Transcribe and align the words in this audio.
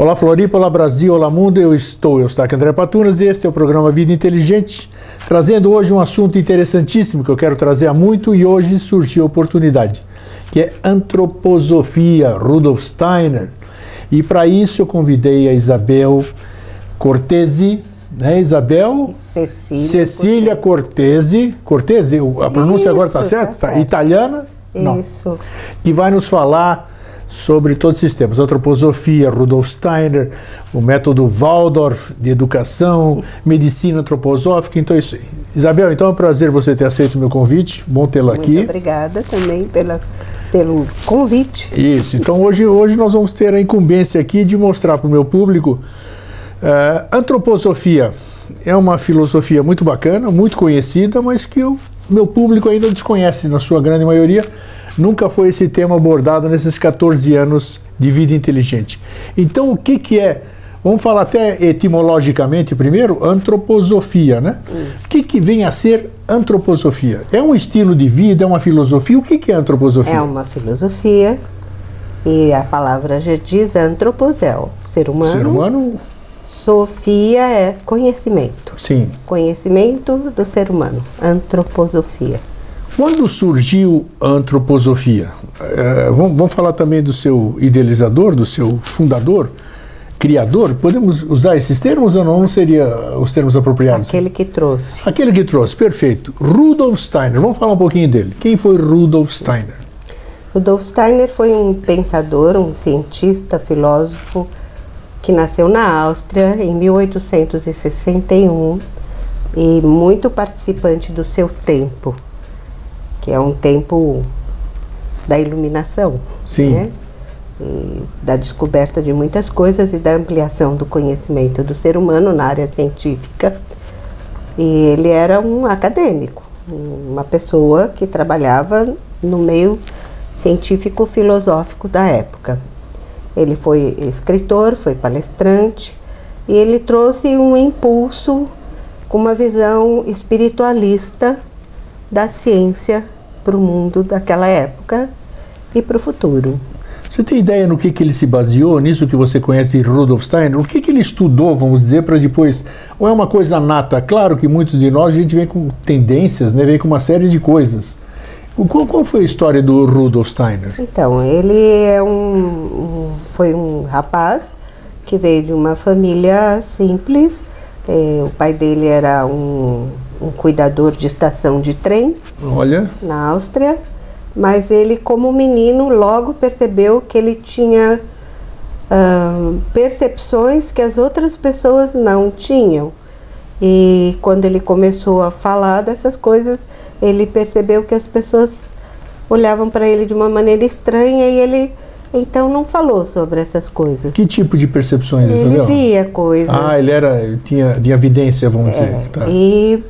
Olá 0.00 0.16
Floripa, 0.16 0.56
olá 0.56 0.70
Brasil, 0.70 1.12
olá 1.12 1.28
mundo, 1.28 1.60
eu 1.60 1.74
estou, 1.74 2.20
eu 2.20 2.24
estou 2.24 2.42
aqui 2.42 2.54
André 2.54 2.72
Patunas 2.72 3.20
e 3.20 3.26
este 3.26 3.46
é 3.46 3.50
o 3.50 3.52
programa 3.52 3.92
Vida 3.92 4.10
Inteligente, 4.10 4.88
trazendo 5.28 5.70
hoje 5.70 5.92
um 5.92 6.00
assunto 6.00 6.38
interessantíssimo 6.38 7.22
que 7.22 7.30
eu 7.30 7.36
quero 7.36 7.54
trazer 7.54 7.86
há 7.86 7.92
muito 7.92 8.34
e 8.34 8.46
hoje 8.46 8.78
surgiu 8.78 9.24
a 9.24 9.26
oportunidade, 9.26 10.00
que 10.50 10.60
é 10.60 10.72
antroposofia, 10.82 12.30
Rudolf 12.30 12.80
Steiner. 12.80 13.50
E 14.10 14.22
para 14.22 14.46
isso 14.46 14.80
eu 14.80 14.86
convidei 14.86 15.46
a 15.50 15.52
Isabel 15.52 16.24
Cortesi, 16.98 17.84
né, 18.10 18.40
Isabel? 18.40 19.14
Cecília, 19.30 19.82
Cecília 19.84 20.56
Cortesi, 20.56 21.56
Cortesi, 21.62 22.16
a 22.40 22.48
pronúncia 22.48 22.84
Isso, 22.84 22.88
agora 22.88 23.08
está 23.08 23.18
tá 23.18 23.24
certa? 23.26 23.46
Tá? 23.48 23.52
certo. 23.52 23.78
Italiana? 23.80 24.46
Não. 24.72 25.00
Isso. 25.00 25.38
que 25.84 25.92
vai 25.92 26.10
nos 26.10 26.26
falar 26.26 26.89
sobre 27.30 27.76
todos 27.76 27.96
esses 28.02 28.16
temas. 28.16 28.40
Antroposofia, 28.40 29.30
Rudolf 29.30 29.68
Steiner, 29.68 30.30
o 30.74 30.80
método 30.80 31.28
Waldorf 31.28 32.12
de 32.20 32.28
educação, 32.28 33.22
medicina 33.46 34.00
antroposófica, 34.00 34.80
então 34.80 34.96
é 34.96 34.98
isso 34.98 35.14
aí. 35.14 35.22
Isabel, 35.54 35.92
então 35.92 36.08
é 36.08 36.10
um 36.10 36.14
prazer 36.14 36.50
você 36.50 36.74
ter 36.74 36.84
aceito 36.84 37.14
o 37.14 37.18
meu 37.18 37.28
convite, 37.28 37.84
bom 37.86 38.04
tê-la 38.08 38.34
Muito 38.34 38.42
aqui. 38.42 38.58
obrigada 38.58 39.22
também 39.22 39.64
pela, 39.68 40.00
pelo 40.50 40.84
convite. 41.06 41.70
Isso, 41.72 42.16
então 42.16 42.42
hoje, 42.42 42.66
hoje 42.66 42.96
nós 42.96 43.12
vamos 43.12 43.32
ter 43.32 43.54
a 43.54 43.60
incumbência 43.60 44.20
aqui 44.20 44.44
de 44.44 44.56
mostrar 44.56 44.98
para 44.98 45.06
o 45.06 45.10
meu 45.10 45.24
público 45.24 45.78
eh, 46.60 47.04
antroposofia. 47.12 48.12
É 48.66 48.74
uma 48.74 48.98
filosofia 48.98 49.62
muito 49.62 49.84
bacana, 49.84 50.32
muito 50.32 50.56
conhecida, 50.56 51.22
mas 51.22 51.46
que 51.46 51.62
o 51.62 51.78
meu 52.08 52.26
público 52.26 52.68
ainda 52.68 52.90
desconhece, 52.90 53.46
na 53.46 53.60
sua 53.60 53.80
grande 53.80 54.04
maioria. 54.04 54.44
Nunca 54.96 55.28
foi 55.28 55.48
esse 55.48 55.68
tema 55.68 55.96
abordado 55.96 56.48
nesses 56.48 56.78
14 56.78 57.34
anos 57.36 57.80
de 57.98 58.10
vida 58.10 58.34
inteligente. 58.34 59.00
Então, 59.36 59.70
o 59.72 59.76
que, 59.76 59.98
que 59.98 60.18
é? 60.18 60.42
Vamos 60.82 61.02
falar 61.02 61.22
até 61.22 61.62
etimologicamente 61.62 62.74
primeiro, 62.74 63.22
antroposofia, 63.22 64.40
né? 64.40 64.60
O 65.04 65.08
que, 65.08 65.22
que 65.22 65.38
vem 65.38 65.64
a 65.64 65.70
ser 65.70 66.10
antroposofia? 66.26 67.22
É 67.30 67.42
um 67.42 67.54
estilo 67.54 67.94
de 67.94 68.08
vida, 68.08 68.44
é 68.44 68.46
uma 68.46 68.58
filosofia? 68.60 69.18
O 69.18 69.22
que, 69.22 69.36
que 69.36 69.52
é 69.52 69.54
antroposofia? 69.54 70.14
É 70.14 70.20
uma 70.22 70.44
filosofia 70.44 71.38
e 72.24 72.52
a 72.52 72.62
palavra 72.62 73.20
já 73.20 73.36
diz 73.36 73.76
antroposel, 73.76 74.70
ser 74.90 75.08
humano. 75.08 75.32
Ser 75.32 75.46
humano, 75.46 76.00
Sofia 76.46 77.50
é 77.50 77.74
conhecimento. 77.86 78.74
sim. 78.76 79.10
Conhecimento 79.24 80.18
do 80.18 80.44
ser 80.44 80.70
humano. 80.70 81.02
Antroposofia. 81.20 82.38
Quando 82.96 83.26
surgiu 83.28 84.06
a 84.20 84.28
antroposofia? 84.28 85.30
Eh, 85.60 86.10
vamos, 86.10 86.36
vamos 86.36 86.54
falar 86.54 86.72
também 86.72 87.02
do 87.02 87.12
seu 87.12 87.56
idealizador, 87.58 88.34
do 88.34 88.44
seu 88.44 88.78
fundador, 88.78 89.50
criador? 90.18 90.74
Podemos 90.74 91.22
usar 91.22 91.56
esses 91.56 91.80
termos 91.80 92.16
ou 92.16 92.24
não? 92.24 92.40
Não 92.40 92.48
seria 92.48 92.86
os 93.18 93.32
termos 93.32 93.56
apropriados? 93.56 94.08
Aquele 94.08 94.28
que 94.28 94.44
trouxe. 94.44 95.08
Aquele 95.08 95.32
que 95.32 95.44
trouxe, 95.44 95.76
perfeito. 95.76 96.34
Rudolf 96.38 96.98
Steiner. 96.98 97.40
Vamos 97.40 97.58
falar 97.58 97.72
um 97.72 97.78
pouquinho 97.78 98.08
dele. 98.08 98.34
Quem 98.38 98.56
foi 98.56 98.76
Rudolf 98.76 99.30
Steiner? 99.30 99.76
Rudolf 100.52 100.82
Steiner 100.82 101.28
foi 101.28 101.54
um 101.54 101.74
pensador, 101.74 102.56
um 102.56 102.74
cientista, 102.74 103.58
filósofo 103.58 104.48
que 105.22 105.32
nasceu 105.32 105.68
na 105.68 106.02
Áustria 106.02 106.56
em 106.58 106.74
1861 106.74 108.78
e 109.56 109.80
muito 109.82 110.30
participante 110.30 111.12
do 111.12 111.24
seu 111.24 111.48
tempo, 111.48 112.14
que 113.20 113.30
é 113.30 113.38
um 113.38 113.52
tempo 113.52 114.22
da 115.26 115.38
iluminação, 115.38 116.20
Sim. 116.44 116.70
né? 116.70 116.90
Da 118.22 118.36
descoberta 118.36 119.02
de 119.02 119.12
muitas 119.12 119.50
coisas 119.50 119.92
e 119.92 119.98
da 119.98 120.14
ampliação 120.14 120.76
do 120.76 120.86
conhecimento 120.86 121.62
do 121.62 121.74
ser 121.74 121.96
humano 121.96 122.32
na 122.32 122.44
área 122.44 122.66
científica. 122.66 123.56
E 124.56 124.86
ele 124.86 125.08
era 125.08 125.40
um 125.40 125.66
acadêmico, 125.66 126.42
uma 126.68 127.22
pessoa 127.22 127.88
que 127.88 128.06
trabalhava 128.06 128.94
no 129.22 129.38
meio 129.38 129.78
científico-filosófico 130.34 131.86
da 131.86 132.06
época. 132.06 132.58
Ele 133.36 133.54
foi 133.54 133.94
escritor, 133.98 134.74
foi 134.74 134.94
palestrante 134.94 135.96
e 136.48 136.54
ele 136.54 136.78
trouxe 136.78 137.36
um 137.36 137.56
impulso 137.56 138.46
com 139.08 139.18
uma 139.18 139.34
visão 139.34 140.02
espiritualista 140.06 141.38
da 142.10 142.26
ciência 142.26 143.04
para 143.44 143.56
o 143.56 143.60
mundo 143.60 144.02
daquela 144.02 144.46
época 144.46 145.08
e 145.74 145.80
para 145.80 145.96
o 145.96 146.00
futuro. 146.00 146.58
Você 147.08 147.24
tem 147.24 147.38
ideia 147.38 147.66
no 147.66 147.76
que, 147.76 147.90
que 147.90 148.04
ele 148.04 148.12
se 148.12 148.24
baseou, 148.24 148.78
nisso 148.78 149.06
que 149.06 149.16
você 149.16 149.40
conhece 149.40 149.80
Rudolf 149.82 150.22
Steiner? 150.22 150.58
O 150.58 150.62
que, 150.62 150.80
que 150.80 150.92
ele 150.92 151.00
estudou, 151.00 151.56
vamos 151.56 151.80
dizer, 151.80 152.04
para 152.04 152.16
depois. 152.16 152.64
Ou 153.00 153.08
é 153.08 153.12
uma 153.12 153.26
coisa 153.26 153.58
nata? 153.58 154.00
Claro 154.00 154.36
que 154.36 154.46
muitos 154.46 154.78
de 154.78 154.90
nós 154.92 155.08
a 155.08 155.18
gente 155.18 155.34
vem 155.34 155.46
com 155.46 155.68
tendências, 155.84 156.54
né? 156.54 156.64
vem 156.64 156.78
com 156.78 156.86
uma 156.86 157.00
série 157.00 157.28
de 157.28 157.40
coisas. 157.40 157.98
Qual, 158.68 158.86
qual 158.86 159.04
foi 159.04 159.22
a 159.22 159.24
história 159.24 159.60
do 159.60 159.86
Rudolf 159.86 160.28
Steiner? 160.28 160.72
Então, 160.78 161.24
ele 161.24 161.84
é 161.84 162.00
um, 162.00 163.12
foi 163.34 163.54
um 163.54 163.82
rapaz 163.82 164.54
que 165.04 165.18
veio 165.18 165.42
de 165.42 165.52
uma 165.52 165.74
família 165.74 166.60
simples. 166.60 167.32
Eh, 167.88 168.22
o 168.24 168.30
pai 168.30 168.52
dele 168.52 168.86
era 168.86 169.26
um, 169.26 169.88
um 170.20 170.30
cuidador 170.30 170.92
de 170.92 171.06
estação 171.06 171.60
de 171.60 171.74
trens 171.74 172.34
Olha, 172.42 172.90
na 173.02 173.28
Áustria, 173.28 173.78
mas 174.34 174.70
ele, 174.70 174.96
como 174.96 175.32
menino, 175.32 175.88
logo 175.88 176.34
percebeu 176.34 177.00
que 177.00 177.18
ele 177.18 177.34
tinha 177.34 178.00
ah, 178.90 179.52
percepções 179.72 180.70
que 180.70 180.82
as 180.82 180.98
outras 180.98 181.36
pessoas 181.36 181.94
não 181.94 182.30
tinham. 182.30 182.92
E 183.62 184.16
quando 184.22 184.44
ele 184.46 184.58
começou 184.58 185.22
a 185.22 185.30
falar 185.30 185.82
dessas 185.82 186.16
coisas, 186.16 186.58
ele 187.00 187.26
percebeu 187.26 187.82
que 187.82 187.94
as 187.94 188.06
pessoas 188.06 188.68
olhavam 189.28 189.68
para 189.68 189.86
ele 189.86 190.06
de 190.06 190.14
uma 190.14 190.28
maneira 190.28 190.64
estranha 190.64 191.28
e 191.28 191.38
ele 191.38 191.72
então 192.12 192.48
não 192.48 192.64
falou 192.64 193.04
sobre 193.04 193.40
essas 193.40 193.68
coisas. 193.68 194.14
que 194.14 194.26
tipo 194.26 194.56
de 194.56 194.66
percepções, 194.66 195.30
Ele 195.30 195.38
Isabel? 195.40 195.64
via 195.66 196.04
coisas. 196.06 196.48
Ah, 196.52 196.76
ele 196.76 196.90
era, 196.90 197.38
tinha, 197.44 197.78
tinha 197.80 197.94
evidência, 197.94 198.50
vamos 198.50 198.72
dizer. 198.72 198.92
É, 198.92 199.02
Tá. 199.12 199.26
E 199.28 199.84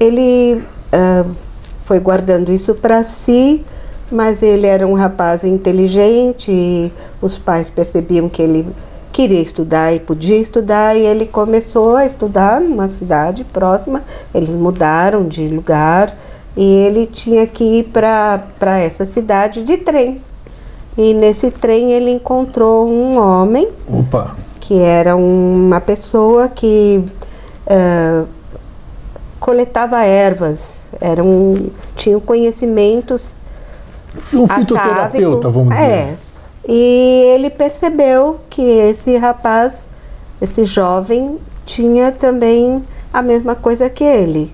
ele 0.00 0.62
ah, 0.92 1.24
foi 1.84 2.00
guardando 2.00 2.52
isso 2.52 2.74
para 2.74 3.04
si, 3.04 3.64
mas 4.10 4.42
ele 4.42 4.66
era 4.66 4.86
um 4.86 4.94
rapaz 4.94 5.44
inteligente 5.44 6.50
e 6.50 6.92
os 7.20 7.38
pais 7.38 7.70
percebiam 7.70 8.28
que 8.28 8.42
ele 8.42 8.66
queria 9.12 9.40
estudar 9.40 9.94
e 9.94 10.00
podia 10.00 10.36
estudar 10.36 10.96
e 10.96 11.00
ele 11.00 11.26
começou 11.26 11.96
a 11.96 12.04
estudar 12.04 12.60
numa 12.60 12.88
cidade 12.88 13.44
próxima. 13.44 14.02
Eles 14.34 14.50
mudaram 14.50 15.22
de 15.22 15.48
lugar 15.48 16.14
e 16.56 16.64
ele 16.64 17.06
tinha 17.06 17.46
que 17.46 17.64
ir 17.80 17.84
para 17.84 18.78
essa 18.78 19.06
cidade 19.06 19.62
de 19.62 19.76
trem. 19.78 20.20
E 20.98 21.14
nesse 21.14 21.50
trem 21.50 21.92
ele 21.92 22.10
encontrou 22.10 22.88
um 22.88 23.18
homem 23.18 23.68
Opa, 23.86 24.34
que 24.60 24.78
era 24.78 25.14
uma 25.14 25.80
pessoa 25.80 26.48
que 26.48 27.04
eh, 27.66 28.22
coletava 29.46 30.02
ervas, 30.02 30.88
era 31.00 31.22
um, 31.22 31.70
tinha 31.94 32.18
conhecimentos 32.18 33.28
um 34.34 34.48
fitoterapeuta, 34.48 35.48
vamos 35.48 35.72
dizer. 35.72 35.86
É. 35.86 36.14
E 36.68 37.22
ele 37.32 37.48
percebeu 37.48 38.38
que 38.50 38.60
esse 38.60 39.16
rapaz, 39.16 39.88
esse 40.42 40.64
jovem, 40.64 41.38
tinha 41.64 42.10
também 42.10 42.82
a 43.14 43.22
mesma 43.22 43.54
coisa 43.54 43.88
que 43.88 44.02
ele. 44.02 44.52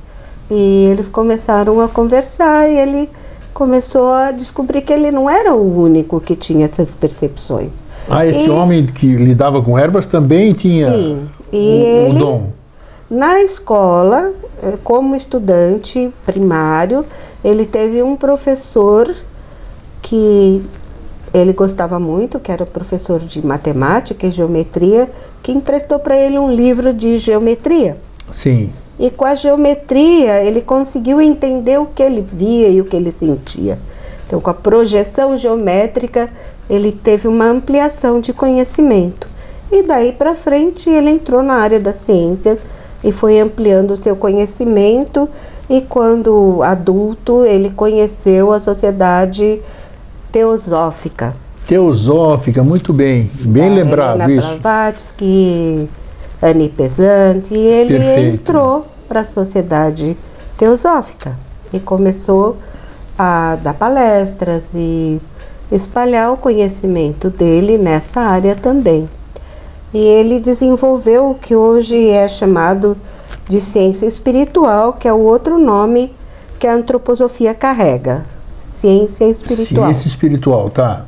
E 0.51 0.89
eles 0.91 1.09
começaram 1.09 1.81
a 1.81 1.89
conversar 1.89 2.69
e 2.69 2.77
ele 2.77 3.09
começou 3.55 4.13
a 4.13 4.31
descobrir 4.31 4.83
que 4.83 4.93
ele 4.93 5.11
não 5.11 5.31
era 5.31 5.55
o 5.55 5.81
único 5.83 6.21
que 6.21 6.37
tinha 6.37 6.67
essas 6.67 6.95
percepções. 6.95 7.71
Ah, 8.11 8.27
esse 8.27 8.47
E- 8.47 8.51
homem 8.51 8.85
que 8.85 9.07
lidava 9.07 9.63
com 9.63 9.79
ervas 9.79 10.07
também 10.07 10.53
tinha 10.53 10.93
Sim. 10.93 11.29
o, 11.51 11.57
o 11.57 11.59
ele, 12.11 12.19
dom. 12.19 12.51
na 13.09 13.41
escola, 13.43 14.33
como 14.85 15.17
estudante 15.17 16.13
primário, 16.25 17.05
ele 17.45 17.67
teve 17.67 18.03
um 18.03 18.17
professor 18.17 19.15
que 20.01 20.63
ele 21.35 21.53
gostava 21.53 21.99
muito, 21.99 22.39
que 22.39 22.53
era 22.53 22.67
professor 22.67 23.21
de 23.21 23.45
matemática 23.45 24.27
e 24.27 24.31
geometria, 24.31 25.11
que 25.43 25.53
emprestou 25.53 25.99
para 25.99 26.17
ele 26.17 26.39
um 26.39 26.51
livro 26.53 26.93
de 26.93 27.19
geometria. 27.19 27.97
Sim. 28.31 28.71
E 28.99 29.11
com 29.11 29.25
a 29.25 29.35
geometria 29.35 30.43
ele 30.43 30.61
conseguiu 30.61 31.21
entender 31.21 31.81
o 31.81 31.87
que 31.87 32.03
ele 32.03 32.21
via 32.21 32.69
e 32.69 32.81
o 32.81 32.85
que 32.85 32.97
ele 32.97 33.11
sentia. 33.11 33.79
Então, 34.27 34.41
com 34.41 34.51
a 34.51 34.55
projeção 34.55 35.37
geométrica, 35.37 36.31
ele 36.69 36.93
teve 36.93 37.29
uma 37.29 37.47
ampliação 37.47 38.21
de 38.21 38.33
conhecimento. 38.33 39.29
E 39.71 39.83
daí 39.83 40.13
para 40.13 40.35
frente 40.35 40.89
ele 40.89 41.11
entrou 41.11 41.43
na 41.43 41.55
área 41.55 41.81
da 41.81 41.93
ciência 41.93 42.59
e 43.03 43.13
foi 43.13 43.41
ampliando 43.41 43.93
o 43.93 44.03
seu 44.03 44.17
conhecimento. 44.17 45.29
E 45.69 45.81
quando 45.81 46.63
adulto, 46.63 47.45
ele 47.45 47.71
conheceu 47.71 48.53
a 48.53 48.61
sociedade 48.61 49.61
teosófica. 50.31 51.35
Teosófica, 51.67 52.63
muito 52.63 52.93
bem. 52.93 53.31
Bem 53.41 53.69
da 53.69 53.75
lembrado 53.77 54.21
Helena 54.23 54.41
isso. 54.41 54.61
Blavatsky, 54.61 55.89
Annie 56.43 56.69
Pesante, 56.69 57.55
e 57.55 57.59
ele 57.59 57.99
Perfeito. 57.99 58.35
entrou 58.35 58.87
para 59.09 59.21
a 59.21 59.25
sociedade 59.25 60.17
teosófica 60.57 61.37
e 61.73 61.79
começou 61.79 62.57
a 63.19 63.57
dar 63.63 63.75
palestras 63.75 64.65
e 64.75 65.21
espalhar 65.71 66.33
o 66.33 66.37
conhecimento 66.37 67.31
dele 67.31 67.79
nessa 67.79 68.21
área 68.21 68.55
também. 68.55 69.09
E 69.93 69.99
ele 69.99 70.41
desenvolveu 70.41 71.31
o 71.31 71.35
que 71.35 71.55
hoje 71.55 72.09
é 72.09 72.27
chamado 72.29 72.97
de 73.49 73.61
ciência 73.61 74.07
espiritual, 74.07 74.95
que 74.95 75.07
é 75.07 75.13
o 75.13 75.19
outro 75.19 75.59
nome 75.59 76.15
que 76.59 76.67
a 76.67 76.75
antroposofia 76.75 77.53
carrega. 77.55 78.25
Ciência 78.51 79.25
espiritual. 79.27 79.87
Ciência 79.87 80.09
espiritual, 80.09 80.71
tá. 80.71 81.07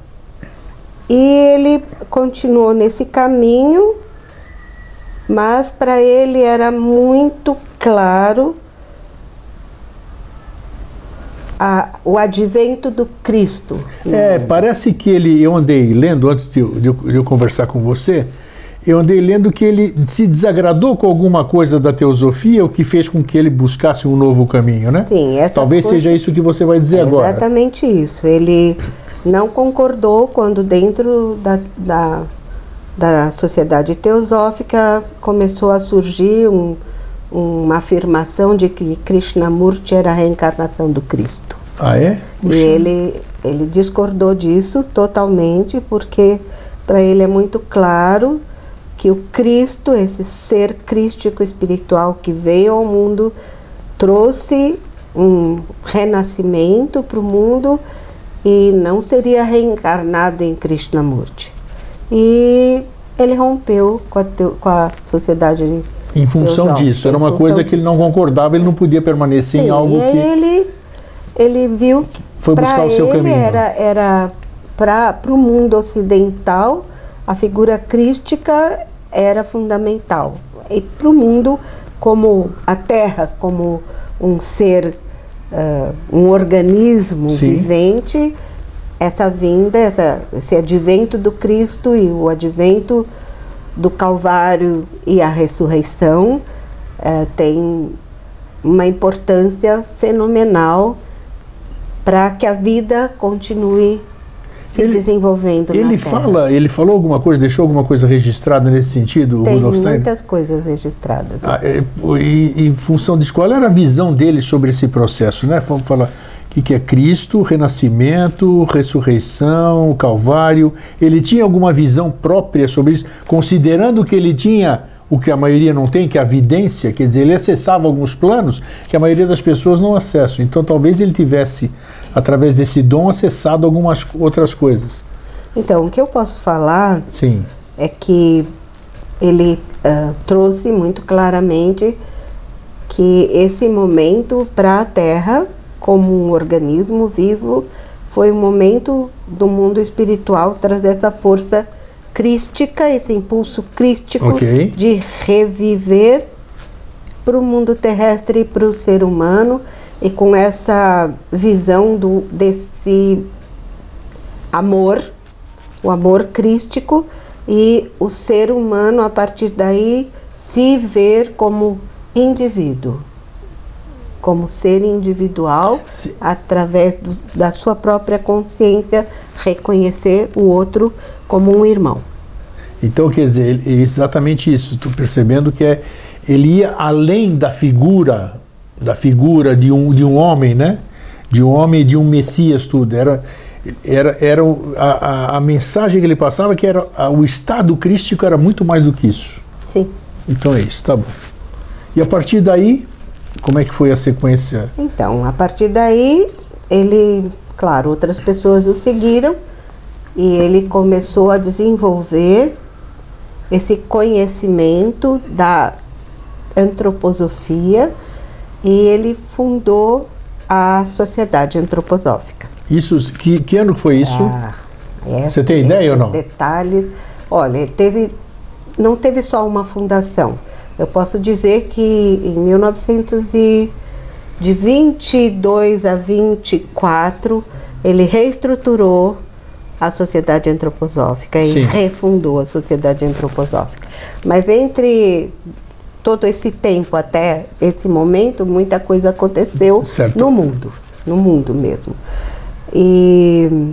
E 1.08 1.14
ele 1.54 1.82
continuou 2.10 2.72
nesse 2.74 3.04
caminho, 3.04 3.94
mas 5.28 5.70
para 5.70 6.00
ele 6.00 6.40
era 6.42 6.70
muito 6.70 7.56
claro 7.78 8.56
a- 11.58 11.90
o 12.04 12.18
advento 12.18 12.90
do 12.90 13.06
Cristo. 13.22 13.82
É, 14.06 14.38
parece 14.38 14.92
que 14.92 15.08
ele, 15.10 15.42
eu 15.42 15.54
andei 15.54 15.92
lendo 15.92 16.28
antes 16.28 16.50
de 16.52 16.62
de 16.80 16.92
de 16.92 17.14
eu 17.14 17.24
conversar 17.24 17.66
com 17.66 17.80
você, 17.80 18.26
eu 18.86 18.98
andei 18.98 19.20
lendo 19.20 19.50
que 19.50 19.64
ele 19.64 19.94
se 20.04 20.26
desagradou 20.26 20.96
com 20.96 21.06
alguma 21.06 21.44
coisa 21.44 21.80
da 21.80 21.92
teosofia, 21.92 22.64
o 22.64 22.68
que 22.68 22.84
fez 22.84 23.08
com 23.08 23.22
que 23.22 23.36
ele 23.38 23.50
buscasse 23.50 24.06
um 24.06 24.16
novo 24.16 24.46
caminho, 24.46 24.90
né? 24.92 25.06
Sim, 25.08 25.36
essa 25.38 25.54
Talvez 25.54 25.84
coisa- 25.84 25.96
seja 25.96 26.12
isso 26.14 26.32
que 26.32 26.40
você 26.40 26.64
vai 26.64 26.78
dizer 26.78 26.98
É 26.98 27.02
agora. 27.02 27.28
Exatamente 27.30 27.86
isso. 27.86 28.26
Ele 28.26 28.76
não 29.24 29.48
concordou 29.48 30.28
quando 30.28 30.62
dentro 30.62 31.38
da, 31.42 31.58
da, 31.76 32.22
da 32.96 33.32
sociedade 33.32 33.94
teosófica 33.94 35.02
começou 35.20 35.70
a 35.70 35.80
surgir 35.80 36.48
um- 36.48 36.76
uma 37.32 37.78
afirmação 37.78 38.54
de 38.54 38.68
que 38.68 38.96
Krishnamurti 38.96 39.94
era 39.94 40.10
a 40.10 40.14
reencarnação 40.14 40.90
do 40.90 41.00
Cristo. 41.00 41.56
Ah, 41.80 41.98
é? 41.98 42.20
E 42.42 42.46
Puxa. 42.46 42.58
ele, 42.58 43.20
ele 43.42 43.66
discordou 43.66 44.34
disso 44.34 44.84
totalmente, 44.94 45.80
porque 45.80 46.38
para 46.86 47.00
ele 47.02 47.22
é 47.22 47.26
muito 47.26 47.58
claro 47.58 48.40
que 48.96 49.10
o 49.10 49.16
Cristo, 49.32 49.92
esse 49.92 50.24
ser 50.24 50.74
crístico 50.74 51.42
espiritual 51.42 52.18
que 52.22 52.32
veio 52.32 52.72
ao 52.74 52.84
mundo, 52.84 53.32
trouxe 53.98 54.78
um 55.14 55.58
renascimento 55.84 57.02
para 57.02 57.18
o 57.18 57.22
mundo 57.22 57.78
e 58.44 58.72
não 58.72 59.00
seria 59.00 59.44
reencarnado 59.44 60.42
em 60.44 60.54
Krishnamurti. 60.54 61.52
E 62.10 62.82
ele 63.18 63.34
rompeu 63.34 64.00
com 64.10 64.18
a, 64.18 64.24
teo- 64.24 64.56
com 64.60 64.68
a 64.68 64.90
sociedade 65.10 65.64
Em 66.14 66.26
função 66.26 66.66
teosófica, 66.66 66.84
disso, 66.84 67.08
era 67.08 67.16
uma 67.16 67.32
coisa 67.32 67.64
que 67.64 67.74
ele 67.74 67.82
não 67.82 67.96
concordava, 67.96 68.56
ele 68.56 68.64
não 68.64 68.74
podia 68.74 69.00
permanecer 69.00 69.60
Sim, 69.60 69.66
em 69.66 69.70
algo 69.70 69.96
e 69.96 70.00
que. 70.00 70.18
ele, 70.18 70.70
ele 71.36 71.68
viu 71.68 72.04
Foi 72.38 72.54
buscar 72.54 72.84
o 72.86 72.90
seu 72.90 73.06
ele 73.06 73.18
caminho. 73.18 73.34
Era, 73.34 73.74
era 73.76 74.30
para 74.76 75.18
o 75.32 75.36
mundo 75.36 75.76
ocidental, 75.76 76.84
a 77.26 77.34
figura 77.34 77.78
crística 77.78 78.86
era 79.10 79.44
fundamental. 79.44 80.36
E 80.70 80.80
para 80.80 81.08
o 81.08 81.12
mundo, 81.12 81.58
como 82.00 82.50
a 82.66 82.74
Terra, 82.74 83.34
como 83.38 83.82
um 84.20 84.40
ser, 84.40 84.98
ah, 85.52 85.92
um 86.12 86.28
organismo 86.28 87.30
Sim. 87.30 87.54
vivente, 87.54 88.34
essa 88.98 89.28
vinda, 89.28 89.78
essa, 89.78 90.22
esse 90.32 90.54
advento 90.54 91.18
do 91.18 91.32
Cristo 91.32 91.94
e 91.94 92.10
o 92.10 92.28
advento 92.28 93.06
do 93.76 93.90
Calvário 93.90 94.86
e 95.06 95.20
a 95.20 95.28
ressurreição 95.28 96.40
eh, 96.98 97.26
tem 97.36 97.90
uma 98.62 98.86
importância 98.86 99.84
fenomenal 99.96 100.96
para 102.04 102.30
que 102.30 102.46
a 102.46 102.52
vida 102.52 103.12
continue 103.18 104.00
se 104.74 104.82
Ele- 104.82 104.92
desenvolvendo 104.94 105.74
Ele 105.74 105.96
fala, 105.96 106.50
ele 106.50 106.68
falou 106.68 106.94
alguma 106.94 107.20
coisa, 107.20 107.40
deixou 107.40 107.62
alguma 107.62 107.84
coisa 107.84 108.06
registrada 108.06 108.70
nesse 108.70 108.90
sentido, 108.90 109.42
Tem 109.44 109.54
Rudolf 109.54 109.76
Steiner? 109.76 110.00
muitas 110.00 110.20
coisas 110.20 110.64
registradas. 110.64 111.38
Ah, 111.42 111.60
é, 111.62 111.82
e, 112.20 112.66
em 112.66 112.74
função 112.74 113.16
disso, 113.18 113.32
qual 113.32 113.50
era 113.52 113.66
a 113.66 113.70
visão 113.70 114.12
dele 114.12 114.42
sobre 114.42 114.70
esse 114.70 114.88
processo, 114.88 115.46
né? 115.46 115.60
Vamos 115.60 115.86
falar 115.86 116.10
o 116.56 116.62
que 116.62 116.72
é 116.74 116.78
Cristo, 116.78 117.42
renascimento, 117.42 118.64
ressurreição, 118.64 119.94
Calvário. 119.98 120.72
Ele 121.00 121.20
tinha 121.20 121.42
alguma 121.42 121.72
visão 121.72 122.10
própria 122.10 122.68
sobre 122.68 122.94
isso, 122.94 123.04
considerando 123.26 124.04
que 124.04 124.14
ele 124.14 124.32
tinha 124.34 124.82
o 125.14 125.18
que 125.18 125.30
a 125.30 125.36
maioria 125.36 125.72
não 125.72 125.86
tem, 125.86 126.08
que 126.08 126.18
é 126.18 126.20
a 126.20 126.24
vidência, 126.24 126.92
quer 126.92 127.06
dizer, 127.06 127.20
ele 127.20 127.34
acessava 127.34 127.86
alguns 127.86 128.16
planos 128.16 128.60
que 128.88 128.96
a 128.96 128.98
maioria 128.98 129.28
das 129.28 129.40
pessoas 129.40 129.80
não 129.80 129.94
acessam. 129.94 130.44
Então, 130.44 130.64
talvez 130.64 131.00
ele 131.00 131.12
tivesse, 131.12 131.70
através 132.12 132.56
desse 132.56 132.82
dom, 132.82 133.08
acessado 133.08 133.64
algumas 133.64 134.04
outras 134.18 134.54
coisas. 134.54 135.04
Então, 135.54 135.86
o 135.86 135.90
que 135.90 136.00
eu 136.00 136.08
posso 136.08 136.40
falar 136.40 137.00
Sim. 137.08 137.44
é 137.78 137.86
que 137.86 138.44
ele 139.22 139.60
ah, 139.84 140.10
trouxe 140.26 140.72
muito 140.72 141.02
claramente 141.02 141.96
que 142.88 143.30
esse 143.32 143.68
momento 143.68 144.48
para 144.56 144.80
a 144.80 144.84
Terra, 144.84 145.46
como 145.78 146.10
um 146.10 146.32
organismo 146.32 147.06
vivo, 147.06 147.66
foi 148.10 148.32
um 148.32 148.40
momento 148.40 149.08
do 149.28 149.46
mundo 149.46 149.80
espiritual 149.80 150.58
trazer 150.60 150.88
essa 150.88 151.12
força 151.12 151.68
crística, 152.14 152.88
esse 152.88 153.12
impulso 153.12 153.64
crístico 153.74 154.28
Ok. 154.28 154.72
de 154.76 155.02
reviver 155.26 156.26
para 157.24 157.38
o 157.38 157.42
mundo 157.42 157.74
terrestre 157.74 158.40
e 158.40 158.44
para 158.44 158.64
o 158.64 158.72
ser 158.72 159.02
humano 159.02 159.60
e 160.00 160.08
com 160.08 160.34
essa 160.36 161.12
visão 161.32 161.96
do, 161.96 162.20
desse 162.30 163.24
amor, 164.52 165.02
o 165.82 165.90
amor 165.90 166.24
crístico 166.32 167.04
e 167.48 167.90
o 167.98 168.08
ser 168.08 168.50
humano 168.52 169.02
a 169.02 169.10
partir 169.10 169.48
daí 169.50 170.10
se 170.52 170.78
ver 170.78 171.32
como 171.36 171.80
indivíduo, 172.14 173.00
como 174.24 174.48
ser 174.48 174.82
individual, 174.82 175.80
através 176.18 176.94
do- 176.94 177.14
da 177.34 177.52
sua 177.52 177.76
própria 177.76 178.18
consciência 178.18 179.06
reconhecer 179.36 180.30
o 180.34 180.44
outro 180.44 180.90
como 181.28 181.54
um 181.54 181.66
irmão. 181.66 181.98
Então, 182.82 183.10
quer 183.10 183.26
dizer, 183.26 183.60
é 183.66 183.70
exatamente 183.70 184.50
isso. 184.50 184.76
Estou 184.76 184.90
percebendo 184.92 185.52
que 185.52 185.62
é, 185.62 185.82
ele 186.26 186.48
ia 186.60 186.70
além 186.78 187.36
da 187.36 187.50
figura, 187.50 188.40
da 188.80 188.94
figura 188.94 189.54
de 189.54 189.70
um, 189.70 189.92
de 189.92 190.02
um 190.02 190.14
homem, 190.16 190.54
né? 190.54 190.78
De 191.30 191.42
um 191.42 191.50
homem, 191.50 191.84
de 191.84 191.94
um 191.94 192.02
Messias, 192.08 192.66
tudo. 192.66 192.96
Era, 192.96 193.22
era, 193.84 194.16
era 194.22 194.42
a, 194.78 194.86
a, 195.34 195.36
a 195.36 195.40
mensagem 195.42 196.00
que 196.00 196.06
ele 196.06 196.16
passava 196.16 196.56
que 196.56 196.66
era 196.66 196.86
a- 196.96 197.10
o 197.10 197.26
estado 197.26 197.76
crístico 197.76 198.24
era 198.24 198.38
muito 198.38 198.64
mais 198.64 198.84
do 198.84 198.92
que 198.94 199.06
isso. 199.06 199.42
Sim. 199.68 199.86
Então 200.26 200.54
é 200.54 200.60
isso, 200.62 200.82
tá 200.82 200.96
bom. 200.96 201.04
E 201.94 202.00
a 202.00 202.06
partir 202.06 202.40
daí, 202.40 202.86
como 203.40 203.58
é 203.58 203.64
que 203.64 203.72
foi 203.72 203.90
a 203.90 203.96
sequência? 203.96 204.70
Então, 204.78 205.24
a 205.24 205.32
partir 205.32 205.68
daí, 205.68 206.26
ele, 206.70 207.30
claro, 207.56 207.90
outras 207.90 208.18
pessoas 208.18 208.66
o 208.66 208.74
seguiram 208.74 209.36
e 210.16 210.36
ele 210.36 210.68
começou 210.68 211.30
a 211.30 211.38
desenvolver 211.38 212.56
esse 213.50 213.76
conhecimento 213.76 215.20
da 215.28 215.74
antroposofia 216.56 217.92
e 218.62 218.70
ele 218.70 219.14
fundou 219.14 220.08
a 220.48 220.84
Sociedade 220.84 221.58
Antroposófica. 221.58 222.48
Isso, 222.70 222.96
que, 223.12 223.40
que 223.40 223.56
ano 223.56 223.74
foi 223.74 223.96
isso? 223.96 224.22
Ah, 224.22 224.54
é, 225.06 225.28
Você 225.28 225.44
tem 225.44 225.64
ideia 225.64 225.92
ou 225.92 225.98
não? 225.98 226.10
Detalhes. 226.10 226.86
Olha, 227.30 227.66
teve, 227.66 228.14
não 228.78 228.96
teve 228.96 229.20
só 229.20 229.46
uma 229.46 229.64
fundação. 229.64 230.38
Eu 230.78 230.86
posso 230.86 231.18
dizer 231.18 231.68
que 231.70 231.80
em 231.80 232.38
1900 232.38 233.32
e 233.34 233.72
de 234.40 234.52
22 234.52 235.84
a 235.84 235.94
24 235.94 237.44
ele 237.84 238.04
reestruturou 238.04 239.16
a 239.80 239.90
Sociedade 239.90 240.48
Antroposófica 240.48 241.40
e 241.40 241.46
Sim. 241.46 241.62
refundou 241.62 242.40
a 242.40 242.46
Sociedade 242.46 243.04
Antroposófica. 243.04 243.86
Mas 244.24 244.48
entre 244.48 245.32
todo 246.02 246.26
esse 246.26 246.50
tempo 246.50 246.96
até 246.96 247.46
esse 247.60 247.88
momento, 247.88 248.44
muita 248.44 248.78
coisa 248.80 249.10
aconteceu 249.10 249.84
Certo. 249.84 250.18
no 250.18 250.30
mundo, 250.30 250.72
no 251.06 251.16
mundo 251.16 251.54
mesmo. 251.54 251.94
E 252.72 253.72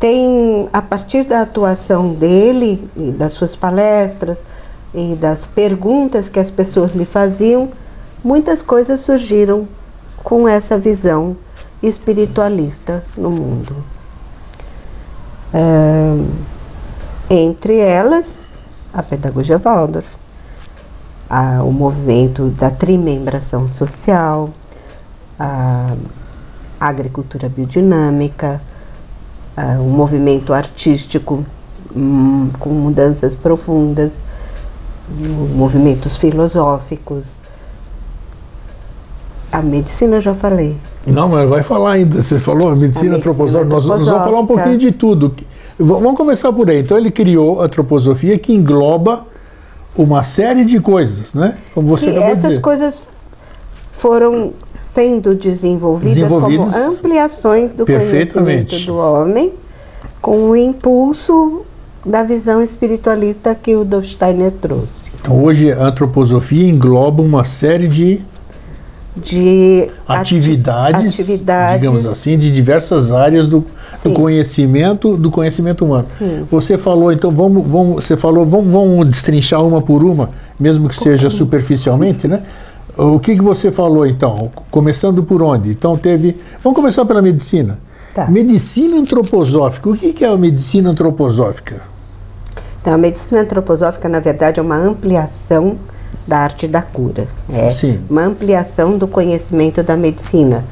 tem 0.00 0.68
a 0.72 0.82
partir 0.82 1.24
da 1.24 1.42
atuação 1.42 2.12
dele 2.12 2.88
e 2.96 3.10
das 3.12 3.32
suas 3.32 3.56
palestras 3.56 4.38
e 4.94 5.14
das 5.14 5.46
perguntas 5.46 6.28
que 6.28 6.38
as 6.38 6.50
pessoas 6.50 6.92
lhe 6.92 7.04
faziam, 7.04 7.70
muitas 8.22 8.62
coisas 8.62 9.00
surgiram 9.00 9.66
com 10.22 10.48
essa 10.48 10.78
visão 10.78 11.36
espiritualista 11.82 13.04
no 13.16 13.30
mundo. 13.30 13.76
É, 15.52 16.14
entre 17.30 17.78
elas, 17.78 18.44
a 18.92 19.02
pedagogia 19.02 19.58
Waldorf, 19.58 20.16
a, 21.28 21.62
o 21.62 21.72
movimento 21.72 22.48
da 22.50 22.70
trimembração 22.70 23.66
social, 23.68 24.50
a, 25.38 25.94
a 26.80 26.88
agricultura 26.88 27.48
biodinâmica, 27.48 28.60
a, 29.56 29.78
o 29.80 29.88
movimento 29.88 30.52
artístico 30.52 31.44
hum, 31.94 32.50
com 32.58 32.70
mudanças 32.70 33.34
profundas, 33.34 34.12
movimentos 35.54 36.16
filosóficos. 36.16 37.24
A 39.52 39.62
medicina 39.62 40.20
já 40.20 40.34
falei. 40.34 40.76
Não, 41.06 41.28
mas 41.28 41.48
vai 41.48 41.62
falar 41.62 41.92
ainda. 41.92 42.22
Você 42.22 42.38
falou 42.38 42.70
a 42.70 42.74
medicina, 42.76 43.14
a 43.14 43.18
antroposófica. 43.18 43.72
Nós, 43.72 43.86
nós, 43.86 44.06
vamos 44.06 44.24
falar 44.24 44.40
um 44.40 44.46
pouquinho 44.46 44.78
de 44.78 44.90
tudo. 44.90 45.32
Vamos 45.78 46.16
começar 46.16 46.52
por 46.52 46.68
aí. 46.70 46.80
Então 46.80 46.96
ele 46.98 47.10
criou 47.10 47.60
a 47.60 47.66
antroposofia 47.66 48.38
que 48.38 48.52
engloba 48.52 49.24
uma 49.96 50.22
série 50.22 50.64
de 50.64 50.80
coisas, 50.80 51.34
né? 51.34 51.56
Como 51.72 51.86
você 51.86 52.10
acabou 52.10 52.30
de 52.30 52.34
dizer. 52.36 52.48
Essas 52.48 52.58
coisas 52.60 53.08
foram 53.96 54.52
sendo 54.92 55.34
desenvolvidas, 55.34 56.28
como 56.28 56.70
ampliações 56.72 57.72
do 57.72 57.84
conhecimento 57.84 58.78
do 58.86 58.96
homem, 58.96 59.52
com 60.20 60.50
o 60.50 60.56
impulso 60.56 61.62
da 62.04 62.22
visão 62.22 62.62
espiritualista 62.62 63.54
que 63.54 63.74
o 63.74 63.86
Steiner 64.02 64.52
trouxe. 64.52 65.12
Então 65.20 65.42
hoje 65.42 65.72
a 65.72 65.86
antroposofia 65.86 66.68
engloba 66.68 67.22
uma 67.22 67.44
série 67.44 67.88
de 67.88 68.20
de 69.16 69.88
atividades, 70.08 71.20
atividades, 71.20 71.80
digamos 71.80 72.04
assim, 72.04 72.36
de 72.36 72.52
diversas 72.52 73.12
áreas 73.12 73.46
do, 73.46 73.64
do 74.02 74.12
conhecimento 74.12 75.16
do 75.16 75.30
conhecimento 75.30 75.84
humano. 75.84 76.04
Sim. 76.04 76.42
Você 76.50 76.76
falou, 76.76 77.12
então 77.12 77.30
vamos, 77.30 77.64
vamos, 77.64 78.04
você 78.04 78.16
falou, 78.16 78.44
vamos, 78.44 78.72
vamos 78.72 79.06
destrinchar 79.06 79.64
uma 79.64 79.80
por 79.80 80.02
uma, 80.02 80.30
mesmo 80.58 80.88
que 80.88 80.96
seja 80.96 81.30
superficialmente, 81.30 82.26
né? 82.26 82.42
O 82.96 83.18
que, 83.18 83.34
que 83.34 83.42
você 83.42 83.72
falou 83.72 84.06
então? 84.06 84.50
Começando 84.70 85.22
por 85.24 85.42
onde? 85.42 85.70
Então 85.70 85.96
teve. 85.96 86.40
Vamos 86.62 86.76
começar 86.76 87.04
pela 87.04 87.20
medicina. 87.20 87.78
Tá. 88.14 88.26
Medicina 88.28 88.96
antroposófica. 88.96 89.90
O 89.90 89.94
que, 89.94 90.12
que 90.12 90.24
é 90.24 90.28
a 90.28 90.36
medicina 90.36 90.90
antroposófica? 90.90 91.82
Então, 92.80 92.94
a 92.94 92.98
medicina 92.98 93.40
antroposófica, 93.40 94.08
na 94.08 94.20
verdade, 94.20 94.60
é 94.60 94.62
uma 94.62 94.76
ampliação 94.76 95.76
da 96.26 96.38
arte 96.38 96.68
da 96.68 96.82
cura. 96.82 97.26
É 97.50 97.70
Sim. 97.70 98.00
uma 98.08 98.22
ampliação 98.22 98.96
do 98.96 99.08
conhecimento 99.08 99.82
da 99.82 99.96
medicina. 99.96 100.64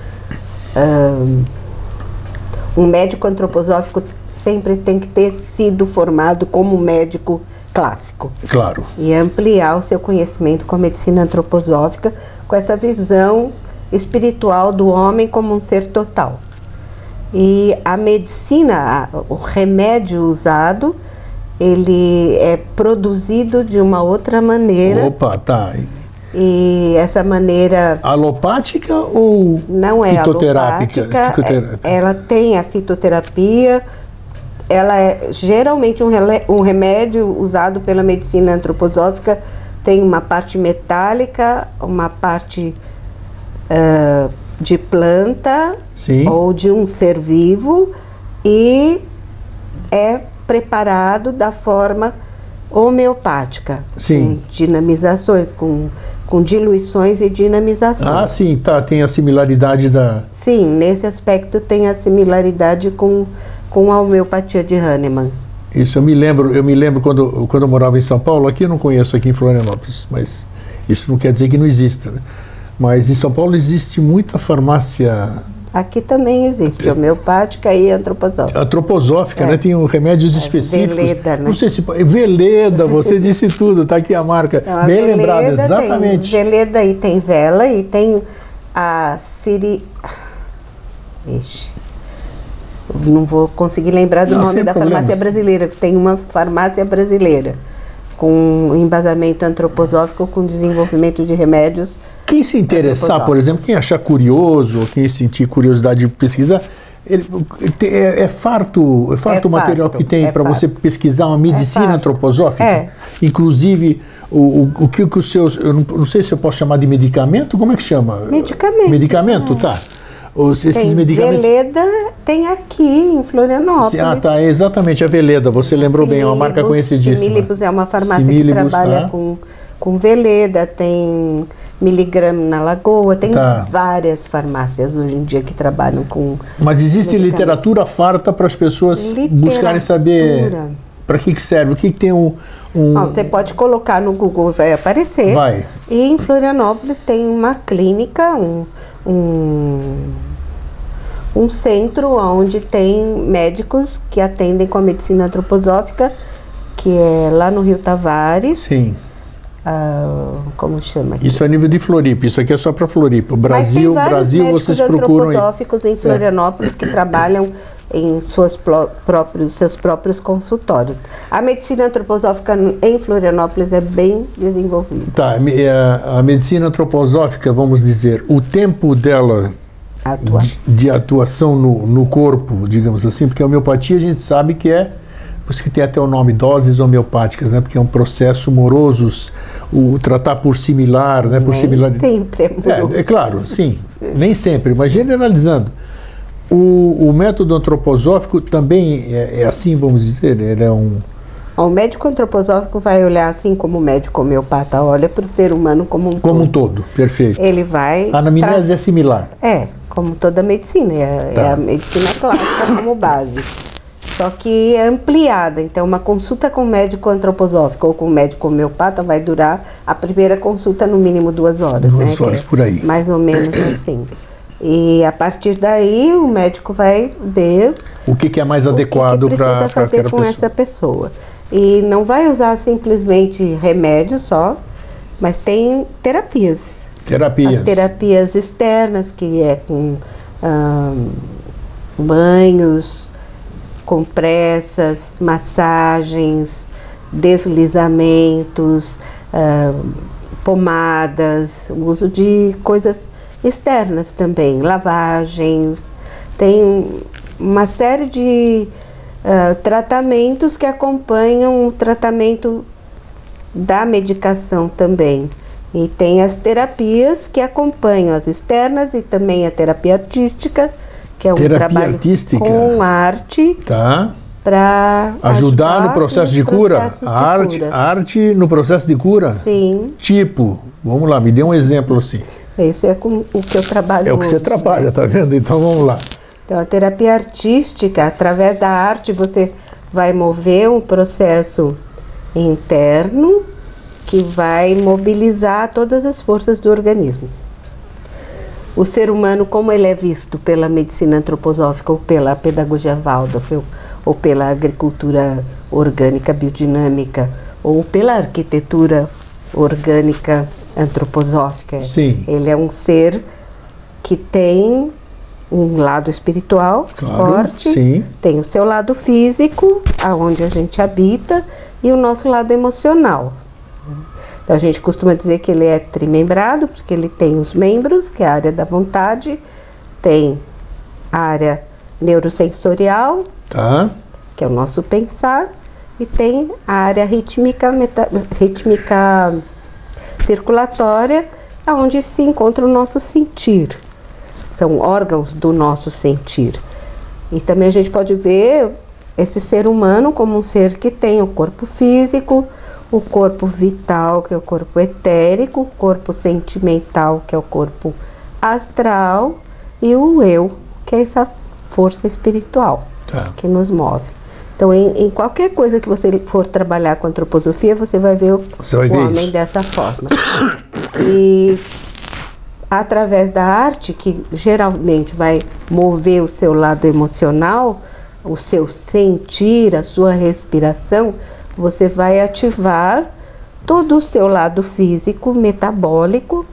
Um, 2.77 2.87
médico 2.87 3.27
antroposófico 3.27 4.03
sempre 4.45 4.77
tem 4.77 4.99
que 4.99 5.07
ter 5.07 5.33
sido 5.33 5.87
formado 5.87 6.47
como 6.47 6.79
médico 6.79 7.41
clássico. 7.73 8.31
Claro. 8.49 8.85
E 8.99 9.13
ampliar 9.15 9.77
o 9.77 9.83
seu 9.83 9.99
conhecimento 9.99 10.65
com 10.65 10.77
a 10.77 10.79
medicina 10.79 11.23
antroposófica, 11.23 12.13
com 12.47 12.57
essa 12.57 12.77
visão 12.77 13.53
espiritual 13.91 14.73
do 14.73 14.89
homem 14.89 15.27
como 15.27 15.55
um 15.55 15.61
ser 15.61 15.87
total. 15.89 16.41
E 17.35 17.77
a 17.85 17.97
medicina, 17.97 19.09
o 19.29 19.35
remédio 19.35 20.23
usado, 20.25 20.95
ele 21.59 22.37
é 22.37 22.59
produzido 22.77 23.65
de 23.65 23.81
uma 23.81 24.03
outra 24.03 24.43
maneira. 24.43 25.07
Opa, 25.07 25.39
tá. 25.39 25.73
E 26.35 26.95
essa 26.97 27.23
maneira. 27.23 27.99
Alopática 28.03 28.95
ou 28.95 29.61
não 29.69 30.05
é 30.05 30.17
fitoterápica? 30.17 31.03
Fitoterápica. 31.05 31.89
É, 31.89 31.95
ela 31.95 32.15
tem 32.15 32.59
a 32.59 32.63
fitoterapia, 32.63 33.83
ela 34.73 34.97
é 34.97 35.29
geralmente 35.31 36.03
um, 36.03 36.09
um 36.49 36.61
remédio 36.61 37.29
usado 37.39 37.81
pela 37.81 38.03
medicina 38.03 38.55
antroposófica, 38.55 39.39
tem 39.85 40.03
uma 40.03 40.21
parte 40.21 40.57
metálica, 40.57 41.69
uma 41.81 42.09
parte 42.09 42.75
uh, 43.71 44.33
de 44.61 44.79
planta 44.79 45.77
Sim. 45.95 46.29
ou 46.29 46.53
de 46.53 46.71
um 46.71 46.87
ser 46.87 47.19
vivo 47.19 47.91
e 48.45 49.01
é 49.91 50.21
preparado 50.47 51.33
da 51.33 51.53
forma 51.53 52.15
homeopática. 52.71 53.85
Sim. 53.97 54.41
Com 54.41 54.51
dinamizações, 54.51 55.49
com, 55.53 55.89
com 56.27 56.43
diluições 56.43 57.21
e 57.21 57.29
dinamizações. 57.29 58.09
Ah, 58.09 58.27
sim, 58.27 58.57
tá. 58.57 58.81
Tem 58.81 59.03
a 59.03 59.09
similaridade 59.09 59.89
da. 59.89 60.25
Sim, 60.43 60.71
nesse 60.71 61.07
aspecto 61.07 61.61
tem 61.61 61.89
a 61.89 61.95
similaridade 61.95 62.91
com, 62.91 63.27
com 63.73 63.91
a 63.91 64.01
homeopatia 64.01 64.63
de 64.63 64.77
Hahnemann. 64.77 65.31
Isso, 65.75 65.99
eu 65.99 66.03
me 66.03 66.15
lembro, 66.15 66.55
eu 66.55 66.63
me 66.63 66.75
lembro 66.75 67.01
quando, 67.01 67.47
quando 67.49 67.63
eu 67.63 67.69
morava 67.69 67.97
em 67.97 68.03
São 68.03 68.19
Paulo, 68.19 68.47
aqui 68.47 68.65
eu 68.65 68.69
não 68.69 68.77
conheço 68.77 69.17
aqui 69.17 69.31
em 69.31 69.33
Florianópolis, 69.33 70.07
mas 70.11 70.45
isso 70.87 71.11
não 71.11 71.19
quer 71.19 71.33
dizer 71.33 71.49
que 71.49 71.57
não 71.57 71.65
exista. 71.65 72.11
Né? 72.11 72.21
Mas 72.79 73.09
em 73.09 73.15
São 73.15 73.33
Paulo 73.33 73.57
existe 73.57 74.01
muita 74.01 74.37
farmácia 74.37 75.43
Aqui 75.73 76.03
também 76.03 76.49
existe 76.49 76.87
homeopática 76.87 77.73
e 77.73 77.91
antroposófica. 77.91 78.61
Antroposófica, 78.61 79.45
é. 79.45 79.47
né? 79.47 79.57
Tem 79.57 79.87
remédios 79.87 80.35
é, 80.35 80.39
específicos. 80.39 80.95
Veleda, 80.95 81.37
né? 81.39 81.45
Não 81.45 81.55
sei 81.55 81.71
se. 81.71 81.81
Veleda, 81.81 82.87
você 82.87 83.19
disse 83.19 83.49
tudo, 83.49 83.87
tá 83.87 83.97
aqui 83.97 84.15
a 84.15 84.23
marca. 84.23 84.59
Então, 84.59 84.85
Bem 84.85 85.07
lembrada, 85.07 85.49
exatamente. 85.49 86.31
Tem 86.31 86.45
veleda 86.45 86.85
e 86.85 86.95
tem 86.95 87.19
vela 87.21 87.67
e 87.67 87.83
tem 87.85 88.23
a 88.75 89.19
Siri. 89.43 89.83
Ixi. 91.27 91.92
Não 93.05 93.25
vou 93.25 93.49
conseguir 93.49 93.91
lembrar 93.91 94.27
do 94.27 94.35
não, 94.35 94.43
nome 94.43 94.63
da 94.63 94.73
problemas. 94.73 95.01
farmácia 95.01 95.17
brasileira, 95.17 95.71
tem 95.81 95.97
uma 95.97 96.17
farmácia 96.17 96.85
brasileira 96.85 97.55
com 98.17 98.73
embasamento 98.77 99.45
antroposófico 99.45 100.27
com 100.27 100.47
desenvolvimento 100.47 101.25
de 101.25 101.35
remédios 101.35 101.97
quem 102.33 102.43
se 102.43 102.59
interessar, 102.59 103.27
por 103.27 103.37
exemplo, 103.37 103.63
quem 103.63 103.75
achar 103.75 103.99
curioso, 103.99 104.89
quem 104.95 105.07
sentir 105.07 105.47
curiosidade 105.47 106.01
de 106.01 106.09
pesquisar, 106.09 106.63
ele, 107.07 107.27
é, 107.83 108.23
é, 108.23 108.29
farto, 108.29 109.13
é 109.13 109.19
farto 109.19 109.47
é 109.47 109.49
o 109.49 109.53
material 109.53 109.91
farto, 109.91 109.99
que 109.99 110.05
tem 110.05 110.25
é 110.25 110.33
para 110.33 110.43
você 110.43 110.67
pesquisar 110.67 111.27
uma 111.27 111.37
medicina 111.37 111.93
é 111.93 111.95
antroposófica. 111.97 112.65
É. 112.65 112.89
Inclusive, 113.21 114.01
o, 114.31 114.39
o, 114.39 114.73
o, 114.85 114.89
que, 114.89 115.07
que 115.07 115.19
os 115.19 115.31
seus. 115.31 115.59
Eu 115.59 115.75
não, 115.75 115.85
não, 115.91 116.07
sei 116.07 116.23
se 116.23 116.33
eu 116.33 116.39
posso 116.39 116.57
chamar 116.57 116.79
de 116.79 116.87
medicamento, 116.87 117.59
como 117.59 117.73
é 117.73 117.77
que 117.77 117.83
chama? 117.83 118.21
Medicamento. 118.31 118.89
Medicamento, 118.89 119.55
tá. 119.57 119.79
Os, 120.35 120.65
esses 120.65 120.83
tem 120.83 120.95
medicamentos. 120.95 121.43
Veleda 121.43 121.87
tem 122.25 122.47
aqui 122.47 122.83
em 122.83 123.23
Florianópolis. 123.23 124.01
Ah, 124.01 124.17
tá, 124.17 124.43
exatamente, 124.43 125.05
a 125.05 125.07
Veleda, 125.09 125.51
você 125.51 125.77
lembrou 125.77 126.07
Similibus, 126.07 126.11
bem, 126.11 126.21
é 126.23 126.27
uma 126.27 126.37
marca 126.37 126.65
conhecidíssima. 126.65 127.19
Similibus 127.19 127.61
é 127.61 127.69
uma 127.69 127.85
farmácia 127.85 128.25
Similibus, 128.25 128.63
que 128.63 128.69
trabalha 128.71 129.01
tá. 129.03 129.09
com, 129.09 129.37
com 129.79 129.99
Veleda, 129.99 130.67
tem 130.67 131.47
miligrama 131.79 132.41
na 132.41 132.63
Lagoa, 132.63 133.15
tem 133.17 133.33
tá. 133.33 133.67
várias 133.71 134.27
farmácias 134.27 134.97
hoje 134.97 135.17
em 135.17 135.25
dia 135.25 135.43
que 135.43 135.53
trabalham 135.53 136.05
com. 136.05 136.39
Mas 136.59 136.81
existe 136.81 137.19
literatura 137.19 137.85
farta 137.85 138.33
para 138.33 138.47
as 138.47 138.57
pessoas 138.57 139.09
literatura. 139.11 139.41
buscarem 139.41 139.81
saber 139.81 140.53
para 141.07 141.19
que, 141.19 141.33
que 141.33 141.43
serve, 141.43 141.73
o 141.73 141.77
que, 141.77 141.91
que 141.91 141.99
tem 141.99 142.13
um. 142.13 142.35
um... 142.75 142.97
Ah, 142.97 143.07
você 143.07 143.25
pode 143.25 143.55
colocar 143.55 144.01
no 144.01 144.13
Google, 144.13 144.53
vai 144.53 144.73
aparecer. 144.73 145.35
Vai. 145.35 145.65
E 145.91 146.11
em 146.11 146.19
Florianópolis 146.19 146.97
tem 147.05 147.27
uma 147.27 147.55
clínica, 147.55 148.35
um, 148.35 148.67
um, 149.07 150.13
um 151.35 151.51
centro 151.51 152.17
onde 152.17 152.61
tem 152.61 153.05
médicos 153.07 154.01
que 154.11 154.21
atendem 154.21 154.67
com 154.67 154.79
a 154.79 154.83
medicina 154.83 155.27
antroposófica, 155.27 156.13
que 156.77 156.91
é 156.91 157.31
lá 157.33 157.51
no 157.51 157.61
Rio 157.61 157.79
Tavares. 157.79 158.61
Sim 158.61 158.97
Uh, 159.65 160.43
como 160.57 160.83
chama? 160.83 161.15
Aqui? 161.15 161.29
Isso 161.29 161.45
é 161.45 161.49
nível 161.49 161.69
de 161.69 161.79
Floripa, 161.79 162.27
isso 162.27 162.41
aqui 162.41 162.53
é 162.53 162.57
só 162.57 162.73
para 162.73 162.89
Floripa. 162.89 163.37
Brasil, 163.37 163.95
Brasil, 163.95 164.51
vocês 164.51 164.81
procuram 164.81 165.29
antroposóficos 165.29 165.85
em 165.85 165.97
Florianópolis 165.97 166.73
é. 166.73 166.77
que 166.77 166.87
trabalham 166.89 167.49
em 167.93 168.21
suas 168.21 168.59
próprios, 169.05 169.53
seus 169.55 169.77
próprios 169.77 170.19
consultórios. 170.19 170.97
A 171.31 171.43
medicina 171.43 171.87
antroposófica 171.87 172.57
em 172.83 172.99
Florianópolis 172.99 173.73
é 173.73 173.81
bem 173.81 174.27
desenvolvida. 174.37 175.07
Tá, 175.15 175.37
a, 176.05 176.23
medicina 176.23 176.67
antroposófica, 176.67 177.53
vamos 177.53 177.83
dizer, 177.83 178.25
o 178.29 178.41
tempo 178.41 178.95
dela 178.95 179.53
de, 180.43 180.59
de, 180.67 180.91
atuação 180.91 181.57
no, 181.57 181.87
no 181.87 182.07
corpo, 182.07 182.67
digamos 182.69 183.07
assim, 183.07 183.29
porque 183.29 183.43
a 183.43 183.47
homeopatia 183.47 183.97
a 183.97 184.01
gente 184.01 184.21
sabe 184.21 184.55
que 184.55 184.71
é 184.71 184.93
por 185.45 185.53
isso 185.53 185.63
que 185.63 185.71
tem 185.71 185.83
até 185.83 186.01
o 186.01 186.07
nome 186.07 186.33
doses 186.33 186.79
homeopáticas, 186.79 187.53
né? 187.53 187.61
Porque 187.61 187.77
é 187.77 187.81
um 187.81 187.87
processo 187.87 188.51
moroso, 188.51 189.33
o 189.73 189.99
tratar 189.99 190.37
por 190.37 190.57
similar, 190.57 191.27
né? 191.27 191.41
Por 191.41 191.51
Nem 191.51 191.61
similar. 191.61 191.93
sempre 191.93 192.45
é 192.45 192.49
moroso. 192.49 192.97
É, 192.97 193.01
é 193.01 193.03
claro, 193.03 193.45
sim. 193.45 193.79
Nem 194.15 194.35
sempre, 194.35 194.73
mas 194.73 194.93
generalizando. 194.93 195.71
O, 196.53 197.09
o 197.09 197.13
método 197.15 197.55
antroposófico 197.55 198.39
também 198.39 199.07
é, 199.11 199.41
é, 199.41 199.45
assim, 199.47 199.75
vamos 199.75 200.05
dizer, 200.05 200.39
ele 200.39 200.63
é 200.63 200.71
um... 200.71 200.99
O 201.57 201.69
médico 201.69 202.09
antroposófico 202.09 202.79
vai 202.79 203.05
olhar 203.05 203.29
assim 203.29 203.55
como 203.55 203.79
o 203.79 203.81
médico 203.81 204.21
homeopata 204.21 204.83
olha 204.83 205.09
para 205.09 205.25
o 205.25 205.29
ser 205.29 205.53
humano 205.53 205.87
como 205.87 206.11
um 206.11 206.21
como 206.21 206.47
todo. 206.47 206.75
um 206.75 206.75
todo, 206.75 206.85
perfeito. 206.95 207.41
Ele 207.41 207.63
vai... 207.63 208.11
A 208.13 208.19
anamnese 208.19 208.73
é 208.73 208.77
similar. 208.77 209.31
É, 209.41 209.69
como 209.89 210.15
toda 210.15 210.43
medicina, 210.43 210.93
é, 210.93 211.33
Tá. 211.35 211.41
é 211.41 211.53
a 211.53 211.57
medicina 211.57 212.11
clássica 212.21 212.75
como 212.75 212.95
base. 212.95 213.43
Só 214.17 214.29
que 214.29 214.75
é 214.75 214.87
ampliada, 214.87 215.63
então 215.63 215.87
uma 215.87 215.99
consulta 215.99 216.51
com 216.51 216.67
médico 216.67 217.09
antroposófico 217.09 217.87
ou 217.87 217.95
com 217.95 218.09
médico 218.11 218.49
homeopata 218.49 219.03
vai 219.03 219.21
durar 219.21 219.65
a 219.87 219.95
primeira 219.95 220.37
consulta 220.37 220.87
no 220.87 220.99
mínimo 220.99 221.33
duas 221.33 221.63
horas. 221.63 221.91
Duas 221.91 222.19
né, 222.21 222.27
horas 222.27 222.41
é 222.41 222.43
por 222.43 222.61
aí. 222.61 222.85
Mais 222.85 223.09
ou 223.09 223.19
menos 223.19 223.57
assim. 223.73 224.07
E 224.63 225.05
a 225.05 225.11
partir 225.11 225.59
daí 225.59 226.15
o 226.15 226.29
médico 226.29 226.73
vai 226.73 227.11
ver 227.21 227.75
O 228.07 228.15
que, 228.15 228.31
que 228.31 228.41
é 228.41 228.45
mais 228.45 228.65
o 228.65 228.71
que 228.71 228.77
que 228.77 228.83
adequado 228.83 229.29
para 229.37 229.69
fazer 229.69 230.05
com 230.05 230.19
pessoa? 230.19 230.29
essa 230.29 230.51
pessoa. 230.51 231.13
E 231.51 231.83
não 231.83 232.05
vai 232.05 232.31
usar 232.31 232.57
simplesmente 232.57 233.43
remédio 233.61 234.19
só, 234.21 234.57
mas 235.21 235.37
tem 235.37 235.85
terapias. 236.01 236.87
Terapias. 237.05 237.59
As 237.59 237.65
terapias 237.65 238.35
externas, 238.37 239.13
que 239.15 239.43
é 239.43 239.57
com 239.57 239.97
ahn, 240.41 241.09
banhos, 241.99 243.13
compressas, 243.85 245.17
massagens, 245.21 246.69
deslizamentos, 247.13 248.95
ahn, 249.33 249.93
pomadas, 250.45 251.71
o 251.71 251.85
uso 251.85 252.09
de 252.09 252.57
coisas 252.63 253.12
externas 253.45 254.11
também, 254.13 254.61
lavagens. 254.63 255.95
Tem 256.39 257.01
uma 257.39 257.67
série 257.67 258.07
de 258.07 258.69
ah, 259.25 259.55
tratamentos 259.63 260.57
que 260.57 260.67
acompanham 260.67 261.67
o 261.67 261.73
tratamento 261.73 262.65
da 263.55 263.85
medicação 263.85 264.69
também. 264.69 265.31
E 265.75 265.89
tem 265.89 266.23
as 266.23 266.37
terapias 266.37 267.29
que 267.33 267.41
acompanham 267.41 268.15
as 268.15 268.27
externas 268.27 268.93
e 268.93 269.01
também 269.01 269.47
a 269.47 269.51
terapia 269.51 269.95
artística, 269.95 270.71
que 271.19 271.27
é 271.27 271.33
um 271.33 271.37
Terapia 271.37 271.69
trabalho 271.69 271.95
artística? 271.95 272.45
com 272.45 272.83
arte 272.83 273.57
Tá? 273.65 274.13
para 274.45 275.15
Ajudar 275.23 275.83
no 275.87 275.93
processo 275.95 276.33
de 276.33 276.43
cura? 276.43 276.81
processos 276.81 277.07
A 277.09 277.11
de 277.11 277.25
arte, 277.25 277.59
cura. 277.61 277.71
a 277.75 277.79
arte 277.91 278.35
no 278.35 278.49
processo 278.49 278.87
de 278.89 278.97
cura? 278.97 279.31
Sim, 279.31 279.95
Tipo, 279.99 280.59
vamos 280.83 281.09
lá, 281.09 281.21
me 281.21 281.31
dê 281.33 281.43
um 281.45 281.55
exemplo 281.55 281.97
assim. 281.97 282.21
Isso 282.59 282.87
é 282.87 282.95
com 282.95 283.25
o 283.33 283.43
que 283.43 283.57
eu 283.57 283.63
trabalho 283.63 284.09
É 284.09 284.13
o 284.13 284.19
que 284.19 284.27
você 284.27 284.37
hoje. 284.37 284.45
trabalha, 284.45 284.93
tá 284.93 285.07
vendo? 285.07 285.35
Então 285.35 285.61
vamos 285.61 285.87
lá. 285.87 285.99
Então, 286.45 286.59
a 286.59 286.65
terapia 286.65 287.15
artística, 287.15 288.07
através 288.07 288.59
da 288.59 288.69
arte, 288.69 289.13
você 289.13 289.51
vai 289.93 290.13
mover 290.13 290.69
um 290.69 290.81
processo 290.81 291.77
interno 292.35 293.43
que 294.07 294.23
vai 294.23 294.75
mobilizar 294.75 295.73
todas 295.73 296.05
as 296.05 296.21
forças 296.21 296.59
do 296.59 296.69
organismo. 296.71 297.29
O 298.75 298.85
ser 298.85 299.11
humano, 299.11 299.45
como 299.45 299.71
ele 299.71 299.87
é 299.87 299.95
visto 299.95 300.39
pela 300.39 300.69
medicina 300.69 301.19
antroposófica 301.19 301.93
ou 301.93 301.99
pela 301.99 302.35
pedagogia 302.35 302.95
Waldorf 302.97 303.53
ou, 303.53 303.65
ou 304.05 304.15
pela 304.15 304.49
agricultura 304.49 305.45
orgânica 305.71 306.33
biodinâmica 306.33 307.31
ou 307.63 307.85
pela 307.85 308.15
arquitetura 308.15 309.09
orgânica 309.53 310.49
antroposófica, 310.77 311.83
Sim. 311.85 312.25
ele 312.27 312.49
é 312.51 312.57
um 312.57 312.71
ser 312.71 313.23
que 314.03 314.17
tem 314.17 314.91
um 315.51 315.77
lado 315.77 316.09
espiritual 316.11 316.89
Claro, 316.97 317.17
forte, 317.27 317.71
sim. 317.73 318.05
tem 318.23 318.41
o 318.41 318.45
seu 318.45 318.65
lado 318.65 318.95
físico, 318.95 319.83
aonde 320.03 320.43
a 320.43 320.49
gente 320.49 320.81
habita, 320.81 321.45
e 321.83 321.93
o 321.93 321.97
nosso 321.97 322.29
lado 322.29 322.51
emocional. 322.53 323.35
Então 324.43 324.57
a 324.57 324.59
gente 324.59 324.81
costuma 324.81 325.15
dizer 325.15 325.39
que 325.41 325.51
ele 325.51 325.67
é 325.67 325.79
trimembrado, 325.79 326.67
porque 326.67 326.93
ele 326.95 327.09
tem 327.09 327.39
os 327.39 327.55
membros, 327.55 328.09
que 328.09 328.23
é 328.23 328.27
a 328.27 328.33
área 328.33 328.51
da 328.53 328.65
vontade, 328.65 329.39
tem 330.01 330.41
a 331.13 331.19
área 331.19 331.63
neurosensorial, 332.01 333.23
Tá? 333.49 333.91
que 334.35 334.43
é 334.43 334.47
o 334.47 334.51
nosso 334.51 334.83
pensar, 334.83 335.53
e 336.01 336.07
tem 336.07 336.51
a 336.67 336.73
área 336.73 337.05
rítmica, 337.05 337.71
meta- 337.71 338.09
rítmica 338.41 339.35
circulatória, 340.25 341.29
onde 341.67 342.03
se 342.03 342.23
encontra 342.23 342.65
o 342.65 342.69
nosso 342.69 342.99
sentir. 343.01 343.79
São 344.59 344.79
órgãos 344.79 345.33
do 345.33 345.53
nosso 345.53 345.91
sentir. 345.91 346.61
E 347.31 347.41
também 347.41 347.69
a 347.69 347.73
gente 347.73 347.91
pode 347.91 348.15
ver 348.15 348.71
esse 349.17 349.41
ser 349.41 349.67
humano 349.67 350.13
como 350.13 350.39
um 350.39 350.43
ser 350.43 350.79
que 350.79 350.91
tem 350.91 351.23
o 351.23 351.27
corpo 351.27 351.67
físico, 351.67 352.47
o 352.91 353.01
corpo 353.01 353.47
vital, 353.47 354.23
que 354.23 354.35
é 354.35 354.37
o 354.37 354.41
corpo 354.41 354.79
etérico, 354.79 355.63
o 355.63 355.67
corpo 355.67 356.13
sentimental, 356.13 357.23
que 357.27 357.35
é 357.35 357.39
o 357.39 357.43
corpo 357.43 357.95
astral, 358.41 359.37
e 359.81 359.97
o 359.97 360.23
eu, 360.23 360.51
que 360.85 360.95
é 360.95 361.03
essa 361.03 361.27
força 361.71 362.07
espiritual 362.07 362.81
Tá. 363.07 363.33
que 363.37 363.47
nos 363.49 363.71
move. 363.71 364.11
Então, 364.63 364.73
em, 364.73 365.07
em 365.07 365.11
qualquer 365.11 365.51
coisa 365.51 365.81
que 365.81 365.89
você 365.89 366.17
for 366.21 366.47
trabalhar 366.47 366.95
com 366.95 367.09
antroposofia, 367.09 367.75
você 367.75 367.99
vai 367.99 368.15
ver 368.15 368.35
o, 368.35 368.39
vai 368.39 368.87
o 368.89 368.93
ver 368.93 368.97
homem 368.97 369.25
isso. 369.25 369.33
dessa 369.33 369.61
forma. 369.61 370.09
E 371.01 371.59
através 372.71 373.33
da 373.33 373.43
arte, 373.43 373.93
que 373.93 374.23
geralmente 374.33 375.17
vai 375.17 375.43
mover 375.69 376.23
o 376.23 376.29
seu 376.29 376.55
lado 376.55 376.87
emocional, 376.87 377.83
o 378.23 378.37
seu 378.37 378.69
sentir, 378.69 379.75
a 379.75 379.83
sua 379.83 380.13
respiração, 380.13 381.15
você 381.57 381.89
vai 381.89 382.21
ativar 382.21 383.11
todo 383.67 383.97
o 383.97 384.01
seu 384.01 384.29
lado 384.29 384.63
físico, 384.63 385.35
metabólico 385.35 386.47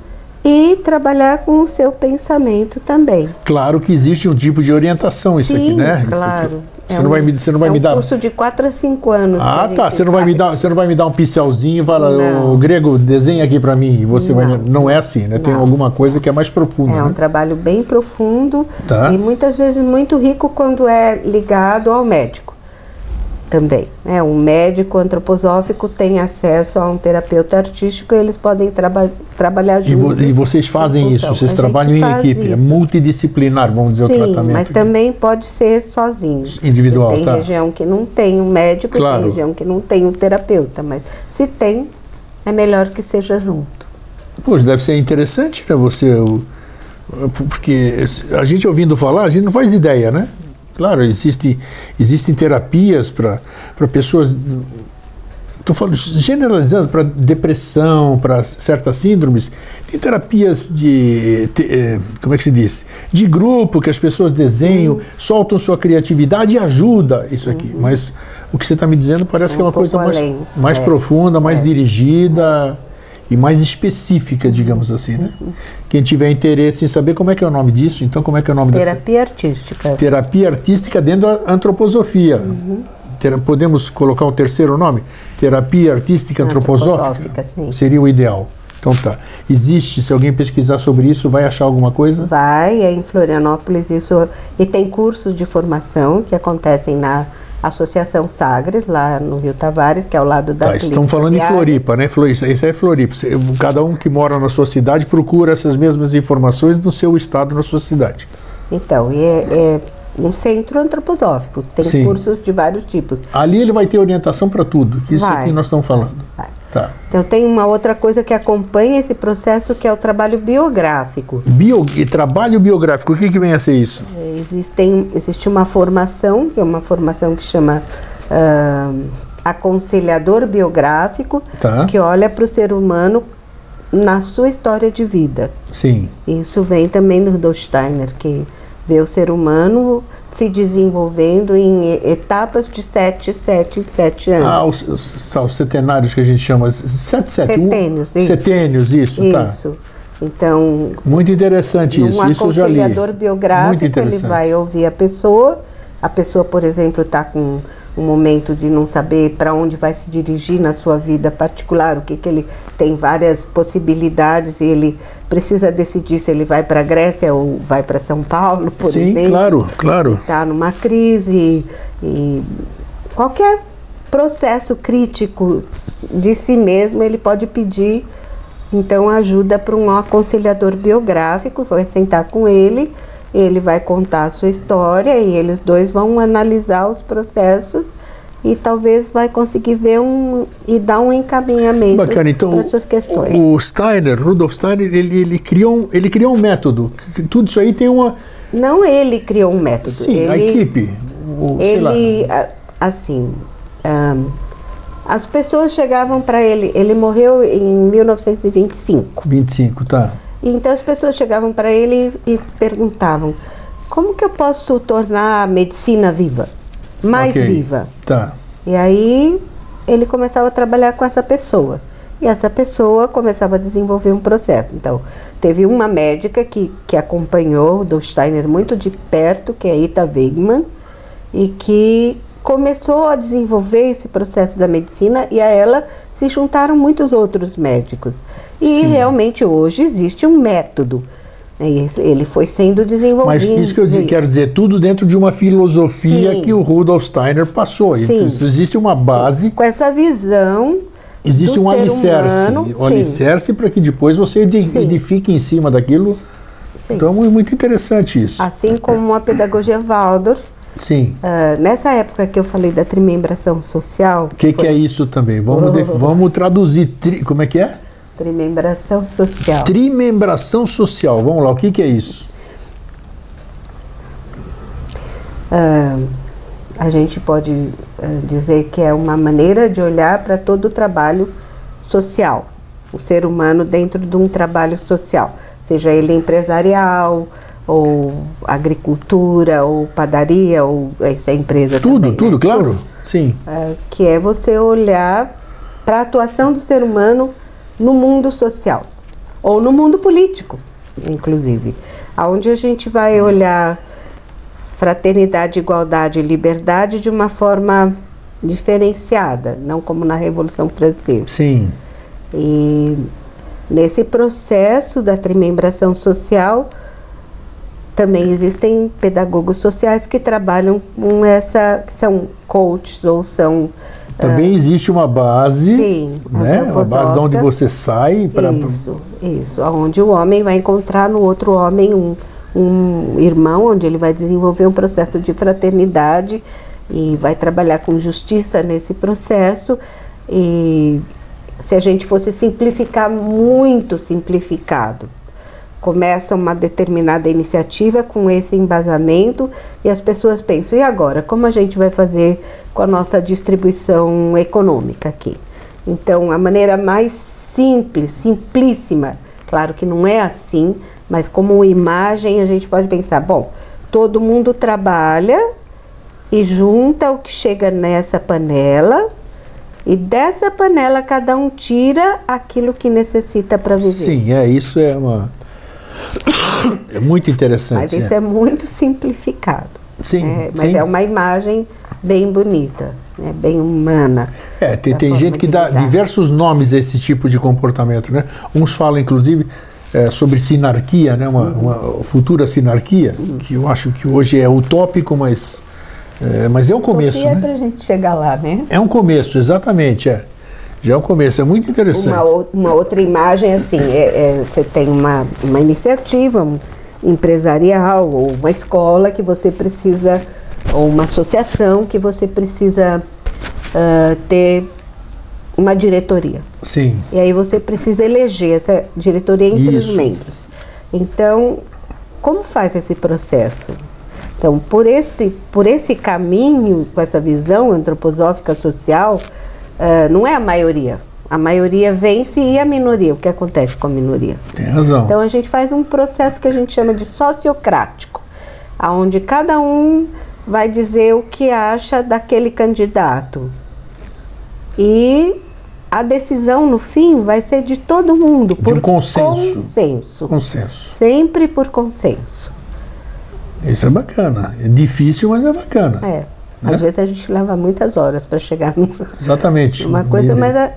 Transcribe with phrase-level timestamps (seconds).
[0.44, 3.30] e trabalhar com o seu pensamento também.
[3.46, 6.00] Claro que existe um tipo de orientação isso aqui, Sim, né?
[6.02, 6.64] Isso claro.
[6.90, 7.94] É Você não um- vai me, você não vai é me um dar.
[7.94, 9.40] curso de 4 a 5 anos.
[9.40, 9.92] Ah, tá.
[9.92, 12.54] Você não vai me dar, você não vai me dar um pincelzinho e falar, Não.
[12.54, 14.46] o grego desenha aqui para mim e você vai.
[14.48, 14.58] Não.
[14.58, 15.38] Não é assim, né?
[15.38, 15.62] Tem Não.
[15.62, 16.94] alguma coisa que é mais profunda.
[16.94, 17.14] É um né?
[17.16, 19.12] trabalho bem profundo Tá.
[19.14, 22.56] e muitas vezes muito rico quando é ligado ao médico
[23.50, 23.88] também.
[24.06, 29.82] É, um médico antroposófico tem acesso a um terapeuta artístico e eles podem traba trabalhar
[29.88, 30.24] E, vo- juntos.
[30.26, 32.58] e vocês fazem em isso, vocês A trabalham em equipe, é isso.
[32.58, 34.54] multidisciplinar, vamos dizer, o Sim, tratamento.
[34.54, 36.44] mas também pode ser sozinho.
[36.64, 37.36] Individual, tem tá.
[37.36, 39.22] região que não tem um médico e Claro.
[39.24, 41.88] tem região que não tem um terapeuta, mas se tem,
[42.46, 43.80] é melhor que seja junto.
[44.44, 45.76] Poxa, deve ser interessante, né?
[45.76, 46.14] Você.
[46.16, 46.42] o-
[47.34, 47.96] Porque
[48.40, 50.28] a gente ouvindo falar, a gente não faz ideia, né?
[50.80, 51.60] Claro, existe,
[52.00, 53.42] existem terapias para
[53.92, 54.40] pessoas.
[55.60, 59.52] Estou falando, generalizando, para depressão, para certas síndromes.
[59.92, 61.50] Tem terapias de.
[61.54, 62.86] te- eh, como é que se diz?
[63.12, 67.76] De grupo, que as pessoas desenham, soltam sua criatividade e ajuda isso aqui.
[67.78, 68.14] Mas
[68.54, 70.40] o que você está me dizendo parece É que é um uma coisa mais, além.
[70.56, 70.82] mais É.
[70.82, 72.80] profunda, mais dirigida
[73.30, 75.32] e mais específica, digamos assim, né?
[75.88, 78.42] Quem tiver interesse em saber como é que é o nome disso, então como é
[78.42, 79.90] que é o nome dessa Terapia artística.
[79.96, 82.38] terapia artística dentro da antroposofia.
[82.38, 82.82] Uhum.
[83.20, 85.04] Tera- podemos colocar um terceiro nome?
[85.38, 87.10] Terapia artística antroposófica?
[87.10, 87.72] Antroposófica, sim.
[87.72, 88.50] Seria o ideal.
[88.80, 89.20] Então tá.
[89.50, 92.26] Existe, se alguém pesquisar sobre isso, vai achar alguma coisa?
[92.26, 97.26] Vai, é em Florianópolis isso e tem cursos de formação que acontecem na
[97.62, 101.42] Associação Sagres, lá no Rio Tavares, que é ao lado da Tá, estamos falando em.
[101.42, 102.10] Floripa, né?
[102.30, 103.14] Isso é Floripa.
[103.60, 107.62] Cada um que mora na sua cidade procura essas mesmas informações no seu estado, na
[107.62, 108.28] sua cidade.
[108.72, 109.82] Então, e é, é
[110.20, 112.06] um centro antroposófico, tem Sim.
[112.06, 113.20] cursos de vários tipos.
[113.34, 115.02] Ali ele vai ter orientação para tudo.
[115.10, 115.44] Isso Vai.
[115.44, 116.12] aqui nós estamos falando.
[116.38, 116.48] Vai.
[116.72, 116.92] Tá.
[117.08, 121.42] Então tem uma outra coisa que acompanha esse processo que é o trabalho biográfico.
[121.46, 124.04] Bio, e trabalho biográfico, o que, que vem a ser isso?
[124.40, 127.82] Existem, existe uma formação, que é uma formação que chama
[128.30, 128.92] ah,
[129.44, 131.86] aconselhador biográfico, Tá.
[131.86, 133.24] que olha para o ser humano
[133.92, 135.50] na sua história de vida.
[135.72, 136.08] Sim.
[136.28, 138.46] Isso vem também do Rudolf Steiner, que
[138.90, 140.04] vê o ser humano
[140.36, 144.48] se desenvolvendo em etapas de 7, 7 e 7 anos.
[144.48, 146.72] Ah, os, os, os setenários que a gente chama.
[146.72, 148.26] Sete, sete, um- Setênios, isso.
[148.28, 149.44] Setênios, isso, tá.
[149.46, 149.78] Isso.
[150.22, 152.22] Então, Muito interessante isso.
[152.22, 152.80] um Isso eu já li.
[152.80, 154.26] aconselhador Muito biográfico, ele interessante.
[154.28, 155.62] vai ouvir a pessoa.
[156.02, 157.60] A pessoa, por exemplo, está com
[158.00, 162.02] um momento de não saber para onde vai se dirigir na sua vida particular, o
[162.02, 166.84] que, que ele tem várias possibilidades e ele precisa decidir se ele vai para a
[166.84, 169.30] Grécia ou vai para São Paulo, por Sim, exemplo.
[169.30, 170.14] claro, claro.
[170.14, 171.66] Está numa crise
[172.02, 172.42] e
[173.14, 173.60] qualquer
[174.10, 175.62] processo crítico
[176.10, 178.06] de si mesmo ele pode pedir
[178.72, 182.92] então ajuda para um aconselhador biográfico, vai sentar com ele,
[183.34, 187.88] ele vai contar a sua história e eles dois vão analisar os processos
[188.44, 193.34] e talvez vai conseguir ver um e dar um encaminhamento Bacana, então para suas questões.
[193.36, 196.92] o, Steiner, Rudolf Steiner, ele, ele, criou um, ele criou um método.
[197.30, 198.16] Tudo isso aí tem uma.
[198.52, 200.94] Não ele criou um método, Sim, a ele equipe.
[201.40, 203.34] O, ele a- assim
[203.84, 204.26] ahn,
[205.06, 210.12] as pessoas chegavam para ele ele morreu em 1925 25, tá.
[210.42, 213.34] Então as pessoas chegavam para ele e perguntavam
[213.90, 216.48] como que eu posso tornar a medicina viva
[217.04, 218.34] mais Ok, viva Tá.
[218.66, 219.42] e aí
[219.88, 221.82] ele começava a trabalhar com essa pessoa.
[222.22, 224.76] E essa pessoa começava a desenvolver um processo.
[224.76, 225.02] Então,
[225.40, 230.04] teve uma médica que, que acompanhou o Steiner muito de perto, que é a Ita
[230.04, 230.66] Wegman,
[231.34, 232.18] e que
[232.54, 238.24] começou a desenvolver esse processo da medicina e a ela se juntaram muitos outros médicos.
[238.60, 238.88] E Sim.
[238.88, 241.04] realmente hoje existe um método.
[241.60, 243.28] E Ele foi sendo desenvolvido.
[243.28, 246.42] Mas isso que eu di- quero dizer, tudo dentro de uma filosofia Sim.
[246.42, 247.96] que o Rudolf Steiner passou.
[247.96, 248.06] Sim.
[248.06, 250.80] Então, existe uma base, com essa visão
[251.24, 252.50] existe um alicerce.
[252.50, 252.86] humano, um sim.
[252.96, 254.80] alicerce para que depois você edi- Sim.
[254.80, 256.18] edifique em cima daquilo.
[256.80, 256.96] Sim.
[256.96, 258.42] Então é mu- muito interessante isso.
[258.42, 260.42] Assim como a pedagogia Waldorf,
[260.78, 261.16] Sim.
[261.24, 265.42] ah, nessa época que eu falei da trimembração social, O que, que é isso também?
[265.42, 266.86] Vamos, def- vamos traduzir.
[267.00, 267.78] tri- como é que é?
[268.18, 271.24] trimembração social, Trimembração social.
[271.24, 272.28] Vamos lá, o que, que é isso?
[275.52, 275.98] ah,
[276.78, 277.70] a gente pode
[278.02, 281.32] ah, dizer que é uma maneira de olhar para todo o trabalho
[281.88, 282.48] social,
[282.94, 285.36] o ser humano dentro de um trabalho social,
[285.68, 287.28] seja ele empresarial,
[287.70, 292.18] ou agricultura, ou padaria, ou isso é empresa Tudo, também, né?
[292.18, 292.80] tudo, claro.
[293.04, 293.36] Sim.
[293.46, 295.40] Ah, que é você olhar
[295.86, 297.30] para a atuação do ser humano
[297.80, 298.88] no mundo social
[299.44, 300.60] ou no mundo político,
[301.08, 301.76] inclusive,
[302.18, 303.78] aonde a gente vai olhar
[304.76, 307.94] fraternidade, igualdade e liberdade de uma forma
[308.42, 311.28] diferenciada, não como na Revolução Francesa.
[311.28, 311.72] Sim.
[312.34, 312.98] E
[313.70, 316.70] nesse processo da trimembração social,
[318.00, 323.70] também existem pedagogos sociais que trabalham com essa, que são coaches ou são.
[324.18, 326.72] Também existe uma base, Sim, né?
[326.72, 328.54] Uma base de onde você sai para.
[328.54, 329.62] Isso, isso.
[329.62, 332.16] Onde o homem vai encontrar no outro homem um,
[332.56, 336.42] um irmão, onde ele vai desenvolver um processo de fraternidade
[336.90, 339.78] e vai trabalhar com justiça nesse processo.
[340.30, 341.02] E
[341.68, 345.10] se a gente fosse simplificar muito simplificado,
[345.82, 349.50] começa uma determinada iniciativa com esse embasamento
[349.84, 352.42] e as pessoas pensam, e agora, como a gente vai fazer
[352.74, 355.36] com a nossa distribuição econômica aqui?
[355.88, 357.14] Então, a maneira mais
[357.56, 360.76] simples, simplíssima, claro que não é assim,
[361.10, 363.52] mas como imagem a gente pode pensar, bom,
[363.90, 365.54] todo mundo trabalha
[366.32, 369.10] e junta o que chega nessa panela
[369.86, 373.92] e dessa panela cada um tira aquilo que necessita para viver.
[373.92, 375.32] Sim, é isso é uma
[376.94, 377.94] é muito interessante.
[377.94, 379.80] Mas isso é muito simplificado.
[380.04, 380.52] Sim, né?
[380.56, 380.78] Mas sim.
[380.78, 381.68] é uma imagem
[382.02, 383.34] bem bonita, né?
[383.36, 384.30] bem humana.
[384.60, 388.24] É, tem, tem gente que dá diversos nomes a esse tipo de comportamento, né?
[388.56, 389.46] Uns falam, inclusive,
[389.94, 391.28] é, sobre sinarquia, né?
[391.28, 391.60] Uma, Uhum.
[391.60, 395.64] uma futura sinarquia, que eu acho que hoje é utópico, mas
[396.22, 397.42] é, mas é um começo, Utopia é né?
[397.42, 398.66] para a gente chegar lá, né?
[398.70, 400.26] É um começo, exatamente, é.
[400.82, 402.14] Já é um começo, é muito interessante.
[402.14, 406.48] Uma, ou- uma outra imagem, assim, é- é, você tem uma, uma iniciativa,
[407.04, 410.22] empresarial ou uma escola que você precisa,
[410.74, 413.02] ou uma associação que você precisa
[413.70, 414.64] uh, ter
[415.58, 416.42] uma diretoria.
[416.64, 416.98] Sim.
[417.12, 419.90] E aí você precisa eleger essa diretoria entre Isso.
[419.92, 420.46] os membros.
[420.94, 421.60] Então,
[422.22, 423.72] como faz esse processo?
[424.38, 429.20] Então, por esse, por esse caminho, com essa visão antroposófica social,
[429.80, 431.00] uh, não é a maioria.
[431.30, 433.14] A maioria vence e a minoria.
[433.14, 434.36] O que acontece com a minoria?
[434.56, 435.06] Tem razão.
[435.06, 438.22] Então, a gente faz um processo que a gente chama de sociocrático,
[438.78, 440.08] aonde cada um
[440.48, 443.52] vai dizer o que acha daquele candidato.
[444.78, 445.40] E
[445.92, 449.54] a decisão no fim vai ser de todo mundo por de um consenso.
[449.56, 450.28] consenso.
[450.28, 450.90] Consenso.
[450.96, 452.52] Sempre por consenso.
[453.64, 454.56] Isso é bacana.
[454.64, 456.00] É difícil, mas é bacana.
[456.04, 456.39] É.
[456.62, 456.76] Né?
[456.76, 459.86] Às vezes a gente leva muitas horas para chegar numa, Exatamente.
[459.88, 460.72] Uma coisa, mas a,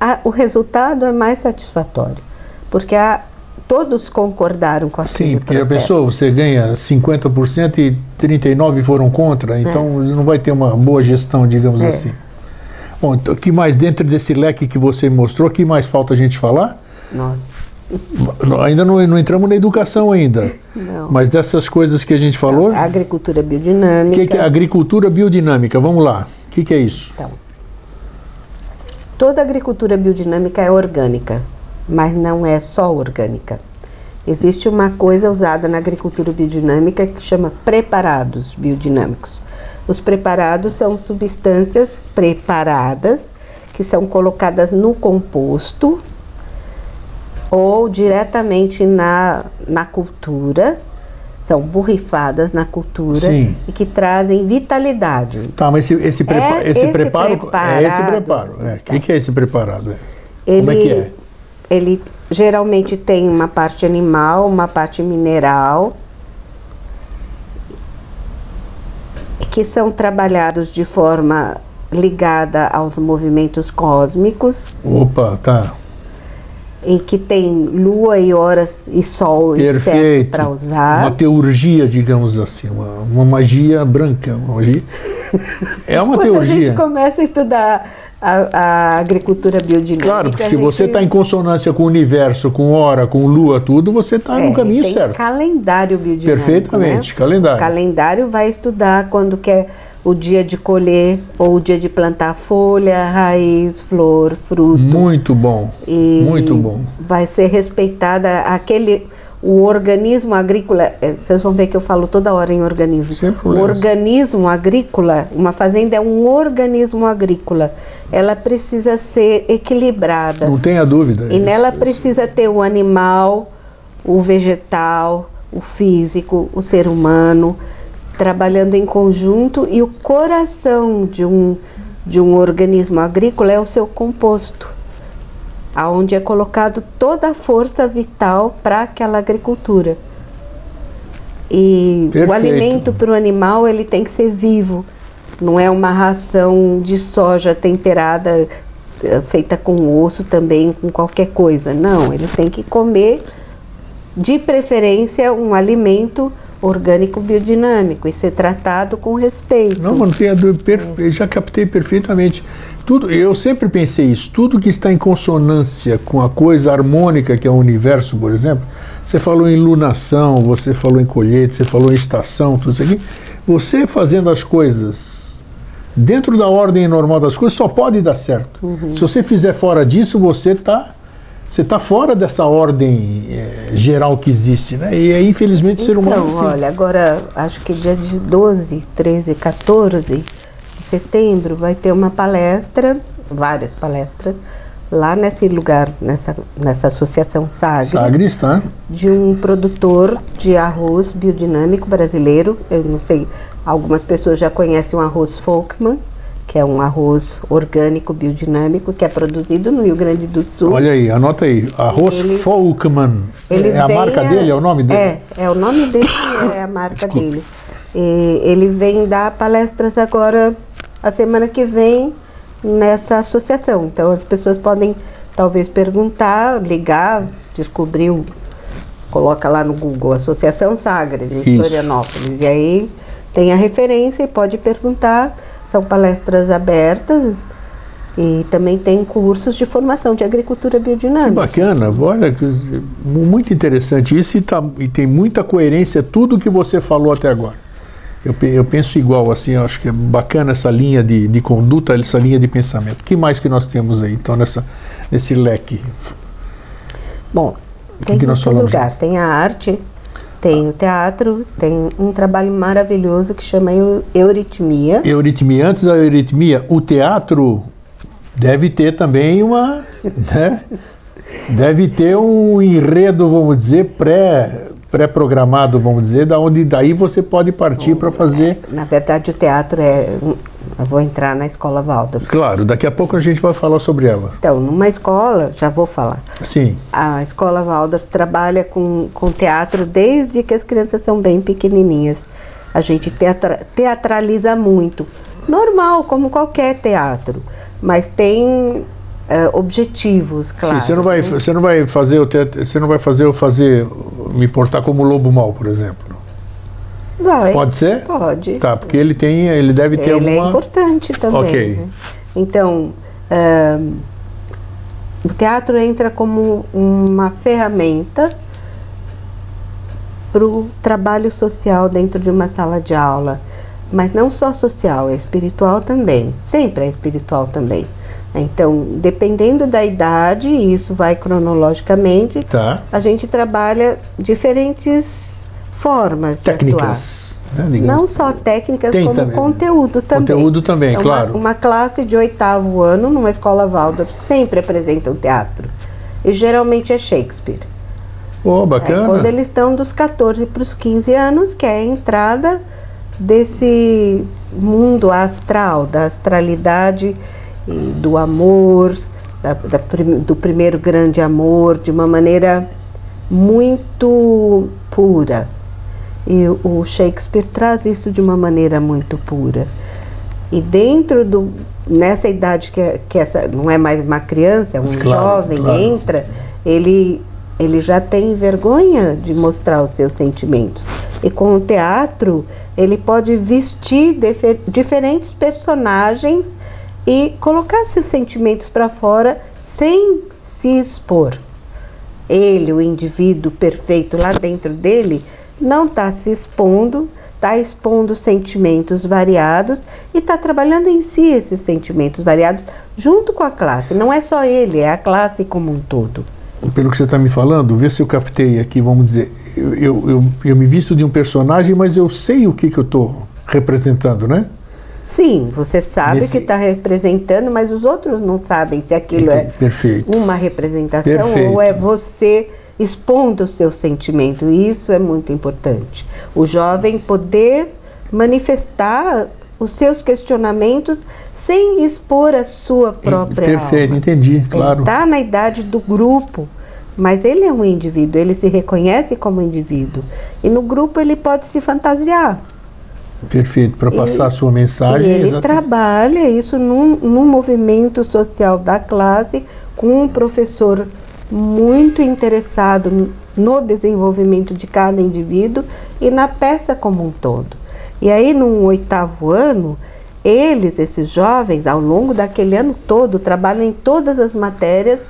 [0.00, 2.22] a, o resultado é mais satisfatório.
[2.70, 3.22] Porque a,
[3.66, 5.16] todos concordaram com aquilo.
[5.16, 10.06] Sim, porque a pessoa, você ganha 50% e 39% foram contra, então é.
[10.06, 11.88] não vai ter uma boa gestão, digamos é.
[11.88, 12.12] assim.
[13.00, 16.38] Bom, então, que mais dentro desse leque que você mostrou, que mais falta a gente
[16.38, 16.80] falar?
[17.12, 17.53] Nossa.
[18.64, 20.52] Ainda não, não, entramos na educação ainda.
[20.74, 21.10] Não.
[21.10, 22.70] Mas dessas coisas que a gente falou.
[22.70, 24.16] A agricultura biodinâmica.
[24.16, 25.78] Que, que, é agricultura biodinâmica?
[25.78, 26.26] Vamos lá.
[26.46, 27.12] O que, que é isso?
[27.14, 27.30] Então,
[29.18, 31.42] toda agricultura biodinâmica é orgânica,
[31.88, 33.58] mas não é só orgânica.
[34.26, 39.42] Existe uma coisa usada na agricultura biodinâmica que chama preparados biodinâmicos.
[39.86, 43.30] Os preparados são substâncias preparadas
[43.74, 46.00] que são colocadas no composto
[47.50, 50.80] ou diretamente na, na cultura,
[51.44, 53.54] são borrifadas na cultura Sim.
[53.68, 55.42] e que trazem vitalidade.
[55.48, 58.56] Tá, mas esse, esse, prepa é esse, esse preparo, é esse preparo.
[58.58, 58.78] O é.
[58.78, 59.92] que, que, é esse preparado?
[59.92, 59.96] É.
[60.46, 61.12] Ele, Como é que é?
[61.70, 65.92] Ele geralmente tem uma parte animal, uma parte mineral
[69.50, 71.58] que são trabalhados de forma
[71.92, 74.74] ligada aos movimentos cósmicos.
[74.82, 75.74] Opa, tá.
[76.86, 80.30] E que tem lua e horas e sol Perfeito.
[80.30, 81.00] para usar.
[81.00, 84.34] Uma teurgia, digamos assim, uma, uma magia branca.
[84.34, 84.82] Uma magia.
[85.86, 86.54] É uma Quando teurgia.
[86.54, 90.04] a gente começa a estudar a, a agricultura biodinâmica.
[90.04, 93.92] Claro, porque se você está em consonância com o universo, com hora, com lua, tudo,
[93.92, 95.14] você está é, no caminho tem certo.
[95.14, 96.46] calendário biodinâmico.
[96.46, 97.14] Perfeitamente, né?
[97.16, 97.56] calendário.
[97.56, 99.66] O calendário vai estudar quando quer
[100.02, 104.82] o dia de colher ou o dia de plantar folha, raiz, flor, fruto.
[104.82, 105.70] Muito bom.
[105.86, 106.80] E muito bom.
[107.00, 109.06] Vai ser respeitada aquele
[109.44, 113.12] o organismo agrícola, é, vocês vão ver que eu falo toda hora em organismo.
[113.12, 117.70] Sempre o organismo agrícola, uma fazenda é um organismo agrícola.
[118.10, 120.48] Ela precisa ser equilibrada.
[120.48, 121.28] Não tenha dúvida.
[121.30, 123.52] E nela precisa ter o animal,
[124.02, 127.54] o vegetal, o físico, o ser humano
[128.16, 131.56] trabalhando em conjunto e o coração de um
[132.06, 134.73] de um organismo agrícola é o seu composto
[135.74, 139.96] aonde é colocado toda a força vital para aquela agricultura.
[141.50, 142.30] E Perfeito.
[142.30, 144.84] o alimento para o animal ele tem que ser vivo,
[145.40, 148.48] não é uma ração de soja temperada
[149.02, 151.74] eh, feita com osso também, com qualquer coisa.
[151.74, 153.22] Não, ele tem que comer
[154.16, 156.32] de preferência um alimento
[156.62, 159.82] orgânico biodinâmico e ser tratado com respeito.
[159.82, 162.42] Não, não tenho dúvida, já captei perfeitamente.
[162.86, 167.48] Tudo, eu sempre pensei isso, tudo que está em consonância com a coisa harmônica que
[167.48, 168.64] é o universo, por exemplo,
[169.04, 173.00] você falou em lunação, você falou em colheita, você falou em estação, tudo isso aqui,
[173.46, 175.42] você fazendo as coisas
[175.96, 178.58] dentro da ordem normal das coisas só pode dar certo.
[178.62, 178.92] Uhum.
[178.92, 180.94] Se você fizer fora disso, você está
[181.48, 184.98] você está fora dessa ordem é, geral que existe, né?
[184.98, 186.44] E aí, infelizmente, o ser humano é assim.
[186.44, 190.24] olha, agora, acho que dia 12, 13, 14
[190.88, 192.96] setembro vai ter uma palestra,
[193.30, 194.36] várias palestras,
[194.90, 197.90] lá nesse lugar, nessa, nessa associação Sagres.
[197.90, 198.62] Sagres, tá?
[198.88, 202.58] De um produtor de arroz biodinâmico brasileiro.
[202.70, 203.26] Eu não sei,
[203.64, 205.98] algumas pessoas já conhecem o arroz Folkman,
[206.46, 210.72] que é um arroz orgânico biodinâmico que é produzido no Rio Grande do Sul.
[210.72, 213.22] Olha aí, anota aí, arroz ele, Folkman.
[213.50, 215.00] Ele é a marca a, dele, é o nome dele?
[215.00, 216.08] É, é o nome dele,
[216.54, 217.42] é a marca dele.
[217.94, 220.54] E ele vem dar palestras agora
[221.04, 222.12] a semana que vem
[222.62, 223.84] nessa associação.
[223.86, 224.96] Então as pessoas podem
[225.36, 228.10] talvez perguntar, ligar, descobrir,
[229.10, 231.56] coloca lá no Google Associação Sagres, em Isso.
[231.62, 232.40] Florianópolis.
[232.40, 232.90] E aí
[233.32, 235.36] tem a referência e pode perguntar.
[235.70, 237.34] São palestras abertas
[238.16, 241.48] E também tem cursos de formação de agricultura biodinâmica.
[241.48, 246.48] Que bacana, olha, que- muito interessante isso e, tá- e tem muita coerência tudo que
[246.48, 247.56] você falou até agora.
[248.24, 252.18] Eu, eu penso igual, assim, acho que é bacana essa linha de, de conduta, essa
[252.18, 253.02] linha de pensamento.
[253.02, 254.64] O que mais que nós temos aí, então, nessa,
[255.10, 255.80] nesse leque?
[257.32, 257.54] Bom,
[257.98, 258.72] que tem que em nós falamos?
[258.72, 258.94] lugar.
[258.94, 259.78] Tem a arte,
[260.40, 265.02] tem o teatro, tem um trabalho maravilhoso que chama Eu- Euritmia.
[265.04, 267.62] Euritmia, antes da euritmia, o teatro
[268.34, 269.84] deve ter também uma.
[270.02, 270.60] Né?
[271.50, 277.50] Deve ter um enredo, vamos dizer, pré, pré-programado, vamos dizer, da onde daí você pode
[277.50, 278.60] partir para fazer.
[278.70, 280.06] Na verdade, o teatro é.
[280.78, 282.26] Eu vou entrar na escola Waldorf.
[282.28, 284.32] Claro, daqui a pouco a gente vai falar sobre ela.
[284.38, 286.22] Então, numa escola, já vou falar.
[286.40, 292.24] Sim, A escola Waldorf trabalha com, com teatro desde que as crianças são bem pequenininhas.
[292.72, 295.04] A gente teatra- teatraliza muito.
[295.48, 297.42] Normal, como qualquer teatro.
[297.82, 298.84] Mas tem
[299.28, 300.74] eh, objetivos, claro.
[300.74, 301.22] Sim, você não vai, né?
[301.22, 303.86] você não vai fazer o teatro, você não vai fazer eu fazer
[304.34, 306.14] me portar como lobo mau, por exemplo.
[307.18, 307.52] Vai.
[307.52, 308.04] Pode ser?
[308.04, 308.58] Pode.
[308.58, 311.40] Tá, porque ele tem, ele deve ter Ele é alguma importante também.
[311.40, 311.76] Ok.
[311.76, 311.88] né?
[312.36, 312.92] Então,
[313.30, 313.94] ahn,
[315.24, 318.30] o teatro entra como uma ferramenta
[320.30, 323.40] para o trabalho social dentro de uma sala de aula.
[323.94, 326.34] Mas não só social, é espiritual também.
[326.40, 327.86] Sempre é espiritual também.
[328.34, 332.82] Então, dependendo da idade, isso vai cronologicamente, Tá.
[332.90, 336.58] a gente trabalha diferentes formas de atuar.
[336.58, 337.68] técnicas, né.
[337.80, 339.36] Não só técnicas, Tem como também.
[339.36, 340.26] conteúdo também.
[340.36, 341.30] Conteúdo também, Então, claro.
[341.30, 345.68] Uma, uma classe de oitavo ano, numa escola Waldorf, sempre apresenta um teatro.
[346.24, 347.60] E geralmente é Shakespeare.
[348.42, 349.06] Oh, É, bacana.
[349.06, 352.60] quando eles estão dos 14 para os 15 anos, que é a entrada
[353.18, 357.16] desse mundo astral, da astralidade
[357.66, 358.96] do amor,
[359.42, 359.80] da- da
[360.18, 362.68] do primeiro grande amor, de uma maneira
[363.30, 365.48] muito pura.
[366.26, 369.66] E o Shakespeare traz isso de uma maneira muito pura.
[370.50, 371.50] E dentro do
[371.88, 375.78] nessa idade que, que essa não é mais uma criança, é um Claro, jovem claro.
[375.78, 376.26] entra,
[376.64, 377.20] ele
[377.58, 380.84] ele já tem vergonha de mostrar os seus sentimentos.
[381.22, 382.44] E com o teatro,
[382.76, 384.18] ele pode vestir
[384.68, 386.54] diferentes personagens
[387.06, 391.38] e colocar seus sentimentos para fora sem se expor
[392.28, 395.22] ele, o indivíduo perfeito lá dentro dele,
[395.60, 399.80] não está se expondo, está expondo sentimentos variados
[400.12, 402.64] e está trabalhando em si esses sentimentos variados
[402.96, 403.94] junto com a classe.
[403.94, 406.24] Não é só ele, é a classe como um todo.
[406.72, 409.32] Pelo que você está me falando, vê se eu captei aqui, vamos dizer.
[409.56, 412.84] Eu, eu, eu, me visto de um personagem, mas eu sei o que, que eu
[412.84, 414.46] estou representando, né?
[415.04, 419.44] Sim, você sabe Nesse- que está representando, mas os outros não sabem se aquilo é
[419.44, 420.16] Perfeito.
[420.16, 421.52] uma representação Perfeito.
[421.52, 422.48] ou é você
[422.78, 424.46] expondo o seu sentimento.
[424.46, 426.06] E isso é muito importante.
[426.34, 427.68] O jovem poder
[428.10, 429.28] manifestar
[429.64, 430.98] os seus questionamentos
[431.34, 433.96] sem expor a sua própria Perfeito, alma.
[433.98, 434.80] entendi, claro.
[434.80, 436.48] Ele está na idade do grupo,
[436.96, 440.02] mas ele é um indivíduo, ele se reconhece como indivíduo.
[440.42, 442.40] E no grupo ele pode se fantasiar.
[443.30, 445.10] Perfeito, para passar a sua mensagem.
[445.10, 449.42] ele exata- trabalha isso num, num movimento social da classe
[449.76, 450.86] com um professor
[451.30, 455.64] muito interessado no desenvolvimento de cada indivíduo
[456.00, 457.56] e na peça como um todo.
[458.00, 459.78] E aí, no oitavo ano,
[460.24, 465.04] eles, esses jovens, ao longo daquele ano todo, trabalham em todas as matérias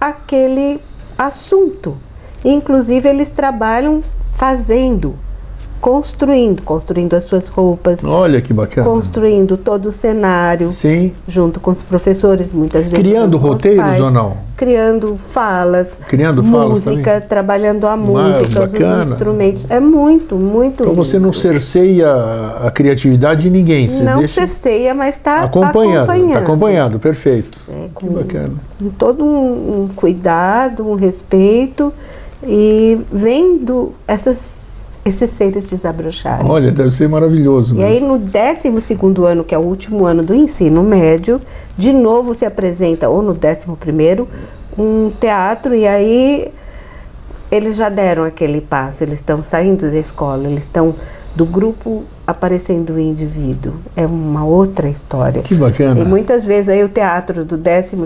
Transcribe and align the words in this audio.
aquele 0.00 0.80
assunto. 1.16 1.96
Inclusive, 2.44 3.08
eles 3.08 3.28
trabalham 3.28 4.02
fazendo, 4.32 5.14
construindo, 5.80 6.62
construindo 6.62 7.14
as 7.14 7.24
suas 7.24 7.48
roupas, 7.48 8.04
Olha 8.04 8.40
que 8.40 8.52
bacana. 8.52 8.86
construindo 8.86 9.56
todo 9.56 9.86
o 9.86 9.90
cenário, 9.90 10.72
Sim. 10.72 11.12
junto 11.26 11.58
com 11.58 11.70
os 11.70 11.82
professores, 11.82 12.52
muitas 12.52 12.82
vezes. 12.82 12.98
Criando 12.98 13.38
roteiros 13.38 13.84
pais, 13.84 14.00
ou 14.00 14.10
não? 14.10 14.36
Criando 14.56 15.16
falas. 15.16 15.88
Criando 16.06 16.44
falas 16.44 16.84
música, 16.84 17.12
também? 17.14 17.28
trabalhando 17.28 17.86
a 17.86 17.96
Mas, 17.96 18.36
música, 18.42 18.64
os 18.64 19.10
instrumentos. 19.10 19.64
É 19.70 19.80
muito, 19.80 20.36
muito. 20.36 20.82
Então 20.82 20.92
você 20.94 21.18
não 21.18 21.30
lindo. 21.30 21.36
cerceia 21.38 22.08
a- 22.10 22.70
criatividade 22.70 23.42
de 23.42 23.50
ninguém. 23.50 23.88
Você 23.88 24.02
Não 24.04 24.18
deixa 24.18 24.42
cerceia, 24.46 24.94
mas 24.94 25.16
está 25.16 25.44
acompanhando. 25.44 26.12
Está 26.26 26.38
acompanhando, 26.40 26.98
perfeito. 26.98 27.58
É, 27.70 27.86
que 27.86 27.92
com- 27.94 28.08
bacana. 28.08 28.52
com 28.78 28.90
todo 28.90 29.24
um, 29.24 29.84
um 29.84 29.88
cuidado, 29.96 30.86
um 30.86 30.94
respeito 30.94 31.90
e 32.46 32.98
vendo 33.10 33.92
essas, 34.06 34.59
esses 35.04 35.30
seres 35.30 35.66
desabrocharem. 35.66 36.46
Olha, 36.46 36.70
deve 36.70 36.90
ser 36.90 37.08
maravilhoso. 37.08 37.76
E 37.76 37.82
aí, 37.82 38.00
no 38.00 38.18
12 38.18 39.24
ano, 39.26 39.44
que 39.44 39.54
é 39.54 39.58
o 39.58 39.62
último 39.62 40.04
ano 40.04 40.22
do 40.22 40.34
ensino 40.34 40.82
médio, 40.82 41.40
de 41.76 41.92
novo 41.92 42.34
se 42.34 42.44
apresenta, 42.44 43.08
ou 43.08 43.22
no 43.22 43.32
11, 43.32 44.26
um 44.78 45.10
teatro, 45.18 45.74
e 45.74 45.86
aí 45.86 46.52
eles 47.50 47.76
já 47.76 47.88
deram 47.88 48.24
aquele 48.24 48.60
passo, 48.60 49.02
eles 49.02 49.14
estão 49.14 49.42
saindo 49.42 49.90
da 49.90 49.98
escola, 49.98 50.46
eles 50.46 50.64
estão 50.64 50.94
do 51.34 51.44
grupo 51.44 52.04
aparecendo 52.30 52.94
o 52.94 53.00
indivíduo. 53.00 53.74
É 53.96 54.06
uma 54.06 54.44
outra 54.44 54.88
história. 54.88 55.42
Que 55.42 55.54
bacana. 55.54 56.00
E 56.00 56.04
muitas 56.04 56.44
vezes 56.44 56.68
aí 56.68 56.82
o 56.82 56.88
teatro 56.88 57.44
do 57.44 57.56
12 57.56 57.96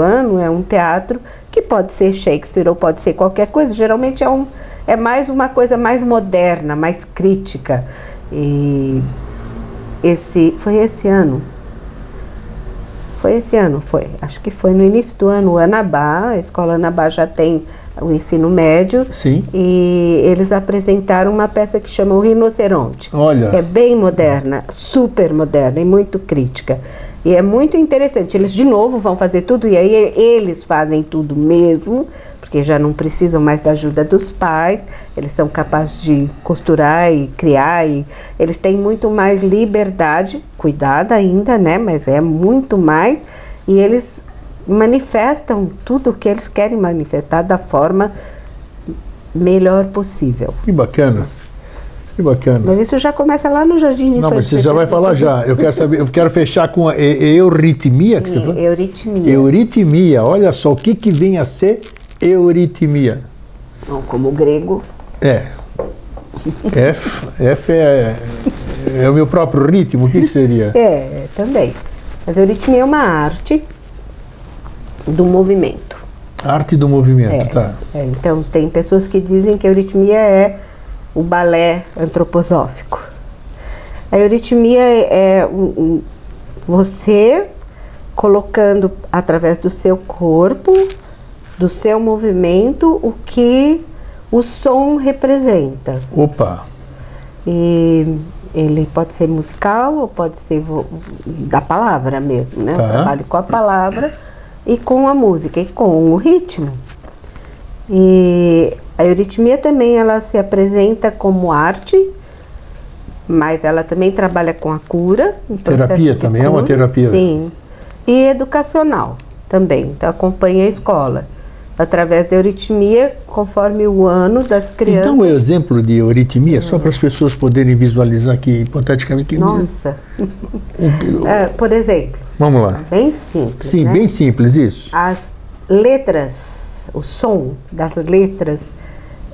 ano 0.00 0.38
é 0.38 0.50
um 0.50 0.62
teatro 0.62 1.20
que 1.50 1.62
pode 1.62 1.92
ser 1.92 2.12
Shakespeare 2.12 2.68
ou 2.68 2.74
pode 2.74 3.00
ser 3.00 3.12
qualquer 3.12 3.46
coisa. 3.48 3.72
Geralmente 3.72 4.24
é, 4.24 4.28
um, 4.28 4.46
é 4.86 4.96
mais 4.96 5.28
uma 5.28 5.48
coisa 5.48 5.76
mais 5.76 6.02
moderna, 6.02 6.74
mais 6.74 6.98
crítica. 7.14 7.84
E 8.32 9.02
esse 10.02 10.54
foi 10.58 10.76
esse 10.76 11.08
ano. 11.08 11.42
Foi 13.20 13.36
esse 13.36 13.56
ano, 13.56 13.82
foi. 13.84 14.06
Acho 14.20 14.40
que 14.40 14.50
foi 14.50 14.72
no 14.72 14.84
início 14.84 15.16
do 15.16 15.28
ano, 15.28 15.52
o 15.52 15.58
Anabá, 15.58 16.28
a 16.28 16.38
escola 16.38 16.74
Anabá 16.74 17.08
já 17.08 17.26
tem 17.26 17.64
o 18.00 18.12
ensino 18.12 18.48
médio. 18.50 19.06
Sim. 19.10 19.44
E 19.52 20.22
eles 20.24 20.52
apresentaram 20.52 21.32
uma 21.32 21.48
peça 21.48 21.80
que 21.80 21.88
chama 21.88 22.14
O 22.14 22.20
Rinoceronte. 22.20 23.10
Olha. 23.12 23.46
É 23.46 23.62
bem 23.62 23.96
moderna, 23.96 24.64
super 24.70 25.32
moderna 25.32 25.80
e 25.80 25.84
muito 25.84 26.18
crítica. 26.18 26.78
E 27.24 27.34
é 27.34 27.42
muito 27.42 27.76
interessante. 27.76 28.36
Eles 28.36 28.52
de 28.52 28.64
novo 28.64 28.98
vão 28.98 29.16
fazer 29.16 29.42
tudo, 29.42 29.66
e 29.66 29.76
aí 29.76 30.12
eles 30.16 30.64
fazem 30.64 31.02
tudo 31.02 31.34
mesmo, 31.34 32.06
porque 32.40 32.62
já 32.62 32.78
não 32.78 32.92
precisam 32.92 33.40
mais 33.40 33.60
da 33.60 33.72
ajuda 33.72 34.04
dos 34.04 34.30
pais, 34.30 34.84
eles 35.16 35.32
são 35.32 35.48
capazes 35.48 36.00
de 36.02 36.30
costurar 36.44 37.12
e 37.12 37.26
criar, 37.36 37.84
e 37.88 38.06
eles 38.38 38.56
têm 38.56 38.76
muito 38.76 39.10
mais 39.10 39.42
liberdade, 39.42 40.44
cuidada 40.56 41.16
ainda, 41.16 41.58
né? 41.58 41.78
Mas 41.78 42.06
é 42.06 42.20
muito 42.20 42.78
mais, 42.78 43.18
e 43.66 43.76
eles 43.76 44.22
manifestam 44.66 45.68
tudo 45.84 46.10
o 46.10 46.12
que 46.12 46.28
eles 46.28 46.48
querem 46.48 46.76
manifestar 46.76 47.42
da 47.42 47.58
forma 47.58 48.12
melhor 49.34 49.86
possível. 49.86 50.54
Que 50.64 50.72
bacana. 50.72 51.26
Que 52.16 52.22
bacana. 52.22 52.62
Mas 52.64 52.80
isso 52.80 52.98
já 52.98 53.12
começa 53.12 53.48
lá 53.48 53.64
no 53.64 53.78
Jardim 53.78 54.10
de 54.12 54.18
Não, 54.20 54.30
mas 54.30 54.46
você 54.46 54.58
já 54.58 54.72
vai 54.72 54.86
falar 54.86 55.12
já. 55.12 55.42
Eu 55.46 55.54
quero 55.54 55.72
saber, 55.72 56.00
eu 56.00 56.06
quero 56.06 56.30
fechar 56.30 56.68
com 56.68 56.88
a 56.88 56.96
e- 56.96 57.36
euritmia 57.36 58.22
que 58.22 58.30
você 58.30 58.40
falou. 58.40 58.54
Euritmia. 58.54 59.30
Euritmia, 59.30 60.24
olha 60.24 60.50
só, 60.52 60.72
o 60.72 60.76
que, 60.76 60.94
que 60.94 61.12
vem 61.12 61.36
a 61.36 61.44
ser 61.44 61.82
euritmia? 62.20 63.22
Como 64.08 64.30
o 64.30 64.32
grego. 64.32 64.82
É. 65.20 65.48
F, 66.72 67.26
F 67.38 67.72
é, 67.72 68.16
é 69.02 69.10
o 69.10 69.14
meu 69.14 69.26
próprio 69.26 69.66
ritmo, 69.66 70.06
o 70.06 70.10
que, 70.10 70.22
que 70.22 70.28
seria? 70.28 70.72
É, 70.74 71.26
também. 71.36 71.74
A 72.26 72.30
euritmia 72.30 72.80
é 72.80 72.84
uma 72.84 72.98
arte 72.98 73.62
do 75.06 75.24
movimento. 75.24 75.96
Arte 76.44 76.76
do 76.76 76.88
movimento, 76.88 77.32
É, 77.34 77.44
tá. 77.46 77.74
é, 77.94 78.04
então, 78.04 78.42
tem 78.42 78.68
pessoas 78.68 79.08
que 79.08 79.20
dizem 79.20 79.56
que 79.56 79.66
a 79.66 79.70
euritmia 79.70 80.18
é 80.18 80.58
o 81.14 81.22
balé 81.22 81.84
antroposófico. 81.98 83.00
A 84.12 84.18
euritmia 84.18 84.80
é, 84.80 85.38
é 85.40 85.46
um- 85.46 85.72
um- 85.76 86.02
você 86.68 87.48
colocando 88.14 88.90
através 89.10 89.56
do 89.58 89.70
seu 89.70 89.96
corpo, 89.96 90.72
do 91.58 91.68
seu 91.68 91.98
movimento, 91.98 93.00
o 93.02 93.12
que 93.24 93.84
o 94.30 94.42
som 94.42 94.96
representa. 94.96 96.00
Opa, 96.14 96.64
E 97.46 98.18
ele 98.54 98.88
pode 98.92 99.14
ser 99.14 99.28
musical 99.28 99.94
ou 99.94 100.08
pode 100.08 100.38
ser 100.38 100.62
da 101.24 101.60
palavra 101.60 102.20
mesmo, 102.20 102.62
né? 102.62 102.74
Tá. 102.74 102.88
Trabalho 102.88 103.24
com 103.28 103.36
a 103.36 103.42
palavra 103.42 104.12
e 104.66 104.76
com 104.76 105.06
a 105.08 105.14
música 105.14 105.60
e 105.60 105.66
com 105.66 106.12
o 106.12 106.16
ritmo. 106.16 106.72
E 107.88 108.72
a 108.98 109.04
euritmia 109.04 109.56
também 109.58 109.96
ela 109.98 110.20
se 110.20 110.36
apresenta 110.36 111.10
como 111.10 111.52
arte, 111.52 111.96
mas 113.28 113.62
ela 113.64 113.84
também 113.84 114.10
trabalha 114.10 114.52
com 114.52 114.72
a 114.72 114.78
cura. 114.78 115.36
então 115.48 115.76
Terapia 115.76 116.14
também, 116.16 116.42
é 116.42 116.48
uma 116.48 116.62
cura, 116.62 116.66
terapia. 116.66 117.10
Sim. 117.10 117.50
E 118.06 118.24
educacional 118.28 119.16
também. 119.48 119.84
Então 119.96 120.08
acompanha 120.08 120.64
a 120.64 120.68
escola. 120.68 121.26
Através 121.78 122.26
da 122.30 122.36
euritmia, 122.36 123.14
conforme 123.26 123.86
o 123.86 124.06
ano 124.06 124.42
das 124.42 124.70
crianças. 124.70 125.04
então 125.12 125.18
o 125.18 125.26
exemplo 125.26 125.82
de 125.82 125.98
euritmia, 125.98 126.62
só 126.62 126.78
para 126.78 126.88
as 126.88 126.96
pessoas 126.96 127.34
poderem 127.34 127.74
visualizar 127.76 128.32
aqui, 128.34 128.62
hipoteticamente. 128.62 129.28
que- 129.28 129.38
Nossa! 129.38 129.96
É, 131.26 131.46
por 131.48 131.70
exemplo, 131.72 132.18
Vamos 132.38 132.62
lá. 132.62 132.84
bem 132.90 133.12
simples. 133.12 133.70
Sim, 133.70 133.84
né? 133.84 133.92
bem 133.92 134.08
simples 134.08 134.56
isso. 134.56 134.94
As 134.94 135.30
letras, 135.68 136.90
o 136.92 137.02
som 137.02 137.54
das 137.72 137.96
letras, 137.96 138.72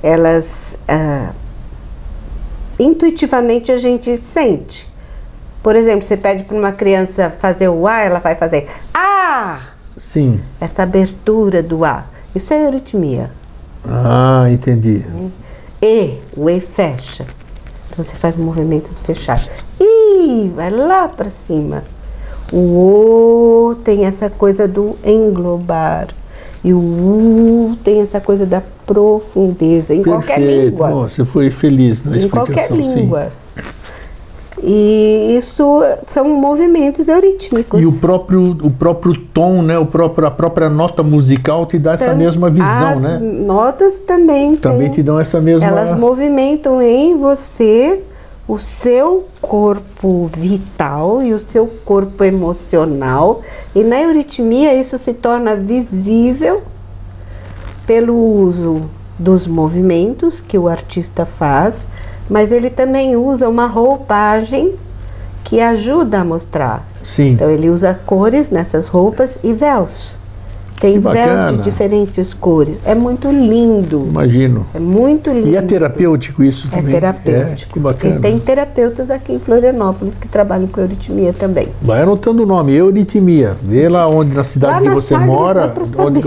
elas 0.01 0.77
ah, 0.87 1.31
intuitivamente 2.79 3.71
a 3.71 3.77
gente 3.77 4.15
sente. 4.17 4.91
Por 5.61 5.75
exemplo, 5.75 6.05
você 6.05 6.17
pede 6.17 6.43
para 6.43 6.57
uma 6.57 6.71
criança 6.71 7.29
fazer 7.29 7.69
o 7.69 7.87
A, 7.87 8.01
ela 8.01 8.19
vai 8.19 8.35
fazer 8.35 8.67
A! 8.93 9.59
Sim. 9.97 10.41
Essa 10.59 10.83
abertura 10.83 11.63
do 11.63 11.85
A. 11.85 12.05
Isso 12.35 12.53
é 12.53 12.65
euritmia. 12.65 13.31
Ah, 13.85 14.45
entendi. 14.49 15.05
E, 15.81 16.19
o 16.35 16.49
E 16.49 16.59
fecha. 16.59 17.25
Então 17.89 18.03
você 18.03 18.15
faz 18.15 18.35
o 18.35 18.39
movimento 18.39 18.93
de 18.93 19.01
fechar. 19.01 19.39
E 19.79 20.51
vai 20.55 20.69
lá 20.69 21.07
para 21.07 21.29
cima. 21.29 21.83
O 22.53 23.71
O 23.71 23.75
tem 23.83 24.05
essa 24.05 24.29
coisa 24.29 24.67
do 24.67 24.95
englobar. 25.03 26.07
E 26.63 26.73
o 26.73 26.77
U 26.77 27.77
tem 27.83 28.01
essa 28.01 28.21
coisa 28.21 28.45
da 28.45 28.61
profundeza. 28.85 29.93
Em 29.93 30.03
qualquer 30.03 30.37
Perfeito. 30.37 30.65
língua. 30.71 30.89
Bom, 30.89 31.03
você 31.09 31.25
foi 31.25 31.49
feliz 31.51 32.03
na 32.05 32.15
em 32.17 32.29
qualquer 32.29 32.61
explicação, 32.61 32.83
sim. 32.83 32.99
língua. 33.01 33.27
E 34.65 35.35
isso 35.37 35.81
são 36.07 36.29
movimentos 36.29 37.09
eurítmicos. 37.09 37.81
E 37.81 37.85
o 37.85 37.91
próprio, 37.93 38.55
o 38.63 38.69
próprio 38.71 39.13
tom, 39.33 39.61
né, 39.61 39.77
o 39.77 39.85
próprio, 39.85 40.25
a 40.25 40.31
própria 40.31 40.69
nota 40.69 41.03
musical 41.03 41.65
te 41.65 41.77
dá 41.77 41.93
essa 41.93 42.05
Então, 42.05 42.17
mesma 42.17 42.49
visão, 42.49 42.87
as 42.89 43.01
né? 43.01 43.19
notas 43.19 43.99
também 44.07 44.55
Também 44.55 44.81
têm- 44.83 44.91
te 44.91 45.03
dão 45.03 45.19
essa 45.19 45.41
mesma. 45.41 45.67
Elas 45.67 45.97
movimentam 45.97 46.81
em 46.81 47.17
você 47.17 47.99
o 48.53 48.57
seu 48.59 49.27
corpo 49.41 50.29
vital 50.31 51.23
e 51.23 51.33
o 51.33 51.39
seu 51.39 51.65
corpo 51.65 52.23
emocional. 52.23 53.41
E 53.73 53.83
na 53.83 53.99
euritmia 53.99 54.75
isso 54.75 54.97
se 54.97 55.13
torna 55.13 55.55
visível 55.55 56.61
pelo 57.87 58.15
uso 58.15 58.89
dos 59.17 59.47
movimentos 59.47 60.39
que 60.39 60.57
o 60.57 60.67
artista 60.67 61.25
faz, 61.25 61.87
mas 62.29 62.51
ele 62.51 62.69
também 62.69 63.15
usa 63.15 63.49
uma 63.49 63.65
roupagem 63.65 64.75
que 65.43 65.59
ajuda 65.59 66.19
a 66.21 66.25
mostrar. 66.25 66.87
Sim. 67.01 67.31
Então 67.31 67.49
ele 67.49 67.69
usa 67.69 67.99
cores 68.05 68.51
nessas 68.51 68.87
roupas 68.87 69.37
e 69.43 69.51
véus. 69.51 70.19
Tem 70.83 70.99
véus 70.99 71.51
de 71.57 71.63
diferentes 71.63 72.33
cores. 72.33 72.81
É 72.83 72.93
muito 72.93 73.31
lindo. 73.31 74.05
Imagino. 74.09 74.65
É 74.75 74.79
muito 74.79 75.31
lindo. 75.31 75.47
E 75.47 75.55
é 75.55 75.61
terapêutico 75.61 76.43
isso 76.43 76.67
É 76.73 76.75
também? 76.75 76.93
terapêutico. 76.93 77.71
É, 77.71 77.73
que 77.73 77.79
bacana. 77.79 78.15
E 78.15 78.19
tem 78.19 78.37
terapeutas 78.37 79.09
aqui 79.09 79.31
em 79.31 79.39
Florianópolis 79.39 80.17
que 80.17 80.27
trabalham 80.27 80.67
com 80.67 80.81
euritmia 80.81 81.31
também. 81.31 81.69
Vai 81.81 82.01
anotando 82.01 82.43
o 82.43 82.45
nome, 82.45 82.73
euritmia. 82.75 83.55
Vê 83.63 83.87
lá 83.87 84.09
onde, 84.09 84.35
na 84.35 84.43
cidade 84.43 84.73
Lá 84.73 84.81
que 84.81 84.87
na 84.89 84.93
você 84.93 85.13
Sagres 85.13 85.27
mora. 85.33 85.73
onde- 85.97 86.21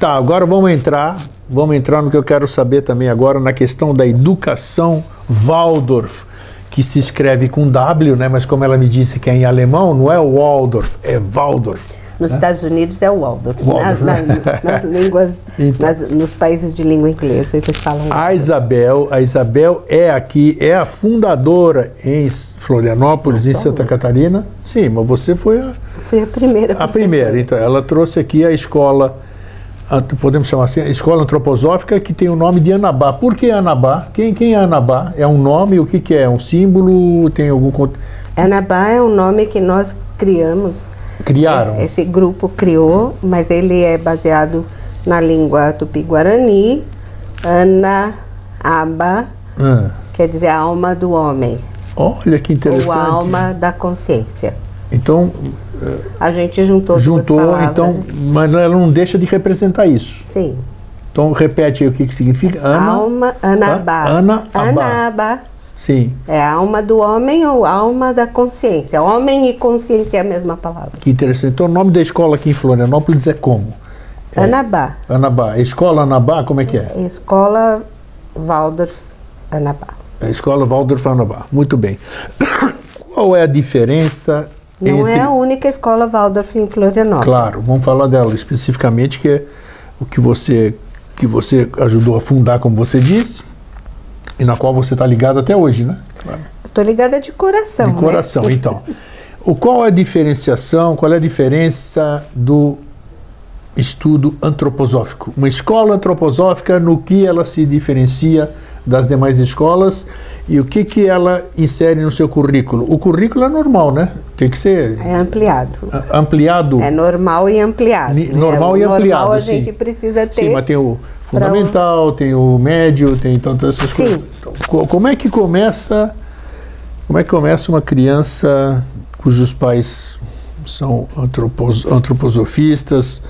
tá, 0.00 0.14
agora 0.14 0.44
vamos 0.44 0.68
entrar. 0.72 1.28
Vamos 1.48 1.76
entrar 1.76 2.02
no 2.02 2.10
que 2.10 2.16
eu 2.16 2.22
quero 2.24 2.48
saber 2.48 2.82
também 2.82 3.08
agora, 3.08 3.38
na 3.38 3.52
questão 3.52 3.94
da 3.94 4.04
educação 4.06 5.02
Waldorf, 5.28 6.24
que 6.70 6.82
se 6.82 6.98
escreve 6.98 7.48
com 7.48 7.68
W, 7.68 8.16
né? 8.16 8.28
Mas 8.28 8.44
como 8.44 8.64
ela 8.64 8.76
me 8.76 8.88
disse 8.88 9.18
que 9.20 9.30
é 9.30 9.34
em 9.36 9.44
alemão, 9.44 9.94
não 9.94 10.10
é 10.12 10.16
Waldorf, 10.18 10.96
é 11.04 11.18
Waldorf. 11.20 11.99
Nos 12.20 12.32
Estados 12.34 12.62
Unidos 12.62 13.00
é 13.00 13.10
o 13.10 13.20
Waldorf. 13.20 13.64
Waldorf, 13.64 14.04
nas, 14.04 14.26
né? 14.26 14.40
nas- 14.44 14.62
nas 14.62 14.84
línguas, 15.00 15.30
Então. 15.58 15.88
nas- 15.88 16.10
nos 16.10 16.32
países 16.34 16.74
de 16.74 16.82
língua 16.82 17.08
inglesa, 17.10 17.56
eles 17.56 17.76
falam 17.78 18.06
A 18.10 18.34
Isabel, 18.34 19.08
a 19.10 19.20
Isabel 19.22 19.82
é 19.88 20.10
aqui, 20.10 20.56
é 20.60 20.74
a 20.76 20.84
fundadora 20.84 21.92
em 22.04 22.28
Florianópolis, 22.30 23.46
em 23.46 23.54
Santa 23.54 23.84
Catarina. 23.84 24.46
Sim, 24.62 24.90
mas 24.90 25.08
você 25.08 25.34
foi 25.34 25.58
a, 25.60 25.72
Fui 26.04 26.22
a 26.22 26.26
primeira. 26.26 26.74
A 26.74 26.86
primeira, 26.86 27.38
então, 27.40 27.56
ela 27.56 27.80
trouxe 27.82 28.20
aqui 28.20 28.44
a 28.44 28.50
escola, 28.52 29.16
podemos 30.20 30.46
chamar 30.48 30.64
assim, 30.64 30.80
a 30.82 30.88
escola 30.88 31.22
antroposófica 31.22 31.98
que 32.00 32.12
tem 32.12 32.28
o 32.28 32.36
nome 32.36 32.60
de 32.60 32.72
Anabá. 32.72 33.12
Por 33.12 33.34
que 33.34 33.50
Anabá? 33.50 34.08
Quem, 34.12 34.32
quem 34.34 34.54
é 34.54 34.56
Anabá? 34.58 35.12
É 35.16 35.26
um 35.26 35.38
nome? 35.38 35.80
O 35.80 35.86
que, 35.86 36.00
que 36.00 36.14
é? 36.14 36.28
Um 36.28 36.38
símbolo? 36.38 37.28
Tem 37.30 37.48
algum. 37.48 37.88
Anabá 38.36 38.88
é 38.88 39.00
um 39.00 39.14
nome 39.14 39.46
que 39.46 39.60
nós 39.60 39.94
criamos. 40.18 40.76
Criaram? 41.32 41.80
Esse 41.80 42.04
grupo 42.04 42.48
criou, 42.48 43.14
mas 43.22 43.50
ele 43.50 43.82
é 43.82 43.96
baseado 43.98 44.64
na 45.06 45.20
língua 45.20 45.72
tupi-guarani. 45.72 46.84
Ana, 47.42 48.14
Aba, 48.62 49.26
Ah, 49.58 49.90
quer 50.12 50.28
dizer 50.28 50.48
a 50.48 50.56
alma 50.58 50.94
do 50.94 51.12
homem. 51.12 51.58
olha 51.96 52.38
que 52.38 52.52
Ou 52.52 52.56
interessante. 52.56 52.90
a 52.98 53.04
alma 53.06 53.52
da 53.54 53.72
consciência. 53.72 54.54
Então, 54.92 55.30
A 56.18 56.30
gente 56.30 56.62
juntou 56.62 56.98
juntou, 56.98 57.58
então, 57.62 58.04
mas 58.12 58.52
ela 58.52 58.68
não 58.76 58.90
deixa 58.92 59.16
de 59.16 59.24
representar 59.24 59.86
isso. 59.86 60.24
Sim. 60.28 60.56
Então, 61.10 61.32
repete 61.32 61.82
aí 61.84 61.88
o 61.88 61.92
que, 61.92 62.06
que 62.06 62.14
significa. 62.14 62.60
Ana. 62.62 62.92
alma, 62.92 63.34
Anabá. 63.42 64.04
Ana, 64.06 64.46
Abá. 64.52 64.84
Anabá. 64.84 65.38
Sim, 65.80 66.12
É 66.28 66.38
a 66.38 66.52
alma 66.52 66.82
do 66.82 66.98
homem 66.98 67.46
ou 67.46 67.64
alma 67.64 68.12
da 68.12 68.26
consciência. 68.26 69.00
Homem 69.02 69.48
e 69.48 69.54
consciência 69.54 70.18
é 70.18 70.20
a 70.20 70.24
mesma 70.24 70.54
palavra. 70.54 70.90
que 71.00 71.08
interessante. 71.08 71.54
Então, 71.54 71.64
o 71.64 71.70
nome 71.70 71.90
da 71.90 72.02
escola 72.02 72.36
aqui 72.36 72.50
em 72.50 72.52
Florianópolis 72.52 73.26
é 73.26 73.32
como? 73.32 73.72
Anabá. 74.36 74.96
Anabá. 75.08 75.56
Escola 75.58 76.02
Anabá, 76.02 76.44
como 76.44 76.60
é 76.60 76.66
que 76.66 76.76
é? 76.76 76.92
Escola 76.98 77.82
Waldorf 78.36 78.92
Anabá. 79.50 79.88
A 80.20 80.28
escola 80.28 80.66
Waldorf 80.66 81.06
Anabá. 81.08 81.46
Muito 81.50 81.78
bem. 81.78 81.98
Qual 83.14 83.34
é 83.34 83.42
a 83.42 83.46
diferença 83.46 84.50
Não 84.78 84.98
entre- 84.98 85.12
é 85.14 85.20
a 85.22 85.30
única 85.30 85.66
escola 85.66 86.06
Waldorf 86.06 86.58
em 86.58 86.66
Florianópolis. 86.66 87.24
Claro, 87.24 87.62
vamos 87.62 87.82
falar 87.82 88.06
dela 88.06 88.34
especificamente, 88.34 89.18
que 89.18 89.28
é 89.30 89.44
o 89.98 90.04
que 90.04 90.20
você, 90.20 90.74
que 91.16 91.26
você 91.26 91.70
ajudou 91.78 92.16
a 92.16 92.20
fundar, 92.20 92.58
como 92.58 92.76
você 92.76 93.00
disse, 93.00 93.44
e 94.40 94.44
na 94.44 94.56
qual 94.56 94.72
você 94.72 94.94
está 94.94 95.06
ligado 95.06 95.38
até 95.38 95.54
hoje, 95.54 95.84
né? 95.84 95.98
Estou 96.64 96.82
ligada 96.82 97.20
de 97.20 97.30
coração. 97.30 97.88
De 97.90 97.94
né? 97.94 98.00
coração, 98.00 98.48
então. 98.50 98.82
O, 99.44 99.54
qual 99.54 99.84
é 99.84 99.88
a 99.88 99.90
diferenciação, 99.90 100.96
qual 100.96 101.12
é 101.12 101.16
a 101.16 101.20
diferença 101.20 102.26
do 102.34 102.78
estudo 103.76 104.34
antroposófico? 104.42 105.30
Uma 105.36 105.46
escola 105.46 105.94
antroposófica, 105.94 106.80
no 106.80 107.02
que 107.02 107.26
ela 107.26 107.44
se 107.44 107.66
diferencia 107.66 108.50
das 108.86 109.06
demais 109.06 109.38
escolas 109.38 110.06
e 110.48 110.58
o 110.58 110.64
que, 110.64 110.84
que 110.84 111.06
ela 111.06 111.44
insere 111.56 112.00
no 112.00 112.10
seu 112.10 112.26
currículo? 112.26 112.86
O 112.88 112.98
currículo 112.98 113.44
é 113.44 113.48
normal, 113.50 113.92
né? 113.92 114.10
Tem 114.38 114.48
que 114.48 114.56
ser 114.56 114.98
É 115.04 115.16
ampliado. 115.16 115.76
ampliado. 116.10 116.80
É 116.80 116.90
normal 116.90 117.48
e 117.50 117.60
ampliado. 117.60 118.14
Normal 118.34 118.72
O 118.72 118.76
e 118.78 118.82
ampliado, 118.84 119.20
Normal 119.24 119.32
a 119.32 119.40
sim. 119.40 119.58
gente 119.58 119.72
precisa 119.74 120.26
ter. 120.26 120.46
Sim, 120.46 120.52
mas 120.54 120.64
tem 120.64 120.76
o 120.76 120.96
fundamental, 121.30 122.12
tem 122.12 122.34
o 122.34 122.58
médio, 122.58 123.16
tem 123.16 123.38
tantas 123.38 123.78
essas 123.78 123.92
coisas. 123.92 124.20
Sim. 124.20 124.26
Então, 124.40 124.52
co- 124.68 124.86
como 124.86 125.06
é 125.08 125.16
que 125.16 125.28
começa? 125.30 126.14
Como 127.06 127.18
é 127.18 127.24
que 127.24 127.30
começa 127.30 127.70
uma 127.72 127.80
criança 127.82 128.84
cujos 129.18 129.52
pais 129.52 130.18
são 130.64 131.06
antropos, 131.16 131.86
antroposofistas? 131.86 133.22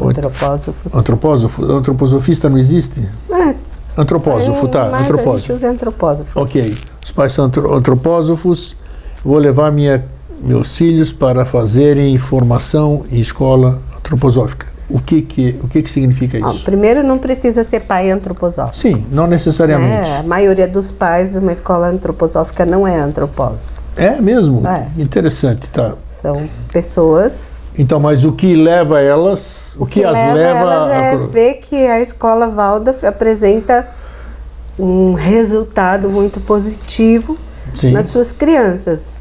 Antropósofos. 0.00 0.94
Antropósofo, 0.94 1.64
antroposofista 1.64 2.48
não 2.48 2.56
existe? 2.58 3.06
É, 3.30 3.54
Antropósofo, 3.96 4.66
é, 4.66 4.68
tá? 4.68 4.84
mas 4.90 4.94
A 4.94 4.98
Antropósofo. 5.04 5.38
gente 5.40 5.52
usa 5.56 5.68
antropósofos. 5.70 6.32
Ok. 6.36 6.78
Os 7.04 7.10
pais 7.12 7.32
são 7.32 7.46
antro- 7.46 7.74
antropósofos. 7.74 8.76
Vou 9.24 9.36
levar 9.36 9.70
minha, 9.72 10.04
meus 10.42 10.76
filhos 10.76 11.12
para 11.12 11.44
fazerem 11.44 12.16
formação 12.16 13.04
em 13.10 13.18
escola 13.18 13.78
antroposófica. 13.98 14.66
O 14.90 15.00
que 15.00 15.22
que, 15.22 15.60
o 15.62 15.68
que, 15.68 15.82
que 15.82 15.90
significa 15.90 16.38
isso? 16.38 16.64
primeiro, 16.64 17.02
não 17.02 17.18
precisa 17.18 17.64
ser 17.64 17.80
pai 17.80 18.10
antroposófico. 18.10 18.76
Sim, 18.76 19.06
não 19.10 19.26
necessariamente. 19.26 20.10
né? 20.10 20.18
A 20.18 20.22
maioria 20.22 20.66
dos 20.66 20.90
pais 20.90 21.34
uma 21.36 21.52
escola 21.52 21.88
antroposófica 21.88 22.66
não 22.66 22.86
é 22.86 22.98
antropósofo. 22.98 23.80
É, 23.96 24.20
mesmo? 24.20 24.66
É. 24.66 24.88
Interessante, 25.00 25.70
tá. 25.70 25.94
São 26.20 26.48
pessoas. 26.72 27.60
Então, 27.78 28.00
mas 28.00 28.24
o 28.24 28.32
que 28.32 28.54
leva 28.54 29.00
elas, 29.00 29.76
o, 29.78 29.86
que, 29.86 30.04
as 30.04 30.12
leva, 30.12 30.58
elas 30.58 30.90
é 30.90 31.12
a... 31.12 31.16
ver 31.16 31.54
que 31.54 31.86
a 31.86 32.00
escola 32.00 32.48
Waldorf 32.48 33.04
apresenta 33.06 33.88
um 34.78 35.14
resultado 35.14 36.10
muito 36.10 36.40
positivo 36.40 37.38
Sim. 37.74 37.92
nas 37.92 38.06
suas 38.06 38.32
crianças 38.32 39.20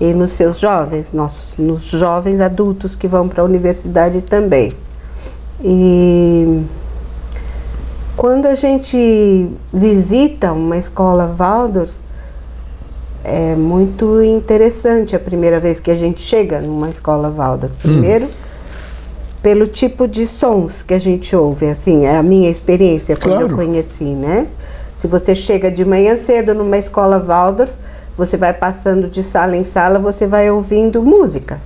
e 0.00 0.12
nos 0.12 0.32
seus 0.32 0.58
jovens, 0.58 1.12
nos, 1.12 1.54
nos 1.58 1.82
jovens 1.82 2.40
adultos 2.40 2.96
que 2.96 3.06
vão 3.06 3.28
para 3.28 3.42
a 3.42 3.44
universidade 3.44 4.22
também. 4.22 4.72
E 5.66 6.62
quando 8.18 8.44
a 8.44 8.54
gente 8.54 9.48
visita 9.72 10.52
uma 10.52 10.76
escola 10.76 11.26
Waldorf, 11.26 11.90
é 13.24 13.56
muito 13.56 14.22
interessante 14.22 15.16
a 15.16 15.18
primeira 15.18 15.58
vez 15.58 15.80
que 15.80 15.90
a 15.90 15.96
gente 15.96 16.20
chega 16.20 16.60
numa 16.60 16.90
escola 16.90 17.30
Waldorf. 17.30 17.74
Primeiro, 17.80 18.28
pelo 19.42 19.66
tipo 19.66 20.06
de 20.06 20.26
sons 20.26 20.82
que 20.82 20.92
a 20.92 20.98
gente 20.98 21.34
ouve, 21.34 21.66
assim, 21.70 22.04
é 22.04 22.16
a 22.18 22.22
minha 22.22 22.50
experiência 22.50 23.16
quando 23.16 23.38
Claro. 23.38 23.50
eu 23.52 23.56
conheci, 23.56 24.04
né? 24.14 24.46
Se 24.98 25.06
você 25.06 25.34
chega 25.34 25.70
de 25.70 25.82
manhã 25.82 26.18
cedo 26.18 26.54
numa 26.54 26.76
escola 26.76 27.18
Waldorf, 27.18 27.72
você 28.18 28.36
vai 28.36 28.52
passando 28.52 29.08
de 29.08 29.22
sala 29.22 29.56
em 29.56 29.64
sala, 29.64 29.98
você 29.98 30.26
vai 30.26 30.50
ouvindo 30.50 31.02
música. 31.02 31.58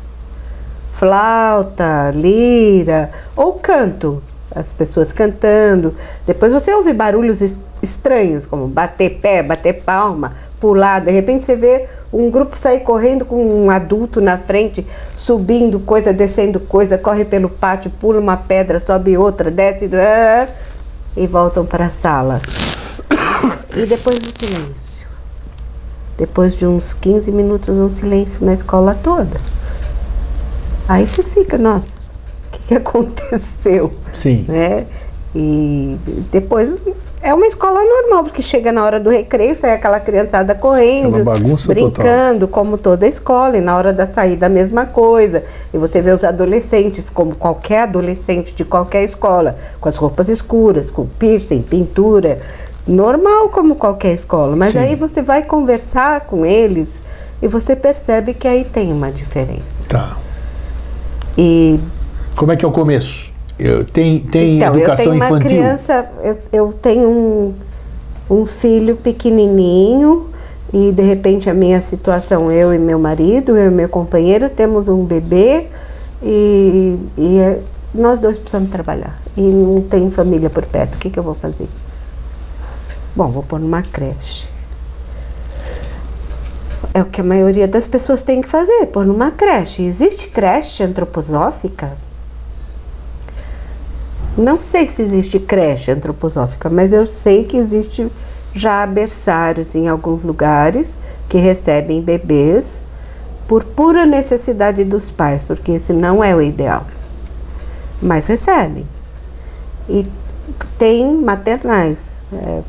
Flauta, 0.98 2.10
lira 2.12 3.10
ou 3.36 3.52
canto. 3.54 4.20
As 4.54 4.72
pessoas 4.72 5.12
cantando. 5.12 5.94
Depois 6.26 6.52
você 6.52 6.72
ouve 6.74 6.92
barulhos 6.92 7.40
es- 7.40 7.54
estranhos, 7.80 8.46
como 8.46 8.66
bater 8.66 9.20
pé, 9.20 9.42
bater 9.42 9.74
palma, 9.84 10.32
pular. 10.58 11.00
De 11.00 11.10
repente 11.12 11.44
você 11.44 11.54
vê 11.54 11.86
um 12.12 12.28
grupo 12.30 12.56
sair 12.56 12.80
correndo 12.80 13.24
com 13.24 13.36
um 13.64 13.70
adulto 13.70 14.20
na 14.20 14.36
frente, 14.38 14.84
subindo 15.14 15.78
coisa, 15.78 16.12
descendo 16.12 16.58
coisa, 16.58 16.98
corre 16.98 17.24
pelo 17.24 17.48
pátio, 17.48 17.90
pula 18.00 18.18
uma 18.18 18.36
pedra, 18.36 18.82
sobe 18.84 19.16
outra, 19.16 19.50
desce 19.50 19.88
e 21.16 21.26
voltam 21.26 21.64
para 21.64 21.86
a 21.86 21.90
sala. 21.90 22.40
E 23.76 23.86
depois 23.86 24.16
o 24.18 24.32
silêncio. 24.36 25.06
Depois 26.16 26.54
de 26.54 26.66
uns 26.66 26.92
15 26.94 27.30
minutos, 27.30 27.68
um 27.68 27.88
silêncio 27.88 28.44
na 28.44 28.54
escola 28.54 28.94
toda. 28.94 29.38
Aí 30.88 31.06
você 31.06 31.22
fica, 31.22 31.58
nossa, 31.58 31.94
o 31.94 32.50
que, 32.50 32.58
que 32.68 32.74
aconteceu? 32.74 33.92
Sim. 34.12 34.46
Né? 34.48 34.86
E 35.34 35.98
depois 36.32 36.70
é 37.20 37.34
uma 37.34 37.46
escola 37.46 37.80
normal, 37.84 38.24
porque 38.24 38.40
chega 38.40 38.72
na 38.72 38.82
hora 38.82 38.98
do 38.98 39.10
recreio, 39.10 39.54
sai 39.54 39.72
aquela 39.72 40.00
criançada 40.00 40.54
correndo, 40.54 41.22
brincando, 41.66 42.48
como 42.48 42.78
toda 42.78 43.06
escola, 43.06 43.58
e 43.58 43.60
na 43.60 43.76
hora 43.76 43.92
da 43.92 44.06
saída 44.06 44.46
a 44.46 44.48
mesma 44.48 44.86
coisa. 44.86 45.44
E 45.74 45.78
você 45.78 46.00
vê 46.00 46.10
os 46.12 46.24
adolescentes, 46.24 47.10
como 47.10 47.34
qualquer 47.34 47.82
adolescente 47.82 48.54
de 48.54 48.64
qualquer 48.64 49.04
escola, 49.04 49.56
com 49.80 49.88
as 49.88 49.96
roupas 49.96 50.28
escuras, 50.28 50.90
com 50.90 51.06
piercing, 51.06 51.60
pintura, 51.62 52.40
normal 52.86 53.50
como 53.50 53.74
qualquer 53.74 54.14
escola. 54.14 54.56
Mas 54.56 54.72
Sim. 54.72 54.78
aí 54.78 54.96
você 54.96 55.20
vai 55.20 55.42
conversar 55.42 56.20
com 56.20 56.46
eles 56.46 57.02
e 57.42 57.48
você 57.48 57.76
percebe 57.76 58.32
que 58.32 58.48
aí 58.48 58.64
tem 58.64 58.92
uma 58.92 59.10
diferença. 59.10 59.88
Tá. 59.88 60.16
E 61.38 61.78
Como 62.36 62.50
é 62.52 62.56
que 62.56 62.64
é 62.64 62.68
o 62.68 62.72
começo? 62.72 63.32
Eu, 63.58 63.84
tem 63.84 64.20
tem 64.20 64.56
então, 64.56 64.68
eu 64.68 64.76
educação 64.80 65.04
tenho 65.04 65.14
uma 65.16 65.26
infantil? 65.26 65.48
criança, 65.48 66.06
eu, 66.22 66.38
eu 66.52 66.72
tenho 66.72 67.08
um, 67.08 67.54
um 68.30 68.44
filho 68.46 68.96
pequenininho 68.96 70.28
e 70.72 70.92
de 70.92 71.02
repente 71.02 71.48
a 71.48 71.54
minha 71.54 71.80
situação, 71.80 72.52
eu 72.52 72.74
e 72.74 72.78
meu 72.78 72.98
marido, 72.98 73.56
eu 73.56 73.66
e 73.66 73.74
meu 73.74 73.88
companheiro, 73.88 74.50
temos 74.50 74.88
um 74.88 75.04
bebê 75.04 75.66
e, 76.22 76.98
e 77.16 77.38
é- 77.38 77.60
nós 77.94 78.18
dois 78.18 78.38
precisamos 78.38 78.70
trabalhar 78.70 79.18
e 79.36 79.40
não 79.40 79.80
tem 79.80 80.10
família 80.10 80.50
por 80.50 80.64
perto. 80.66 80.96
O 80.96 80.98
que, 80.98 81.08
que 81.10 81.18
eu 81.18 81.22
vou 81.22 81.34
fazer? 81.34 81.66
Bom, 83.16 83.28
vou 83.28 83.42
pôr 83.42 83.58
numa 83.58 83.82
creche. 83.82 84.48
É 86.94 87.02
o 87.02 87.04
que 87.04 87.20
a 87.20 87.24
maioria 87.24 87.68
das 87.68 87.86
pessoas 87.86 88.22
tem 88.22 88.40
que 88.40 88.48
fazer, 88.48 88.86
pôr 88.86 89.04
numa 89.04 89.30
creche. 89.30 89.82
Existe 89.82 90.28
creche 90.28 90.82
antroposófica? 90.82 91.96
Não 94.36 94.60
sei 94.60 94.88
se 94.88 95.02
existe 95.02 95.38
creche 95.38 95.90
antroposófica, 95.90 96.70
mas 96.70 96.92
eu 96.92 97.04
sei 97.06 97.44
que 97.44 97.56
existe 97.56 98.10
já 98.52 98.86
berçários 98.86 99.74
em 99.74 99.88
alguns 99.88 100.22
lugares 100.22 100.96
que 101.28 101.38
recebem 101.38 102.00
bebês 102.00 102.82
por 103.46 103.64
pura 103.64 104.04
necessidade 104.04 104.84
dos 104.84 105.10
pais, 105.10 105.42
porque 105.42 105.72
esse 105.72 105.92
não 105.92 106.22
é 106.22 106.34
o 106.36 106.42
ideal. 106.42 106.86
Mas 108.00 108.26
recebem. 108.26 108.86
E 109.88 110.06
tem 110.78 111.16
maternais. 111.16 112.18
É, 112.32 112.62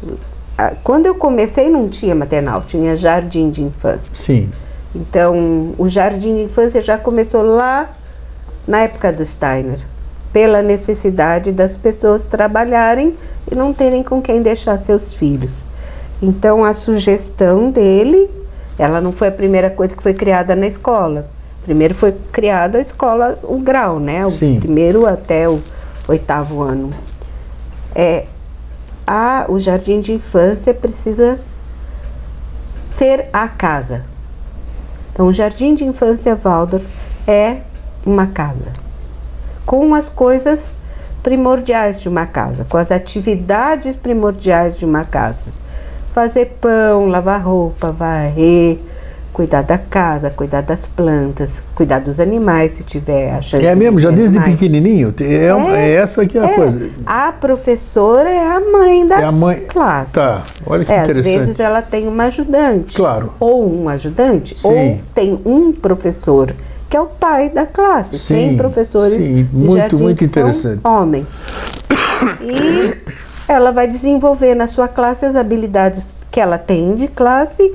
quando 0.84 1.06
eu 1.06 1.16
comecei 1.16 1.70
não 1.70 1.88
tinha 1.88 2.16
maternal, 2.16 2.64
tinha 2.66 2.96
jardim 2.96 3.50
de 3.50 3.64
infância. 3.64 4.02
Sim. 4.14 4.50
Então, 4.96 5.74
o 5.78 5.88
jardim 5.88 6.36
de 6.36 6.44
infância 6.44 6.82
já 6.82 6.98
começou 6.98 7.44
lá 7.44 7.90
na 8.68 8.80
época 8.80 9.12
do 9.12 9.24
Steiner, 9.26 9.80
pela 10.34 10.62
necessidade 10.62 11.52
das 11.52 11.78
pessoas 11.78 12.24
trabalharem 12.24 13.16
e 13.52 13.56
não 13.56 13.74
terem 13.74 14.04
com 14.04 14.22
quem 14.22 14.42
deixar 14.42 14.78
seus 14.78 15.14
filhos. 15.14 15.66
Então, 16.22 16.64
a 16.64 16.74
sugestão 16.74 17.72
dele, 17.72 18.30
ela 18.78 19.00
não 19.00 19.12
foi 19.12 19.30
a 19.30 19.32
primeira 19.32 19.70
coisa 19.70 19.96
que 19.96 20.04
foi 20.04 20.14
criada 20.14 20.56
na 20.56 20.68
escola. 20.68 21.26
Primeiro 21.64 21.94
foi 21.94 22.14
criada 22.32 22.78
a 22.78 22.82
escola, 22.82 23.40
o 23.44 23.58
grau, 23.58 24.00
né? 24.00 24.26
O 24.26 24.30
Sim. 24.30 24.60
primeiro 24.60 25.06
até 25.06 25.48
o 25.48 25.60
oitavo 26.08 26.62
ano. 26.62 26.92
É, 27.96 28.26
a, 29.12 29.48
o 29.50 29.58
jardim 29.58 30.00
de 30.00 30.14
infância 30.14 30.72
precisa 30.72 31.40
ser 32.88 33.28
a 33.34 33.48
casa. 33.48 34.04
Então, 35.12 35.28
o 35.28 35.34
Jardim 35.34 35.74
de 35.74 35.84
Infância 35.84 36.36
Waldorf 36.36 36.86
é 37.28 37.62
uma 38.06 38.28
casa, 38.28 38.72
com 39.66 39.94
as 39.94 40.10
coisas 40.10 40.78
primordiais 41.24 42.00
de 42.00 42.08
uma 42.08 42.26
casa, 42.26 42.66
com 42.66 42.78
as 42.78 42.92
atividades 42.92 43.96
primordiais 43.96 44.78
de 44.78 44.86
uma 44.86 45.04
casa. 45.04 45.52
Fazer 46.14 46.58
pão, 46.62 47.08
lavar 47.08 47.44
roupa, 47.44 47.92
varrer, 47.92 48.80
cuidar 49.34 49.62
da 49.62 49.78
casa, 49.78 50.30
cuidar 50.30 50.62
das 50.62 50.82
plantas, 50.88 51.64
cuidar 51.76 52.00
dos 52.00 52.20
animais, 52.20 52.74
se 52.74 52.84
tiver 52.84 53.32
a 53.34 53.42
chance 53.42 53.66
É 53.66 53.74
mesmo, 53.76 54.00
já 54.00 54.10
desde 54.12 54.40
pequenininho? 54.40 55.14
É, 55.22 55.54
uma- 55.54 55.78
é 55.78 55.96
essa 55.96 56.26
que 56.26 56.38
é 56.38 56.42
a 56.42 56.50
É. 56.50 56.54
coisa. 56.56 56.90
A 57.06 57.32
professora 57.32 58.30
é 58.30 58.48
a 58.48 58.60
mãe 58.60 59.08
da 59.08 59.22
É 59.22 59.24
a 59.26 59.32
mãe. 59.32 59.64
classe. 59.68 60.14
Tá, 60.14 60.44
olha 60.66 60.84
que 60.84 60.92
É, 60.92 61.00
às 61.00 61.04
interessante. 61.10 61.40
vezes 61.40 61.60
ela 61.60 61.82
tem 61.82 62.08
uma 62.08 62.26
ajudante. 62.26 62.96
Claro. 62.96 63.34
Ou 63.40 63.66
um 63.82 63.88
ajudante, 63.88 64.60
Sim. 64.60 64.68
ou 64.68 65.00
tem 65.14 65.40
um 65.46 65.72
professor, 65.72 66.54
que 66.90 66.98
é 66.98 67.02
o 67.02 67.06
pai 67.08 67.50
da 67.50 67.66
classe. 67.66 68.18
Sim, 68.20 68.36
tem 68.36 68.58
professores 68.58 69.14
sim, 69.14 69.48
muito, 69.54 69.98
muito 69.98 70.24
interessante. 70.24 70.82
homens. 70.84 71.28
E 72.42 72.98
ela 73.48 73.72
vai 73.72 73.88
desenvolver 73.88 74.56
na 74.56 74.68
sua 74.68 74.88
classe 74.88 75.26
as 75.26 75.36
habilidades 75.36 76.14
que 76.32 76.40
ela 76.40 76.58
tem 76.58 76.96
de 76.96 77.08
classe, 77.08 77.72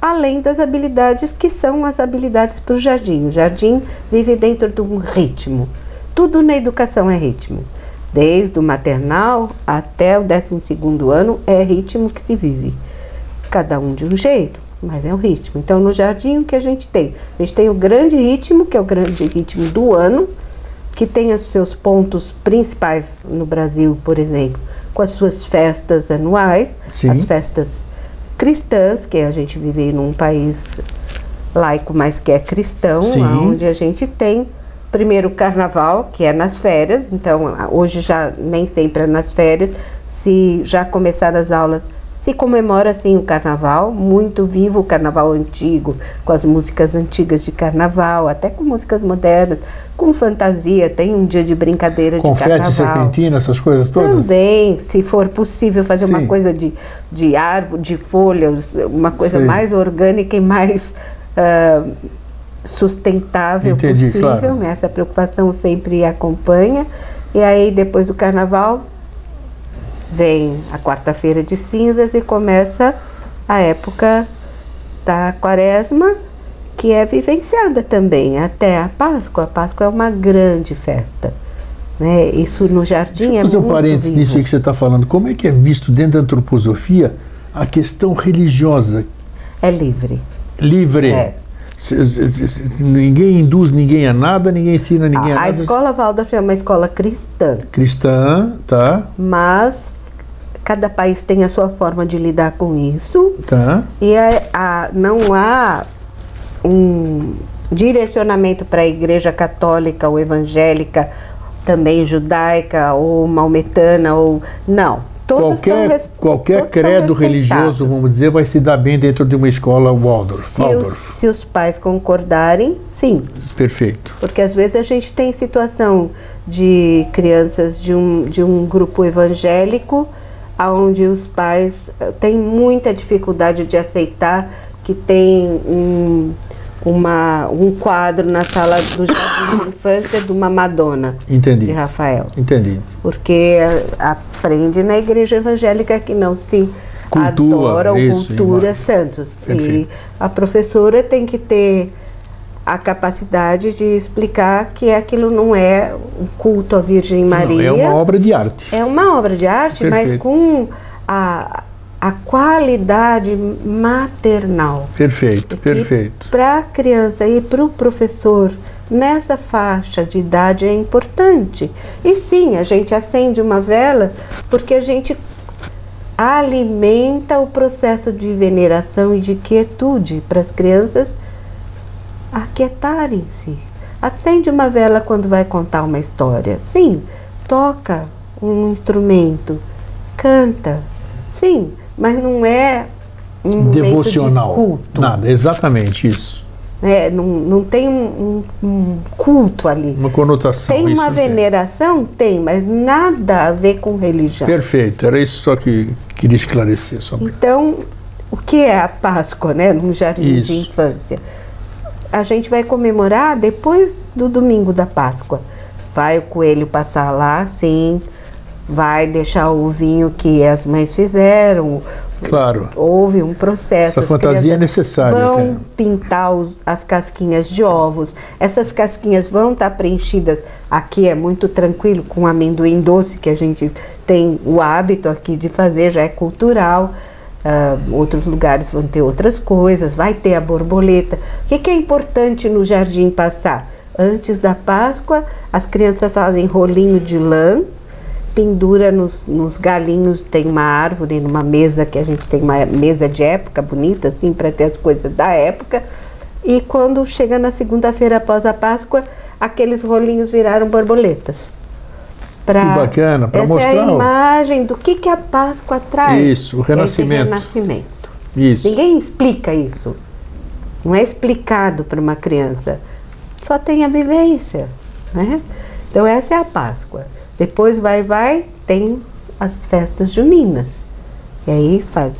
além 0.00 0.40
das 0.40 0.58
habilidades 0.58 1.32
que 1.32 1.50
são 1.50 1.84
as 1.84 1.98
habilidades 1.98 2.60
para 2.60 2.74
o 2.74 2.78
jardim. 2.78 3.26
O 3.26 3.30
jardim 3.30 3.82
vive 4.10 4.36
dentro 4.36 4.68
de 4.68 4.80
um 4.80 4.98
ritmo. 4.98 5.68
Tudo 6.14 6.42
na 6.42 6.56
educação 6.56 7.10
é 7.10 7.16
ritmo. 7.16 7.64
Desde 8.12 8.58
o 8.58 8.62
maternal 8.62 9.50
até 9.66 10.18
o 10.18 10.24
12º 10.24 11.10
ano 11.10 11.40
é 11.46 11.62
ritmo 11.62 12.08
que 12.08 12.20
se 12.20 12.34
vive. 12.34 12.74
Cada 13.50 13.78
um 13.78 13.94
de 13.94 14.04
um 14.04 14.16
jeito, 14.16 14.58
mas 14.82 15.04
é 15.04 15.12
o 15.12 15.16
ritmo. 15.16 15.60
Então, 15.60 15.80
no 15.80 15.92
jardim, 15.92 16.38
o 16.38 16.44
que 16.44 16.56
a 16.56 16.60
gente 16.60 16.88
tem? 16.88 17.12
A 17.38 17.42
gente 17.42 17.54
tem 17.54 17.68
o 17.68 17.74
grande 17.74 18.16
ritmo, 18.16 18.64
que 18.64 18.76
é 18.76 18.80
o 18.80 18.84
grande 18.84 19.24
ritmo 19.26 19.66
do 19.66 19.92
ano, 19.92 20.28
que 20.94 21.06
tem 21.06 21.34
os 21.34 21.52
seus 21.52 21.74
pontos 21.74 22.34
principais 22.42 23.18
no 23.28 23.44
Brasil, 23.44 23.98
por 24.02 24.18
exemplo, 24.18 24.60
com 24.94 25.02
as 25.02 25.10
suas 25.10 25.44
festas 25.44 26.10
anuais, 26.10 26.74
Sim. 26.90 27.10
as 27.10 27.24
festas 27.24 27.84
cristãs, 28.36 29.06
que 29.06 29.18
a 29.18 29.30
gente 29.30 29.58
vive 29.58 29.92
num 29.92 30.12
país 30.12 30.80
laico, 31.54 31.94
mas 31.94 32.18
que 32.18 32.32
é 32.32 32.38
cristão, 32.38 33.02
Sim. 33.02 33.22
onde 33.22 33.64
a 33.64 33.72
gente 33.72 34.06
tem 34.06 34.48
primeiro 34.90 35.28
o 35.28 35.30
carnaval, 35.30 36.10
que 36.12 36.24
é 36.24 36.32
nas 36.32 36.58
férias, 36.58 37.12
então 37.12 37.56
hoje 37.70 38.00
já 38.00 38.32
nem 38.36 38.66
sempre 38.66 39.02
é 39.04 39.06
nas 39.06 39.32
férias, 39.32 39.70
se 40.06 40.60
já 40.62 40.84
começaram 40.84 41.38
as 41.38 41.50
aulas, 41.50 41.82
se 42.26 42.34
comemora 42.34 42.92
sim 42.92 43.16
o 43.16 43.22
carnaval, 43.22 43.92
muito 43.92 44.46
vivo 44.46 44.80
o 44.80 44.82
carnaval 44.82 45.30
antigo, 45.30 45.94
com 46.24 46.32
as 46.32 46.44
músicas 46.44 46.96
antigas 46.96 47.44
de 47.44 47.52
carnaval, 47.52 48.26
até 48.26 48.50
com 48.50 48.64
músicas 48.64 49.00
modernas, 49.00 49.60
com 49.96 50.12
fantasia, 50.12 50.90
tem 50.90 51.14
um 51.14 51.24
dia 51.24 51.44
de 51.44 51.54
brincadeira 51.54 52.16
de 52.16 52.24
Confete, 52.24 52.48
carnaval. 52.48 52.72
serpentina, 52.72 53.36
essas 53.36 53.60
coisas 53.60 53.90
todas? 53.90 54.26
Também, 54.26 54.76
se 54.76 55.04
for 55.04 55.28
possível 55.28 55.84
fazer 55.84 56.06
uma 56.06 56.18
Sim. 56.18 56.26
coisa 56.26 56.52
de, 56.52 56.74
de 57.12 57.36
árvore, 57.36 57.80
de 57.80 57.96
folhas, 57.96 58.74
uma 58.86 59.12
coisa 59.12 59.38
Sei. 59.38 59.46
mais 59.46 59.72
orgânica 59.72 60.34
e 60.34 60.40
mais 60.40 60.92
ah, 61.36 61.84
sustentável 62.64 63.76
Entendi, 63.76 64.04
possível. 64.04 64.38
claro. 64.40 64.54
né? 64.56 64.70
Essa 64.70 64.88
preocupação 64.88 65.52
sempre 65.52 66.04
acompanha. 66.04 66.88
E 67.32 67.40
aí, 67.40 67.70
depois 67.70 68.06
do 68.06 68.14
carnaval, 68.14 68.82
vem 70.12 70.58
a 70.72 70.78
quarta-feira 70.78 71.42
de 71.42 71.56
cinzas 71.56 72.14
e 72.14 72.20
começa 72.20 72.94
a 73.48 73.58
época 73.58 74.26
da 75.04 75.32
quaresma, 75.40 76.14
que 76.76 76.92
é 76.92 77.04
vivenciada 77.06 77.82
também 77.82 78.38
até 78.38 78.78
a 78.78 78.88
Páscoa. 78.88 79.44
A 79.44 79.46
Páscoa 79.46 79.86
é 79.86 79.88
uma 79.88 80.10
grande 80.10 80.74
festa. 80.74 81.32
Né? 81.98 82.26
Isso 82.30 82.64
no 82.64 82.84
jardim 82.84 83.28
Deixa 83.28 83.38
é 83.38 83.42
fazer 83.42 83.56
um 83.56 83.60
muito 83.62 83.72
parênteses 83.72 84.10
vivo. 84.12 84.20
nisso 84.20 84.38
que 84.42 84.50
você 84.50 84.56
está 84.56 84.74
falando. 84.74 85.06
Como 85.06 85.28
é 85.28 85.34
que 85.34 85.48
é 85.48 85.52
visto 85.52 85.90
dentro 85.90 86.12
da 86.12 86.18
antroposofia 86.20 87.14
a 87.54 87.64
questão 87.64 88.12
religiosa 88.12 89.06
É 89.62 89.70
livre. 89.70 90.20
livre? 90.60 91.10
É. 91.12 91.36
Ninguém 92.80 93.40
induz 93.40 93.72
ninguém 93.72 94.06
a 94.06 94.12
nada, 94.12 94.50
ninguém 94.52 94.74
ensina 94.76 95.08
ninguém 95.08 95.32
a, 95.32 95.36
A, 95.36 95.42
a 95.42 95.46
nada. 95.46 95.62
escola 95.62 95.92
Waldorf 95.92 96.34
é 96.34 96.40
uma 96.40 96.54
escola 96.54 96.88
cristã, 96.88 97.58
Cristã, 97.72 98.52
tá? 98.66 99.08
mas 99.18 99.92
cada 100.66 100.90
país 100.90 101.22
tem 101.22 101.44
a 101.44 101.48
sua 101.48 101.68
forma 101.70 102.04
de 102.04 102.18
lidar 102.18 102.50
com 102.58 102.74
isso 102.76 103.34
Tá. 103.46 103.84
e 104.00 104.16
a, 104.16 104.42
a- 104.52 104.88
não 104.92 105.32
há 105.32 105.86
um 106.64 107.34
direcionamento 107.70 108.64
para 108.64 108.82
a 108.82 108.86
igreja 108.86 109.30
católica 109.30 110.08
ou 110.08 110.18
evangélica, 110.18 111.08
também 111.64 112.04
judaica 112.04 112.94
ou 112.94 113.28
maometana 113.28 114.16
ou 114.16 114.42
não. 114.66 115.00
Todos 115.24 115.60
Qualquer, 115.60 115.88
res- 115.88 116.08
qualquer 116.18 116.66
credo 116.68 117.12
religioso, 117.12 117.86
vamos 117.86 118.10
dizer, 118.10 118.30
vai 118.30 118.44
se 118.44 118.58
dar 118.60 118.76
bem 118.76 118.96
dentro 118.98 119.24
de 119.24 119.34
uma 119.36 119.48
escola 119.48 119.92
Waldorf. 119.92 120.48
Se 120.48 120.62
os, 120.62 120.68
Waldorf. 120.68 121.18
se 121.20 121.26
os 121.28 121.44
pais 121.44 121.78
concordarem, 121.78 122.76
sim. 122.90 123.22
Perfeito. 123.56 124.16
Porque 124.20 124.40
às 124.40 124.52
vezes 124.54 124.74
a 124.76 124.82
gente 124.82 125.12
tem 125.12 125.32
situação 125.32 126.10
de 126.46 127.06
crianças 127.12 127.78
de 127.80 127.92
um, 127.94 128.24
de 128.24 128.42
um 128.42 128.66
grupo 128.66 129.04
evangélico, 129.04 130.08
onde 130.58 131.04
os 131.04 131.26
pais 131.26 131.90
eh, 132.00 132.12
têm 132.12 132.38
muita 132.38 132.92
dificuldade 132.94 133.64
de 133.64 133.76
aceitar 133.76 134.50
que 134.82 134.94
tem 134.94 135.60
um, 135.66 136.32
uma, 136.84 137.48
um 137.48 137.74
quadro 137.74 138.26
na 138.28 138.44
sala 138.44 138.76
do 138.76 139.04
jardim 139.04 139.62
de 139.62 139.68
infância 139.68 140.20
de 140.20 140.32
uma 140.32 140.48
Madonna 140.48 141.16
Entendi. 141.28 141.66
de 141.66 141.72
Rafael. 141.72 142.26
Entendi. 142.36 142.80
Porque 143.02 143.58
eh, 143.58 143.84
aprende 143.98 144.82
na 144.82 144.96
igreja 144.96 145.36
evangélica 145.36 145.98
que 145.98 146.14
não 146.14 146.34
se 146.34 146.68
adora 147.12 147.92
ou 147.92 147.98
isso, 147.98 148.28
cultura 148.28 148.74
santos. 148.74 149.28
E 149.42 149.46
Perfeito. 149.46 149.88
a 150.18 150.28
professora 150.28 151.02
tem 151.02 151.26
que 151.26 151.38
ter 151.38 151.92
a 152.66 152.76
capacidade 152.76 153.72
de 153.72 153.84
explicar 153.84 154.72
que 154.74 154.90
aquilo 154.90 155.30
não 155.30 155.54
é 155.54 155.94
um 156.20 156.26
culto 156.36 156.74
à 156.74 156.80
Virgem 156.80 157.24
Maria. 157.24 157.70
Não, 157.70 157.78
é 157.78 157.86
uma 157.86 157.94
obra 157.94 158.18
de 158.18 158.32
arte. 158.32 158.74
É 158.74 158.84
uma 158.84 159.16
obra 159.16 159.36
de 159.36 159.46
arte, 159.46 159.84
mas 159.84 160.00
Perfeito. 160.00 160.22
com 160.22 160.68
a, 161.06 161.62
a 162.00 162.10
qualidade 162.10 163.36
maternal. 163.36 164.90
Perfeito, 164.96 165.56
perfeito. 165.56 166.26
Para 166.28 166.58
a 166.58 166.62
criança 166.64 167.24
e 167.28 167.40
para 167.40 167.64
o 167.64 167.68
professor 167.68 168.52
nessa 168.90 169.36
faixa 169.36 170.04
de 170.04 170.18
idade 170.18 170.66
é 170.66 170.74
importante. 170.74 171.70
E 172.04 172.16
sim, 172.16 172.56
a 172.56 172.64
gente 172.64 172.92
acende 172.92 173.40
uma 173.40 173.60
vela 173.60 174.12
porque 174.50 174.74
a 174.74 174.80
gente 174.80 175.16
alimenta 176.18 177.38
o 177.38 177.46
processo 177.46 178.10
de 178.10 178.32
veneração 178.32 179.14
e 179.14 179.20
de 179.20 179.36
quietude 179.36 180.20
para 180.28 180.40
as 180.40 180.50
crianças 180.50 181.08
aquietarem-se. 182.36 183.56
Acende 184.00 184.50
uma 184.50 184.68
vela 184.68 185.00
quando 185.00 185.28
vai 185.28 185.44
contar 185.44 185.82
uma 185.82 185.98
história. 185.98 186.58
Sim, 186.58 187.02
toca 187.48 188.04
um 188.40 188.70
instrumento, 188.70 189.58
canta. 190.16 190.82
Sim, 191.30 191.72
mas 191.96 192.22
não 192.22 192.44
é 192.44 192.86
um 193.44 193.50
momento 193.50 193.70
de 193.72 193.82
Devocional. 193.82 194.54
culto. 194.54 195.00
Nada, 195.00 195.30
exatamente 195.30 196.06
isso. 196.06 196.44
É, 196.82 197.08
não, 197.10 197.24
não 197.24 197.64
tem 197.64 197.88
um, 197.88 198.44
um- 198.62 198.66
um 198.66 198.98
culto 199.16 199.66
ali. 199.66 199.96
Uma 199.98 200.10
conotação. 200.10 200.76
Tem 200.76 200.92
uma 200.92 201.10
tem. 201.10 201.28
veneração? 201.28 202.04
Tem, 202.04 202.38
mas 202.38 202.62
nada 202.66 203.44
a 203.46 203.52
ver 203.52 203.78
com 203.80 203.96
religião. 203.96 204.46
Perfeito, 204.46 205.06
era 205.06 205.18
isso 205.18 205.38
só 205.40 205.56
que 205.56 205.88
queria 206.14 206.36
esclarecer 206.36 207.00
sobre. 207.00 207.32
Então, 207.32 207.76
o 208.30 208.36
que 208.36 208.62
é 208.62 208.78
a 208.78 208.88
Páscoa, 208.88 209.54
né, 209.54 209.72
num 209.72 209.90
jardim 209.92 210.34
Isso. 210.36 210.52
de 210.52 210.58
infância? 210.58 211.18
A 212.16 212.22
gente 212.22 212.48
vai 212.48 212.64
comemorar 212.64 213.36
depois 213.36 213.94
do 214.14 214.26
domingo 214.26 214.72
da 214.72 214.86
Páscoa. 214.86 215.42
Vai 215.94 216.16
o 216.16 216.22
coelho 216.22 216.66
passar 216.66 217.10
lá, 217.10 217.44
sim. 217.44 218.00
Vai 218.66 219.06
deixar 219.06 219.50
o 219.50 219.68
vinho 219.68 220.10
que 220.16 220.42
as 220.42 220.64
mães 220.64 220.94
fizeram. 220.94 221.82
Claro. 222.24 222.70
Houve 222.74 223.22
um 223.22 223.34
processo. 223.34 223.98
Essa 223.98 224.00
as 224.00 224.06
fantasia 224.08 224.54
é 224.54 224.56
necessária 224.56 225.18
Vão 225.18 225.34
até. 225.34 225.54
pintar 225.76 226.32
os- 226.32 226.56
as 226.64 226.82
casquinhas 226.82 227.50
de 227.50 227.62
ovos. 227.62 228.14
Essas 228.40 228.72
casquinhas 228.72 229.28
vão 229.28 229.52
estar 229.52 229.68
preenchidas. 229.72 230.38
Aqui 230.70 231.06
é 231.06 231.14
muito 231.14 231.48
tranquilo 231.48 232.02
com 232.02 232.26
amendoim 232.26 232.80
doce, 232.80 233.18
que 233.18 233.28
a 233.28 233.36
gente 233.36 233.70
tem 234.06 234.40
o 234.46 234.62
hábito 234.62 235.10
aqui 235.10 235.36
de 235.36 235.50
fazer, 235.50 235.90
já 235.90 236.00
é 236.00 236.08
cultural. 236.08 236.94
Ah, 237.48 237.78
outros 237.92 238.24
lugares 238.24 238.72
vão 238.72 238.82
ter 238.82 239.02
outras 239.02 239.38
coisas, 239.38 239.94
vai 239.94 240.12
ter 240.12 240.34
a 240.34 240.40
borboleta. 240.40 241.14
O 241.44 241.48
que, 241.48 241.60
que 241.60 241.70
é 241.70 241.74
importante 241.74 242.48
no 242.48 242.64
jardim 242.64 243.08
passar? 243.08 243.70
Antes 243.96 244.40
da 244.40 244.52
Páscoa, 244.52 245.24
as 245.52 245.64
crianças 245.64 246.12
fazem 246.12 246.44
rolinho 246.46 246.98
de 246.98 247.16
lã, 247.16 247.62
pendura 248.34 248.90
nos, 248.90 249.28
nos 249.28 249.58
galinhos, 249.58 250.18
tem 250.18 250.44
uma 250.44 250.62
árvore 250.62 251.20
numa 251.20 251.44
mesa 251.44 251.86
que 251.86 252.00
a 252.00 252.04
gente 252.04 252.28
tem 252.28 252.42
uma 252.42 252.66
mesa 252.66 253.08
de 253.08 253.22
época 253.22 253.62
bonita, 253.62 254.08
assim, 254.08 254.32
para 254.32 254.50
ter 254.50 254.64
as 254.64 254.76
coisas 254.76 255.14
da 255.14 255.28
época. 255.28 255.84
E 256.42 256.60
quando 256.60 257.06
chega 257.06 257.38
na 257.38 257.52
segunda-feira 257.52 258.16
após 258.16 258.44
a 258.44 258.52
Páscoa, 258.52 259.04
aqueles 259.40 259.84
rolinhos 259.84 260.32
viraram 260.32 260.66
borboletas. 260.68 261.56
Pra, 262.46 262.60
Que 262.60 262.78
bacana, 262.78 263.30
essa 263.32 263.46
mostrar 263.46 263.74
é 263.74 263.80
a 263.80 263.90
imagem 263.90 264.64
do 264.64 264.76
que, 264.76 264.94
que 264.94 265.08
a 265.08 265.16
Páscoa 265.16 265.80
traz. 265.80 266.24
Isso, 266.24 266.58
o 266.58 266.60
renascimento. 266.60 267.24
renascimento. 267.24 268.10
Isso. 268.36 268.68
Ninguém 268.68 268.96
explica 268.96 269.52
isso. 269.52 269.96
não 270.84 270.94
é 270.94 271.02
explicado 271.02 271.82
para 271.82 272.00
uma 272.00 272.14
criança, 272.14 272.80
só 273.44 273.58
tem 273.58 273.84
a 273.84 273.88
vivência. 273.88 274.68
Né? 275.12 275.40
Então 275.90 276.06
essa 276.06 276.34
é 276.34 276.38
a 276.38 276.44
Páscoa. 276.44 277.06
Depois 277.36 277.80
vai, 277.80 278.04
vai, 278.04 278.44
tem 278.64 279.02
as 279.40 279.66
festas 279.66 280.12
juninas. 280.12 280.86
E 281.46 281.50
aí 281.50 281.84
faz. 281.92 282.14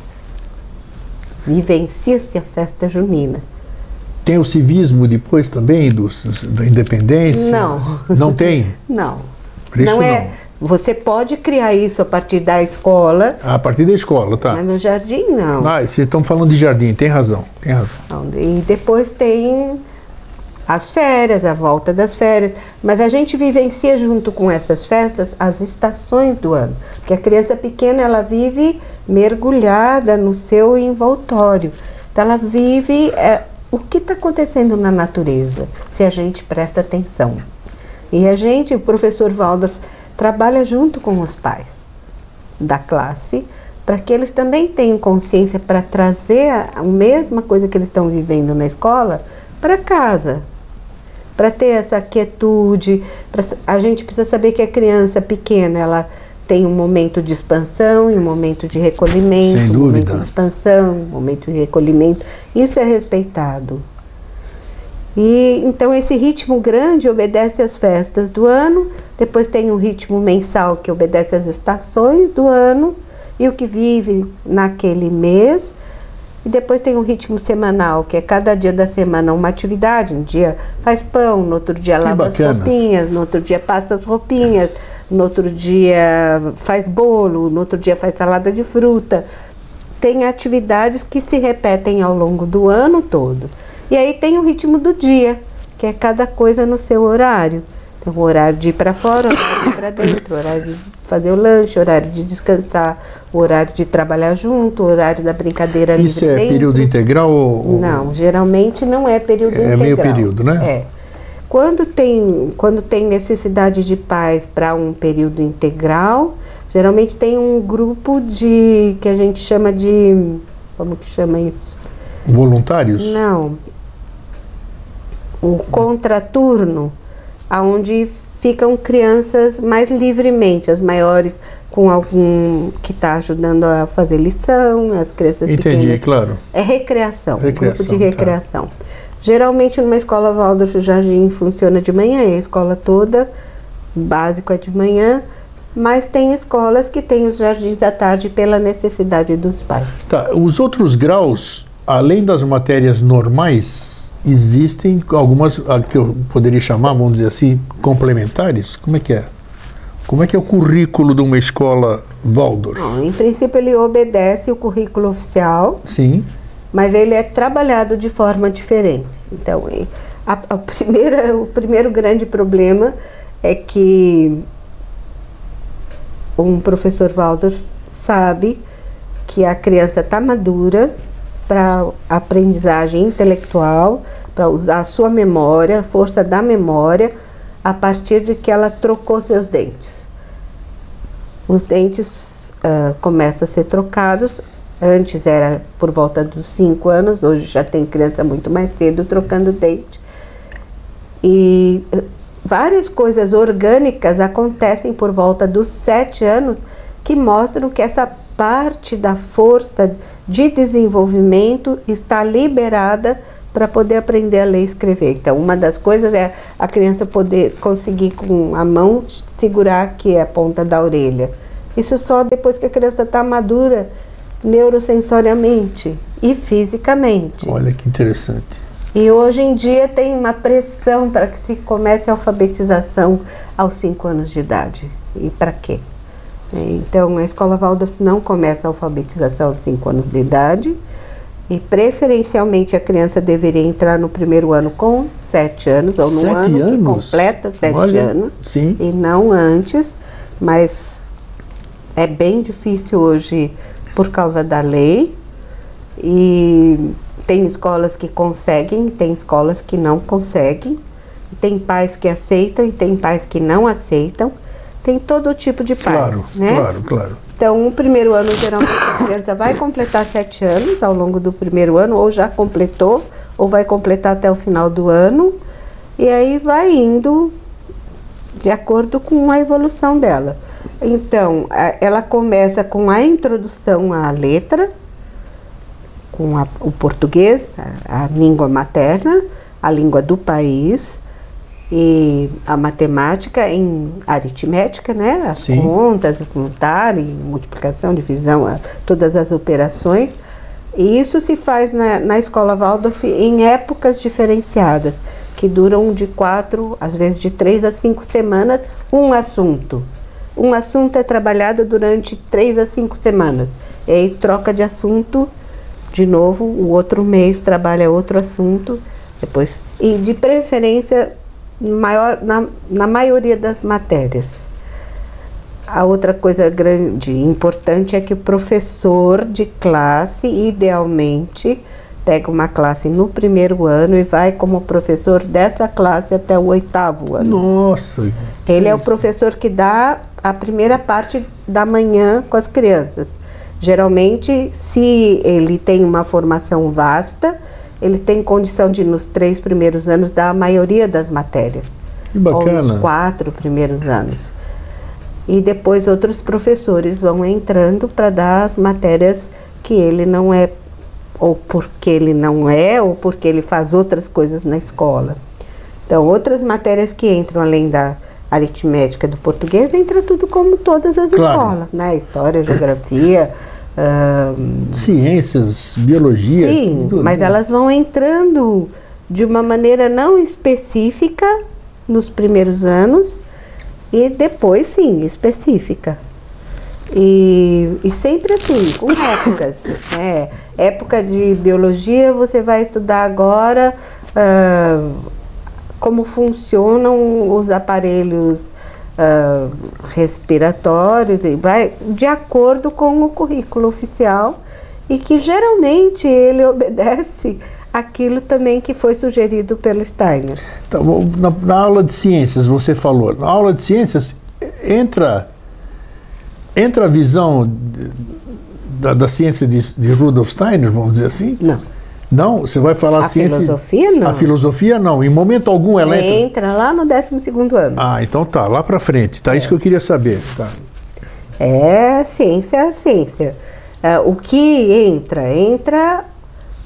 Vivencia-se 1.45 2.37
a 2.37 2.41
festa 2.41 2.89
junina. 2.89 3.41
Tem 4.25 4.37
o 4.37 4.43
civismo 4.43 5.07
depois 5.07 5.47
também 5.47 5.89
dos, 5.89 6.43
da 6.49 6.65
independência? 6.65 7.51
Não. 7.51 7.99
Não 8.09 8.33
tem? 8.33 8.75
Não. 8.89 9.36
Não 9.85 10.01
é. 10.01 10.27
Você 10.59 10.93
pode 10.93 11.37
criar 11.37 11.73
isso 11.73 12.01
a 12.01 12.05
partir 12.05 12.39
da 12.39 12.63
escola. 12.63 13.35
A 13.43 13.59
partir 13.59 13.85
da 13.85 13.93
escola, 13.93 14.35
tá. 14.37 14.55
Mas 14.55 14.65
no 14.65 14.77
jardim 14.77 15.23
não. 15.29 15.67
Ah, 15.67 15.79
vocês 15.79 15.99
estão 15.99 16.23
falando 16.23 16.49
de 16.49 16.57
jardim, 16.57 16.93
tem 16.93 17.07
razão, 17.07 17.45
tem 17.61 17.73
razão. 17.73 17.95
E 18.35 18.61
depois 18.61 19.11
tem 19.11 19.79
as 20.67 20.89
férias, 20.91 21.45
a 21.45 21.53
volta 21.53 21.93
das 21.93 22.15
férias. 22.15 22.53
Mas 22.83 22.99
a 22.99 23.07
gente 23.07 23.37
vivencia 23.37 23.97
junto 23.99 24.31
com 24.31 24.49
essas 24.49 24.87
festas 24.87 25.35
as 25.39 25.61
estações 25.61 26.37
do 26.37 26.53
ano. 26.53 26.75
Porque 26.97 27.13
a 27.13 27.17
criança 27.17 27.55
pequena, 27.55 28.01
ela 28.01 28.23
vive 28.23 28.81
mergulhada 29.07 30.17
no 30.17 30.33
seu 30.33 30.75
envoltório. 30.75 31.71
Então 32.11 32.25
ela 32.25 32.37
vive 32.37 33.11
é, 33.11 33.43
o 33.69 33.77
que 33.77 33.99
está 33.99 34.13
acontecendo 34.13 34.75
na 34.75 34.91
natureza, 34.91 35.67
se 35.91 36.03
a 36.03 36.09
gente 36.09 36.43
presta 36.43 36.81
atenção. 36.81 37.37
E 38.11 38.27
a 38.27 38.35
gente, 38.35 38.73
o 38.75 38.79
professor 38.79 39.31
Waldorf, 39.31 39.75
trabalha 40.15 40.63
junto 40.63 40.99
com 40.99 41.19
os 41.19 41.35
pais 41.35 41.85
da 42.59 42.77
classe 42.77 43.45
para 43.85 43.97
que 43.97 44.11
eles 44.11 44.31
também 44.31 44.67
tenham 44.67 44.97
consciência 44.97 45.59
para 45.59 45.81
trazer 45.81 46.49
a, 46.75 46.83
mesma 46.83 47.41
coisa 47.41 47.69
que 47.69 47.77
eles 47.77 47.87
estão 47.87 48.09
vivendo 48.09 48.53
na 48.53 48.65
escola 48.65 49.23
para 49.61 49.77
casa, 49.77 50.41
para 51.37 51.49
ter 51.49 51.67
essa 51.67 52.01
quietude. 52.01 53.01
Pra, 53.31 53.45
a 53.65 53.79
gente 53.79 54.03
precisa 54.03 54.29
saber 54.29 54.51
que 54.51 54.61
a 54.61 54.67
criança 54.67 55.21
pequena 55.21 55.79
ela 55.79 56.09
tem 56.45 56.65
um 56.65 56.73
momento 56.73 57.21
de 57.21 57.31
expansão 57.31 58.11
e 58.11 58.17
um 58.17 58.21
momento 58.21 58.67
de 58.67 58.77
recolhimento, 58.77 59.57
Sem 59.57 59.69
um 59.69 59.71
dúvida. 59.71 60.11
momento 60.11 60.17
de 60.17 60.23
expansão, 60.23 60.91
um 60.91 61.05
momento 61.05 61.49
de 61.49 61.59
recolhimento. 61.59 62.25
Isso 62.53 62.77
é 62.79 62.83
respeitado. 62.83 63.81
E 65.17 65.63
então 65.65 65.91
esse 65.91 66.15
ritmo 66.15 66.59
grande 66.59 67.09
obedece 67.09 67.63
às 67.63 67.75
festas 67.75 68.29
do 68.29 68.45
ano, 68.45 68.85
depois 69.17 69.47
tem 69.47 69.71
um 69.71 69.75
ritmo 69.75 70.19
mensal 70.19 70.77
que 70.77 70.91
obedece 70.91 71.35
às 71.35 71.47
estações 71.47 72.29
do 72.29 72.47
ano 72.47 72.95
e 73.39 73.47
o 73.47 73.53
que 73.53 73.65
vive 73.65 74.31
naquele 74.45 75.09
mês. 75.09 75.73
E 76.45 76.49
depois 76.49 76.79
tem 76.81 76.95
um 76.95 77.01
ritmo 77.01 77.39
semanal, 77.39 78.03
que 78.03 78.15
é 78.15 78.21
cada 78.21 78.55
dia 78.55 78.71
da 78.71 78.85
semana 78.85 79.33
uma 79.33 79.47
atividade. 79.47 80.13
Um 80.13 80.21
dia 80.21 80.55
faz 80.81 81.01
pão, 81.01 81.41
no 81.41 81.55
outro 81.55 81.73
dia 81.73 81.97
lava 81.97 82.27
as 82.27 82.37
roupinhas, 82.37 83.11
no 83.11 83.19
outro 83.21 83.41
dia 83.41 83.59
passa 83.59 83.95
as 83.95 84.05
roupinhas, 84.05 84.69
no 85.09 85.23
outro 85.23 85.49
dia 85.49 86.39
faz 86.57 86.87
bolo, 86.87 87.49
no 87.49 87.59
outro 87.59 87.77
dia 87.77 87.95
faz 87.95 88.15
salada 88.15 88.51
de 88.51 88.63
fruta. 88.63 89.25
Tem 89.99 90.25
atividades 90.25 91.01
que 91.01 91.19
se 91.19 91.39
repetem 91.39 92.03
ao 92.03 92.15
longo 92.15 92.45
do 92.45 92.69
ano 92.69 93.01
todo. 93.01 93.49
E 93.89 93.95
aí 93.97 94.13
tem 94.13 94.37
o 94.37 94.43
ritmo 94.43 94.77
do 94.77 94.93
dia, 94.93 95.39
que 95.77 95.85
é 95.85 95.93
cada 95.93 96.27
coisa 96.27 96.65
no 96.65 96.77
seu 96.77 97.03
horário. 97.03 97.63
Então, 98.01 98.13
o 98.13 98.19
horário 98.21 98.57
de 98.57 98.69
ir 98.69 98.73
para 98.73 98.93
fora, 98.93 99.29
o 99.29 99.31
horário 99.31 99.63
de 99.63 99.69
ir 99.69 99.73
para 99.75 99.89
dentro, 99.91 100.35
o 100.35 100.37
horário 100.37 100.63
de 100.63 100.75
fazer 101.05 101.31
o 101.31 101.35
lanche, 101.35 101.77
o 101.77 101.81
horário 101.81 102.09
de 102.09 102.23
descansar, 102.23 102.97
o 103.31 103.37
horário 103.37 103.73
de 103.73 103.85
trabalhar 103.85 104.33
junto, 104.33 104.83
o 104.83 104.85
horário 104.87 105.23
da 105.23 105.31
brincadeira 105.33 105.95
Isso 105.97 106.19
livre 106.21 106.33
é 106.33 106.37
dentro. 106.37 106.53
período 106.53 106.81
integral 106.81 107.31
ou. 107.31 107.79
Não, 107.79 108.13
geralmente 108.13 108.85
não 108.85 109.07
é 109.07 109.19
período 109.19 109.53
É 109.55 109.57
integral. 109.59 109.77
meio 109.79 109.97
período, 109.97 110.43
né? 110.43 110.59
É. 110.63 110.85
Quando 111.49 111.85
tem, 111.85 112.53
quando 112.57 112.81
tem 112.81 113.05
necessidade 113.05 113.85
de 113.85 113.95
paz 113.95 114.45
para 114.53 114.75
um 114.75 114.93
período 114.93 115.41
integral, 115.41 116.35
geralmente 116.73 117.15
tem 117.15 117.37
um 117.37 117.61
grupo 117.61 118.19
de 118.19 118.97
que 118.99 119.07
a 119.07 119.15
gente 119.15 119.39
chama 119.39 119.71
de 119.71 120.35
como 120.77 120.97
que 120.97 121.09
chama 121.09 121.39
isso? 121.39 121.77
Voluntários? 122.25 123.13
Não. 123.13 123.57
O 125.41 125.57
contraturno, 125.69 126.91
aonde 127.49 128.07
ficam 128.39 128.77
crianças 128.77 129.59
mais 129.59 129.89
livremente, 129.89 130.69
as 130.69 130.79
maiores 130.79 131.39
com 131.71 131.89
algum 131.89 132.71
que 132.81 132.91
está 132.91 133.15
ajudando 133.15 133.63
a 133.63 133.85
fazer 133.87 134.17
lição, 134.17 134.91
as 134.91 135.11
crianças 135.11 135.49
Entendi, 135.49 135.75
pequenas 135.75 135.99
claro. 135.99 136.37
é 136.53 136.61
recreação, 136.61 137.37
Recreação, 137.39 137.85
grupo 137.85 137.99
de 137.99 137.99
tá. 137.99 138.05
recreação. 138.05 138.69
Geralmente 139.21 139.81
numa 139.81 139.97
escola 139.97 140.31
Waldorf 140.33 140.77
o 140.77 140.81
jardim 140.81 141.29
funciona 141.29 141.81
de 141.81 141.91
manhã, 141.91 142.23
e 142.23 142.35
a 142.35 142.37
escola 142.37 142.75
toda, 142.75 143.29
básico 143.95 144.53
é 144.53 144.57
de 144.57 144.75
manhã, 144.75 145.23
mas 145.75 146.05
tem 146.05 146.33
escolas 146.33 146.89
que 146.89 147.01
têm 147.01 147.27
os 147.27 147.37
jardins 147.37 147.81
à 147.83 147.91
tarde 147.91 148.29
pela 148.29 148.57
necessidade 148.57 149.35
dos 149.35 149.61
pais. 149.61 149.85
Tá, 150.09 150.31
os 150.33 150.59
outros 150.59 150.95
graus, 150.95 151.67
além 151.85 152.23
das 152.23 152.41
matérias 152.43 153.01
normais, 153.01 154.06
existem 154.25 155.01
algumas 155.09 155.61
que 155.89 155.97
eu 155.97 156.15
poderia 156.29 156.59
chamar, 156.59 156.93
vamos 156.93 157.13
dizer 157.13 157.27
assim, 157.27 157.59
complementares? 157.81 158.75
Como 158.75 158.97
é 158.97 158.99
que 158.99 159.13
é? 159.13 159.25
Como 160.05 160.23
é 160.23 160.27
que 160.27 160.35
é 160.35 160.39
o 160.39 160.41
currículo 160.41 161.13
de 161.13 161.21
uma 161.21 161.37
escola 161.37 162.03
Waldorf? 162.23 162.79
Bom, 162.79 163.03
em 163.03 163.11
princípio 163.11 163.57
ele 163.57 163.75
obedece 163.75 164.49
o 164.49 164.55
currículo 164.55 165.09
oficial, 165.09 165.81
Sim. 165.85 166.23
mas 166.71 166.93
ele 166.93 167.13
é 167.13 167.23
trabalhado 167.23 167.97
de 167.97 168.09
forma 168.09 168.49
diferente. 168.49 169.07
Então, 169.31 169.65
a, 170.25 170.33
a 170.49 170.57
primeira, 170.57 171.35
o 171.35 171.45
primeiro 171.45 171.91
grande 171.91 172.25
problema 172.25 172.93
é 173.43 173.53
que 173.53 174.41
um 176.37 176.59
professor 176.59 177.11
Waldorf 177.11 177.61
sabe 177.91 178.59
que 179.25 179.43
a 179.43 179.53
criança 179.55 179.99
está 179.99 180.21
madura 180.21 180.95
para 181.47 181.87
aprendizagem 182.09 183.03
intelectual, 183.03 184.01
para 184.35 184.49
usar 184.49 184.81
a 184.81 184.83
sua 184.83 185.09
memória, 185.09 185.79
a 185.79 185.83
força 185.83 186.23
da 186.23 186.41
memória, 186.41 187.13
a 187.63 187.73
partir 187.73 188.21
de 188.21 188.35
que 188.35 188.51
ela 188.51 188.69
trocou 188.69 189.21
seus 189.21 189.47
dentes. 189.47 190.07
Os 191.47 191.63
dentes 191.63 192.37
ah, 192.63 192.93
começam 192.99 193.47
a 193.47 193.51
ser 193.51 193.63
trocados. 193.65 194.41
Antes 194.81 195.25
era 195.25 195.61
por 195.79 195.89
volta 195.89 196.23
dos 196.23 196.45
5 196.47 196.89
anos, 196.89 197.23
hoje 197.23 197.45
já 197.45 197.63
tem 197.63 197.85
criança 197.85 198.23
muito 198.23 198.49
mais 198.49 198.69
cedo 198.77 199.03
trocando 199.05 199.51
dente. 199.51 199.99
E 201.23 201.83
eh, 201.91 202.03
várias 202.45 202.87
coisas 202.87 203.33
orgânicas 203.33 204.19
acontecem 204.19 204.93
por 204.93 205.11
volta 205.11 205.47
dos 205.47 205.67
7 205.67 206.23
anos 206.23 206.59
que 207.03 207.15
mostram 207.15 207.71
que 207.71 207.81
essa 207.81 208.11
parte 208.37 208.95
da 208.95 209.15
força 209.15 209.91
de 210.27 210.49
desenvolvimento 210.49 211.79
está 211.87 212.23
liberada 212.23 213.19
para 213.51 213.67
poder 213.67 213.95
aprender 213.95 214.41
a 214.41 214.45
ler 214.45 214.61
e 214.61 214.65
escrever. 214.65 215.13
Então, 215.13 215.35
uma 215.35 215.57
das 215.57 215.75
coisas 215.75 216.13
é 216.13 216.31
a 216.59 216.67
criança 216.67 217.07
poder 217.07 217.55
conseguir 217.59 218.11
com 218.11 218.55
a 218.55 218.63
mão 218.63 219.01
segurar 219.27 219.81
aqui 219.81 220.17
a 220.17 220.27
ponta 220.27 220.63
da 220.63 220.79
orelha. 220.79 221.31
Isso 221.75 221.97
só 221.97 222.23
depois 222.23 222.59
que 222.59 222.67
a 222.67 222.69
criança 222.69 223.01
está 223.01 223.23
madura 223.23 223.89
neurosensoriamente 224.43 225.97
e 226.21 226.35
fisicamente. 226.35 227.49
Olha 227.49 227.73
que 227.73 227.89
interessante. 227.89 228.61
E 228.93 229.11
hoje 229.11 229.41
em 229.41 229.55
dia 229.55 229.87
tem 229.87 230.13
uma 230.15 230.33
pressão 230.33 231.09
para 231.09 231.27
que 231.27 231.37
se 231.39 231.55
comece 231.55 232.09
a 232.09 232.13
alfabetização 232.13 233.21
aos 233.57 233.73
5 233.73 234.07
anos 234.07 234.29
de 234.29 234.39
idade. 234.39 234.89
E 235.15 235.29
para 235.31 235.51
quê? 235.51 235.79
Então, 236.53 237.17
a 237.17 237.23
escola 237.23 237.57
Waldorf 237.57 238.01
não 238.01 238.21
começa 238.21 238.67
a 238.67 238.69
alfabetização 238.69 239.49
aos 239.49 239.59
5 239.59 239.89
anos 239.89 240.05
de 240.11 240.19
idade. 240.19 240.75
E 241.49 241.59
preferencialmente 241.59 242.75
a 242.75 242.79
criança 242.79 243.21
deveria 243.21 243.63
entrar 243.63 243.97
no 243.97 244.09
primeiro 244.09 244.51
ano 244.51 244.69
com 244.69 245.07
7 245.29 245.69
anos, 245.69 245.97
ou 245.97 246.11
no 246.11 246.19
Sete 246.19 246.33
ano 246.35 246.57
que 246.57 246.61
anos? 246.61 247.05
completa 247.05 247.53
7 247.57 247.73
Olha, 247.75 248.01
anos, 248.01 248.33
sim. 248.43 248.75
e 248.79 248.91
não 248.91 249.31
antes, 249.31 249.95
mas 250.41 251.01
é 251.95 252.05
bem 252.05 252.41
difícil 252.41 252.99
hoje 252.99 253.51
por 253.95 254.09
causa 254.09 254.43
da 254.43 254.59
lei. 254.59 255.15
E 255.97 256.91
tem 257.25 257.45
escolas 257.45 257.95
que 257.95 258.09
conseguem, 258.09 258.89
tem 258.89 259.13
escolas 259.13 259.61
que 259.65 259.77
não 259.77 259.99
conseguem. 259.99 260.77
Tem 261.41 261.57
pais 261.57 261.95
que 261.97 262.07
aceitam 262.07 262.65
e 262.65 262.71
tem 262.71 262.95
pais 262.95 263.23
que 263.27 263.39
não 263.39 263.67
aceitam. 263.67 264.31
Tem 264.87 264.97
todo 264.97 265.33
tipo 265.33 265.65
de 265.65 265.75
pais, 265.75 265.97
Claro, 265.97 266.25
né? 266.33 266.55
claro, 266.55 266.81
claro. 266.83 267.17
Então, 267.35 267.67
o 267.67 267.71
primeiro 267.73 268.13
ano, 268.13 268.33
geralmente, 268.33 268.71
a 268.71 269.03
criança 269.03 269.35
vai 269.35 269.53
completar 269.53 270.05
sete 270.05 270.45
anos 270.45 270.81
ao 270.81 270.93
longo 270.93 271.19
do 271.19 271.33
primeiro 271.33 271.77
ano, 271.77 271.97
ou 271.97 272.09
já 272.09 272.29
completou, 272.29 273.03
ou 273.37 273.49
vai 273.49 273.65
completar 273.65 274.13
até 274.13 274.31
o 274.31 274.35
final 274.35 274.69
do 274.69 274.87
ano. 274.87 275.33
E 275.99 276.07
aí 276.07 276.37
vai 276.39 276.71
indo 276.71 277.33
de 278.41 278.49
acordo 278.49 278.97
com 278.97 279.29
a 279.29 279.37
evolução 279.37 279.99
dela. 279.99 280.37
Então, 280.81 281.47
ela 281.81 282.01
começa 282.01 282.63
com 282.63 282.89
a 282.89 283.01
introdução 283.01 283.91
à 283.91 284.09
letra, 284.09 284.69
com 286.13 286.37
a, 286.37 286.47
o 286.61 286.71
português, 286.71 287.57
a, 287.89 288.05
a 288.05 288.07
língua 288.07 288.47
materna, 288.47 289.21
a 289.61 289.69
língua 289.69 290.01
do 290.01 290.15
país, 290.15 291.01
e 291.71 292.29
a 292.45 292.55
matemática 292.55 293.49
em 293.49 293.91
aritmética, 294.05 294.93
né? 294.93 295.27
As 295.29 295.39
Sim. 295.39 295.61
contas, 295.61 296.21
contar, 296.33 296.97
e 296.97 297.01
multiplicação, 297.01 297.93
divisão, 297.93 298.45
as- 298.45 298.61
todas 298.85 299.15
as 299.15 299.31
operações. 299.31 300.09
E 300.77 300.99
isso 300.99 301.19
se 301.19 301.35
faz 301.35 301.73
na, 301.73 301.99
na 301.99 302.19
escola 302.19 302.55
Waldorf 302.55 303.03
em 303.03 303.45
épocas 303.45 303.99
diferenciadas, 303.99 305.01
que 305.35 305.47
duram 305.47 305.91
de 305.91 306.07
quatro, 306.07 306.77
às 306.79 306.95
vezes 306.95 307.19
de 307.19 307.31
três 307.31 307.63
a 307.63 307.71
cinco 307.71 308.05
semanas, 308.05 308.61
um 308.93 309.11
assunto. 309.11 309.83
Um 310.37 310.53
assunto 310.53 310.95
é 310.97 311.03
trabalhado 311.03 311.65
durante 311.65 312.15
três 312.15 312.57
a 312.59 312.65
cinco 312.67 312.95
semanas. 313.01 313.49
E 313.87 313.91
aí 313.91 314.09
troca 314.11 314.53
de 314.53 314.61
assunto, 314.61 315.27
de 315.91 316.05
novo, 316.05 316.45
o 316.45 316.69
outro 316.69 317.03
mês 317.03 317.39
trabalha 317.39 317.89
outro 317.89 318.19
assunto, 318.19 318.79
depois. 319.19 319.57
E 319.79 319.97
de 319.97 320.13
preferência 320.13 321.15
maior, 321.59 322.19
na, 322.21 322.45
na 322.69 322.87
maioria 322.87 323.37
das 323.37 323.63
matérias. 323.63 324.47
A 325.65 325.83
outra 325.83 326.13
coisa 326.13 326.49
grande 326.49 327.11
e 327.11 327.23
importante 327.23 327.95
é 327.95 328.01
que 328.01 328.13
o 328.13 328.17
professor 328.17 329.25
de 329.25 329.45
classe, 329.45 330.25
idealmente, 330.25 331.59
pega 332.05 332.31
uma 332.31 332.47
classe 332.47 332.87
no 332.87 333.09
primeiro 333.09 333.65
ano 333.65 333.97
e 333.97 334.03
vai 334.03 334.31
como 334.31 334.61
professor 334.61 335.21
dessa 335.23 335.67
classe 335.67 336.13
até 336.15 336.39
o 336.39 336.45
oitavo 336.45 337.17
ano. 337.17 337.69
Nossa. 337.69 338.09
Ele 338.47 338.69
é 338.69 338.73
o 338.73 338.79
professor 338.79 339.35
que 339.35 339.49
dá 339.49 339.99
a 340.23 340.33
primeira 340.33 340.79
parte 340.79 341.25
da 341.45 341.65
manhã 341.65 342.23
com 342.29 342.37
as 342.37 342.47
crianças. 342.47 343.09
Geralmente, 343.59 344.51
se 344.53 345.21
ele 345.25 345.57
tem 345.57 345.83
uma 345.83 346.05
formação 346.05 346.71
vasta, 346.71 347.37
ele 347.81 347.97
tem 347.97 348.23
condição 348.23 348.71
de, 348.71 348.83
nos 348.83 349.05
três 349.05 349.39
primeiros 349.39 349.87
anos, 349.87 350.09
dar 350.09 350.29
a 350.29 350.33
maioria 350.33 350.87
das 350.87 351.09
matérias. 351.09 351.65
Que 352.11 352.19
bacana. 352.19 352.59
Ou 352.61 352.63
nos 352.63 352.79
quatro 352.79 353.31
primeiros 353.31 353.83
anos. 353.83 354.31
E 355.27 355.41
depois 355.41 355.87
outros 355.87 356.21
professores 356.21 357.01
vão 357.01 357.23
entrando 357.25 357.87
para 357.87 358.09
dar 358.09 358.45
as 358.45 358.57
matérias 358.57 359.29
que 359.61 359.73
ele 359.73 360.05
não 360.05 360.33
é, 360.33 360.49
ou 361.19 361.35
porque 361.35 361.89
ele 361.89 362.13
não 362.13 362.49
é, 362.49 362.81
ou 362.81 362.95
porque 362.95 363.27
ele 363.27 363.41
faz 363.41 363.73
outras 363.73 364.07
coisas 364.07 364.43
na 364.45 364.57
escola. 364.57 365.15
Então, 365.85 366.05
outras 366.05 366.41
matérias 366.43 366.93
que 366.93 367.09
entram 367.13 367.41
além 367.41 367.69
da 367.69 367.97
aritmética 368.29 369.07
do 369.07 369.17
português, 369.17 369.73
entra 369.73 370.01
tudo 370.01 370.27
como 370.27 370.57
todas 370.57 370.97
as 370.97 371.11
Claro. 371.11 371.39
escolas, 371.41 371.67
né? 371.71 371.95
História, 371.95 372.43
geografia. 372.43 373.31
Ahn, 373.77 374.73
Ciências, 374.73 375.75
biologia. 375.77 376.49
Sim, 376.49 376.87
tudo, 376.89 377.03
mas 377.03 377.19
né? 377.19 377.25
elas 377.25 377.47
vão 377.49 377.69
entrando 377.69 378.69
de 379.09 379.23
uma 379.23 379.43
maneira 379.43 379.87
não 379.87 380.17
específica 380.17 381.25
nos 381.87 382.09
primeiros 382.09 382.65
anos 382.65 383.19
e 383.93 384.09
depois 384.09 384.67
sim, 384.67 385.01
específica. 385.01 385.97
E, 386.95 387.77
e 387.83 387.91
sempre 387.91 388.33
assim, 388.33 388.73
com 388.73 388.87
épocas. 388.91 389.63
né? 389.91 390.29
Época 390.57 391.03
de 391.03 391.35
biologia, 391.35 392.13
você 392.13 392.41
vai 392.41 392.63
estudar 392.63 393.03
agora 393.03 393.73
ah, 394.15 394.89
como 395.79 396.03
funcionam 396.03 397.35
os 397.35 397.49
aparelhos 397.49 398.41
ah, 398.97 399.47
respiratórios, 399.93 401.23
e 401.23 401.35
vai 401.35 401.73
de 401.89 402.05
acordo 402.05 402.71
com 402.71 403.03
o 403.03 403.09
currículo 403.09 403.67
oficial 403.67 404.41
e 404.89 404.97
que 404.97 405.19
geralmente 405.19 406.07
ele 406.07 406.45
obedece 406.45 407.37
aquilo 407.73 408.21
também 408.21 408.59
que 408.61 408.73
foi 408.73 408.95
sugerido 408.95 409.57
pelo 409.57 409.83
Steiner. 409.85 410.39
Bom, 410.71 411.05
na, 411.17 411.29
na 411.29 411.59
aula 411.59 411.83
de 411.83 411.93
ciências, 411.93 412.47
você 412.47 412.73
falou. 412.73 413.13
Na 413.13 413.27
aula 413.27 413.53
de 413.53 413.61
ciências, 413.61 414.15
entra, 414.63 415.29
entra 416.55 416.85
a 416.85 416.87
visão 416.87 417.45
de- 417.45 417.91
da, 418.79 418.93
da 418.93 419.07
ciência 419.07 419.45
de, 419.47 419.59
de 419.79 419.91
Rudolf 419.93 420.29
Steiner, 420.29 420.71
vamos 420.71 420.93
dizer 420.93 421.07
assim? 421.07 421.37
Não. 421.41 421.59
Não? 422.11 422.41
Você 422.41 422.59
vai 422.59 422.73
falar 422.73 422.99
A 422.99 423.03
ciência. 423.09 423.39
filosofia, 423.39 423.91
não. 423.91 424.07
A 424.07 424.13
filosofia, 424.13 424.79
não. 424.79 425.03
Em 425.03 425.09
momento 425.09 425.49
algum 425.51 425.77
ela 425.79 425.97
entra. 425.97 426.09
Entra 426.09 426.53
lá 426.53 426.73
no 426.73 426.85
12 426.85 427.29
ano. 427.55 427.75
Ah, 427.77 428.01
então 428.01 428.23
tá, 428.23 428.47
lá 428.47 428.63
pra 428.63 428.79
frente. 428.79 429.21
Tá, 429.21 429.35
isso 429.35 429.47
que 429.47 429.53
eu 429.53 429.59
queria 429.59 429.79
saber. 429.79 430.21
Tá. 430.37 430.49
É 431.39 432.03
ciência, 432.03 432.57
é 432.57 432.71
ciência. 432.71 433.35
É, 433.83 433.99
o 433.99 434.15
que 434.15 434.87
entra? 434.87 435.29
Entra 435.33 436.05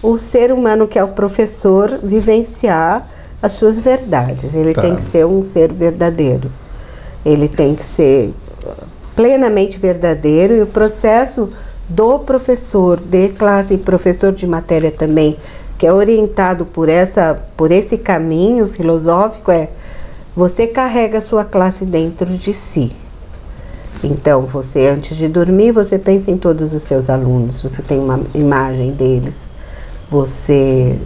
o 0.01 0.17
ser 0.17 0.51
humano 0.51 0.87
que 0.87 0.97
é 0.97 1.03
o 1.03 1.09
professor 1.09 1.99
vivenciar 2.01 3.07
as 3.41 3.53
suas 3.53 3.79
verdades. 3.79 4.53
Ele 4.53 4.73
Tá. 4.73 4.81
tem 4.81 4.95
que 4.95 5.03
ser 5.03 5.25
um 5.25 5.43
ser 5.43 5.73
verdadeiro. 5.73 6.51
Ele 7.25 7.47
tem 7.47 7.75
que 7.75 7.83
ser 7.83 8.33
plenamente 9.15 9.77
verdadeiro 9.77 10.55
e 10.55 10.61
o 10.61 10.67
processo 10.67 11.49
do 11.91 12.19
professor 12.19 12.99
de 12.99 13.29
classe 13.29 13.73
e 13.73 13.77
professor 13.77 14.31
de 14.31 14.47
matéria 14.47 14.91
também, 14.91 15.37
que 15.77 15.85
é 15.85 15.91
orientado 15.91 16.65
por 16.65 16.87
essa 16.87 17.43
por 17.57 17.71
esse 17.71 17.97
caminho 17.97 18.67
filosófico 18.67 19.51
é 19.51 19.69
você 20.35 20.67
carrega 20.67 21.17
a 21.17 21.21
sua 21.21 21.43
classe 21.43 21.85
dentro 21.85 22.25
de 22.25 22.53
si. 22.53 22.95
Então, 24.01 24.43
você 24.43 24.87
antes 24.87 25.17
de 25.17 25.27
dormir, 25.27 25.73
você 25.73 25.99
pensa 25.99 26.31
em 26.31 26.37
todos 26.37 26.73
os 26.73 26.81
seus 26.83 27.09
alunos, 27.09 27.61
você 27.61 27.81
tem 27.81 27.99
uma 27.99 28.21
imagem 28.33 28.91
deles. 28.91 29.49
Você 30.09 30.97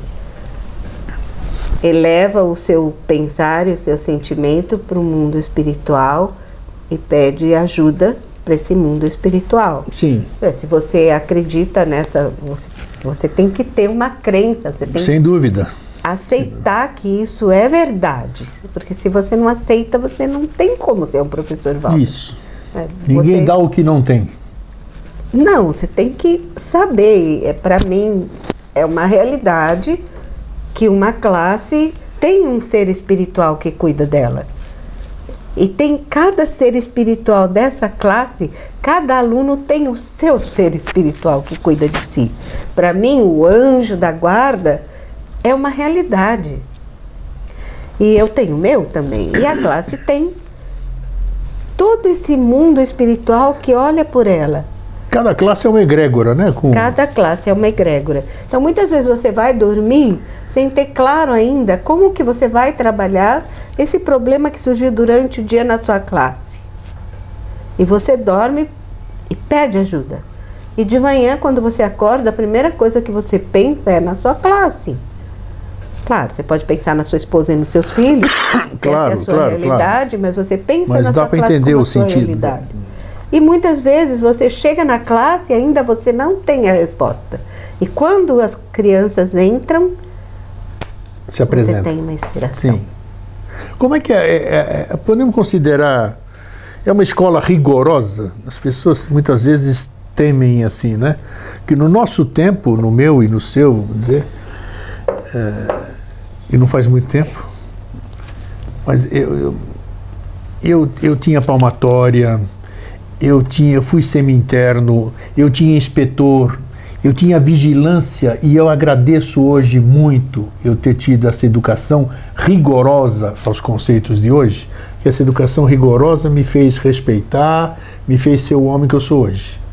eleva 1.84 2.44
o 2.44 2.56
seu 2.56 2.94
pensar 3.08 3.68
e 3.68 3.74
o 3.74 3.78
seu 3.78 3.98
sentimento 3.98 4.78
para 4.78 5.00
o 5.00 5.04
mundo 5.04 5.38
espiritual 5.38 6.34
e 6.90 6.98
pede 6.98 7.54
ajuda 7.56 8.16
para 8.46 8.54
esse 8.56 8.76
mundo 8.76 9.06
espiritual. 9.08 9.84
Sim, 9.92 10.24
É, 10.42 10.52
Se 10.52 10.68
você 10.68 11.10
acredita 11.10 11.84
nessa, 11.84 12.32
você, 12.40 12.70
você 13.04 13.28
tem 13.28 13.50
que 13.50 13.64
ter 13.64 13.90
uma 13.90 14.10
crença, 14.12 14.72
você 14.72 14.86
tem 14.86 15.02
sem 15.02 15.20
dúvida. 15.20 15.68
aceitar 16.04 16.94
que 16.94 17.08
isso 17.08 17.50
é 17.52 17.68
verdade. 17.68 18.46
Porque 18.72 18.94
se 18.94 19.10
você 19.10 19.36
não 19.36 19.48
aceita, 19.48 19.98
você 19.98 20.28
não 20.28 20.46
tem 20.46 20.78
como 20.78 21.08
ser 21.08 21.22
um 21.22 21.28
professor 21.28 21.74
Val. 21.76 21.98
Isso. 21.98 22.38
É, 22.76 22.86
Ninguém 23.08 23.40
você- 23.40 23.46
dá 23.46 23.58
o 23.58 23.68
que 23.68 23.82
não 23.84 24.02
tem. 24.04 24.30
Não, 25.34 25.68
você 25.72 25.88
tem 25.88 26.12
que 26.14 26.48
saber. 26.58 27.42
É 27.44 27.54
para 27.54 27.80
mim 27.84 28.28
é 28.76 28.86
uma 28.86 29.06
realidade 29.06 30.00
que 30.74 30.88
uma 30.88 31.12
classe 31.12 31.94
tem 32.20 32.48
um 32.48 32.62
ser 32.62 32.88
espiritual 32.90 33.58
que 33.58 33.72
cuida 33.72 34.06
dela. 34.06 34.46
E 35.56 35.68
tem 35.68 35.98
cada 35.98 36.46
ser 36.46 36.76
espiritual 36.76 37.48
dessa 37.48 37.88
classe, 37.88 38.52
cada 38.82 39.18
aluno 39.18 39.56
tem 39.56 39.88
o 39.88 39.96
seu 39.96 40.40
ser 40.40 40.76
espiritual 40.76 41.42
que 41.42 41.58
cuida 41.58 41.88
de 41.88 42.00
si. 42.00 42.32
Para 42.76 42.94
mim, 42.94 43.22
o 43.22 43.46
anjo 43.46 43.96
da 43.96 44.12
guarda 44.12 44.84
é 45.44 45.54
uma 45.54 45.70
realidade. 45.70 46.62
E 48.00 48.16
eu 48.18 48.28
tenho 48.28 48.56
o 48.56 48.60
meu 48.60 48.86
também. 48.86 49.32
E 49.38 49.46
a 49.46 49.56
classe 49.56 49.98
tem 49.98 50.34
todo 51.78 52.08
esse 52.08 52.36
mundo 52.36 52.82
espiritual 52.82 53.58
que 53.62 53.74
olha 53.74 54.04
por 54.04 54.28
ela. 54.28 54.66
Cada 55.16 55.34
classe 55.34 55.66
é 55.66 55.70
uma 55.70 55.82
egrégora, 55.82 56.36
né? 56.36 56.52
Com... 56.54 56.72
Cada 56.72 57.08
classe 57.08 57.50
é 57.50 57.54
uma 57.54 57.70
egrégora. 57.70 58.26
Então, 58.46 58.60
muitas 58.60 58.90
vezes 58.90 59.08
você 59.08 59.32
vai 59.32 59.54
dormir 59.54 60.22
sem 60.50 60.70
ter 60.70 60.88
claro 60.88 61.32
ainda 61.32 61.78
como 61.78 62.12
que 62.12 62.22
você 62.22 62.50
vai 62.50 62.74
trabalhar 62.74 63.46
esse 63.80 63.98
problema 63.98 64.50
que 64.50 64.60
surgiu 64.60 64.92
durante 64.92 65.40
o 65.40 65.44
dia 65.46 65.64
na 65.64 65.82
sua 65.82 66.02
classe. 66.02 66.60
E 67.80 67.86
você 67.86 68.18
dorme 68.18 68.70
e 69.30 69.36
pede 69.38 69.78
ajuda. 69.78 70.20
E 70.76 70.84
de 70.84 71.00
manhã, 71.00 71.38
quando 71.38 71.62
você 71.62 71.82
acorda, 71.82 72.30
a 72.30 72.34
primeira 72.34 72.70
coisa 72.70 73.02
que 73.02 73.10
você 73.10 73.40
pensa 73.40 73.92
é 73.92 74.02
na 74.02 74.18
sua 74.18 74.36
classe. 74.36 74.98
Claro, 76.06 76.34
você 76.34 76.44
pode 76.44 76.66
pensar 76.66 76.94
na 76.94 77.06
sua 77.06 77.16
esposa 77.16 77.54
e 77.54 77.56
nos 77.56 77.70
seus 77.70 77.86
filhos, 77.86 78.30
Claro, 78.82 79.12
é 79.12 79.14
a 79.14 79.24
sua 79.24 79.34
claro, 79.34 79.50
realidade, 79.52 80.18
mas 80.18 80.36
você 80.36 80.58
pensa 80.58 80.90
Mas 80.90 81.06
na 81.06 81.12
dá 81.12 81.22
sua 81.22 81.30
classe 81.30 81.54
entender 81.54 81.72
como 81.72 81.78
o 81.78 81.82
a 81.84 81.86
sua 81.86 82.02
sentido. 82.02 82.26
realidade. 82.26 82.68
E 83.32 83.40
muitas 83.42 83.82
vezes 83.82 84.20
você 84.20 84.50
chega 84.50 84.86
na 84.86 85.00
classe 85.00 85.52
e 85.52 85.56
ainda 85.56 85.84
você 85.84 86.12
não 86.12 86.38
tem 86.38 86.70
a 86.70 86.74
resposta. 86.74 87.42
E 87.82 87.86
quando 87.88 88.40
as 88.40 88.58
crianças 88.72 89.34
entram, 89.34 89.92
Se 91.30 91.38
você 91.38 91.44
apresenta. 91.44 91.84
tem 91.84 92.00
uma 92.00 92.14
inspiração. 92.14 92.76
Sim. 92.76 92.82
Como 93.78 93.96
é 93.96 94.00
que 94.00 94.14
é, 94.14 94.18
é- 94.36 94.88
é- 94.92 94.98
Podemos 94.98 95.34
considerar. 95.34 96.18
É 96.86 96.92
uma 96.92 97.04
escola 97.04 97.40
rigorosa? 97.40 98.32
As 98.46 98.60
pessoas 98.60 99.10
muitas 99.10 99.46
vezes 99.46 99.90
temem 100.16 100.64
assim, 100.64 100.96
né? 100.96 101.16
Que 101.66 101.76
no 101.76 101.90
nosso 101.90 102.26
tempo, 102.26 102.78
no 102.78 102.92
meu 102.92 103.24
e 103.24 103.28
no 103.28 103.40
seu, 103.40 103.74
vamos 103.74 103.98
dizer, 103.98 104.26
é, 105.34 105.82
e 106.52 106.58
não 106.58 106.68
faz 106.68 106.86
muito 106.88 107.08
tempo, 107.08 107.44
mas 108.86 109.12
eu, 109.12 109.36
eu, 109.38 109.56
eu, 110.64 110.90
eu 111.02 111.16
tinha 111.16 111.42
palmatória, 111.42 112.40
eu 113.20 113.42
tinha, 113.42 113.76
eu 113.76 113.82
fui 113.82 114.02
semi-interno, 114.02 115.14
eu 115.38 115.50
tinha 115.50 115.78
inspetor, 115.78 116.60
eu 117.04 117.14
tinha 117.14 117.40
vigilância 117.40 118.40
e 118.42 118.56
eu 118.56 118.68
agradeço 118.68 119.44
hoje 119.44 119.80
muito 119.80 120.48
eu 120.64 120.76
ter 120.76 120.96
tido 120.96 121.28
essa 121.28 121.46
educação 121.46 122.10
rigorosa 122.36 123.36
aos 123.46 123.62
conceitos 123.62 124.20
de 124.20 124.32
hoje, 124.32 124.68
que 125.02 125.08
essa 125.08 125.22
educação 125.22 125.66
rigorosa 125.66 126.30
me 126.30 126.44
fez 126.44 126.78
respeitar, 126.78 127.80
me 128.08 128.18
fez 128.18 128.42
ser 128.42 128.56
o 128.56 128.64
homem 128.64 128.88
que 128.88 128.96
eu 128.96 129.00
sou 129.00 129.26
hoje. 129.26 129.65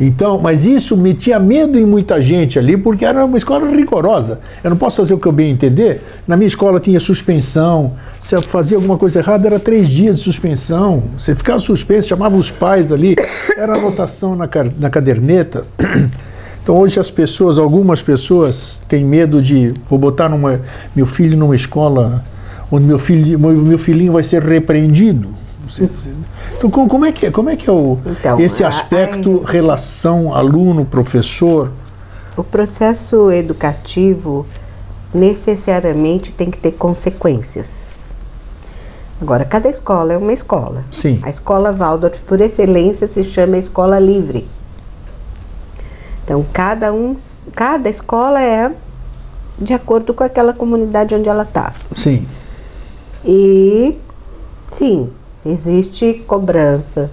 Então, 0.00 0.38
mas 0.38 0.64
isso 0.64 0.96
metia 0.96 1.40
medo 1.40 1.78
em 1.78 1.84
muita 1.84 2.22
gente 2.22 2.58
ali, 2.58 2.76
porque 2.76 3.04
era 3.04 3.24
uma 3.24 3.36
escola 3.36 3.68
rigorosa. 3.68 4.40
Eu 4.62 4.70
não 4.70 4.76
posso 4.76 4.98
fazer 4.98 5.14
o 5.14 5.18
que 5.18 5.26
eu 5.26 5.32
bem 5.32 5.50
entender. 5.50 6.02
Na 6.26 6.36
minha 6.36 6.46
escola 6.46 6.78
tinha 6.78 7.00
suspensão. 7.00 7.94
Se 8.20 8.36
eu 8.36 8.42
fazia 8.42 8.76
alguma 8.76 8.96
coisa 8.96 9.18
errada, 9.18 9.48
era 9.48 9.58
três 9.58 9.88
dias 9.88 10.18
de 10.18 10.22
suspensão. 10.22 11.02
Você 11.18 11.34
ficava 11.34 11.58
suspenso, 11.58 12.08
chamava 12.08 12.36
os 12.36 12.50
pais 12.50 12.92
ali, 12.92 13.16
era 13.56 13.76
anotação 13.76 14.36
na, 14.36 14.48
na 14.78 14.90
caderneta. 14.90 15.66
Então 16.60 16.76
hoje 16.76 17.00
as 17.00 17.10
pessoas, 17.10 17.58
algumas 17.58 18.02
pessoas 18.02 18.82
têm 18.86 19.02
medo 19.02 19.40
de 19.40 19.68
vou 19.88 19.98
botar 19.98 20.28
numa, 20.28 20.60
meu 20.94 21.06
filho 21.06 21.34
numa 21.34 21.56
escola 21.56 22.22
onde 22.70 22.84
meu 22.84 22.98
filho, 22.98 23.38
meu, 23.38 23.52
meu 23.52 23.78
filhinho 23.78 24.12
vai 24.12 24.22
ser 24.22 24.42
repreendido. 24.42 25.30
Então 26.56 26.70
como 26.70 27.04
é 27.04 27.12
que 27.12 27.26
é, 27.26 27.30
como 27.30 27.50
é 27.50 27.56
que 27.56 27.68
é 27.68 27.72
o, 27.72 27.98
então, 28.06 28.40
esse 28.40 28.64
aspecto 28.64 29.42
a, 29.44 29.48
a, 29.48 29.52
relação 29.52 30.34
aluno 30.34 30.84
professor? 30.84 31.72
O 32.36 32.44
processo 32.44 33.30
educativo 33.30 34.46
necessariamente 35.12 36.32
tem 36.32 36.50
que 36.50 36.58
ter 36.58 36.72
consequências. 36.72 37.98
Agora, 39.20 39.44
cada 39.44 39.68
escola 39.68 40.12
é 40.12 40.16
uma 40.16 40.32
escola. 40.32 40.84
Sim. 40.90 41.18
A 41.22 41.30
escola 41.30 41.72
Waldorf, 41.72 42.20
por 42.22 42.40
excelência, 42.40 43.08
se 43.12 43.24
chama 43.24 43.56
escola 43.58 43.98
livre. 43.98 44.46
Então, 46.24 46.44
cada, 46.52 46.92
um, 46.92 47.16
cada 47.54 47.88
escola 47.88 48.40
é 48.40 48.72
de 49.58 49.74
acordo 49.74 50.14
com 50.14 50.22
aquela 50.22 50.52
comunidade 50.52 51.14
onde 51.14 51.28
ela 51.28 51.42
está. 51.42 51.74
Sim. 51.92 52.26
E, 53.24 53.98
sim, 54.76 55.10
existe 55.44 56.22
cobrança, 56.26 57.10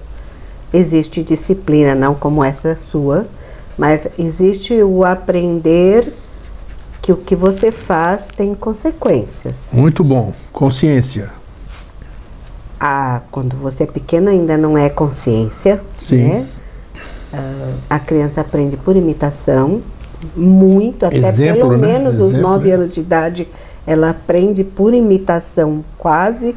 existe 0.72 1.22
disciplina, 1.22 1.94
não 1.94 2.14
como 2.14 2.42
essa 2.44 2.76
sua, 2.76 3.26
mas 3.76 4.08
existe 4.18 4.74
o 4.82 5.04
aprender 5.04 6.12
que 7.02 7.12
o 7.12 7.16
que 7.16 7.36
você 7.36 7.70
faz 7.70 8.28
tem 8.34 8.54
consequências. 8.54 9.70
Muito 9.72 10.02
bom. 10.02 10.32
Consciência. 10.52 11.30
Ah, 12.80 13.22
quando 13.30 13.56
você 13.56 13.84
é 13.84 13.86
pequeno 13.86 14.28
ainda 14.28 14.56
não 14.56 14.76
é 14.76 14.88
consciência. 14.88 15.80
Sim. 16.00 16.24
Né? 16.24 16.46
Uh, 17.32 17.74
a 17.88 17.98
criança 17.98 18.40
aprende 18.40 18.76
por 18.76 18.96
imitação, 18.96 19.82
muito, 20.34 21.04
até 21.04 21.16
exemplo, 21.16 21.68
pelo 21.68 21.76
né? 21.76 21.88
menos 21.88 22.14
exemplo, 22.14 22.36
os 22.36 22.40
nove 22.40 22.70
é. 22.70 22.74
anos 22.74 22.92
de 22.92 23.00
idade, 23.00 23.48
ela 23.86 24.10
aprende 24.10 24.64
por 24.64 24.94
imitação 24.94 25.84
quase 25.98 26.56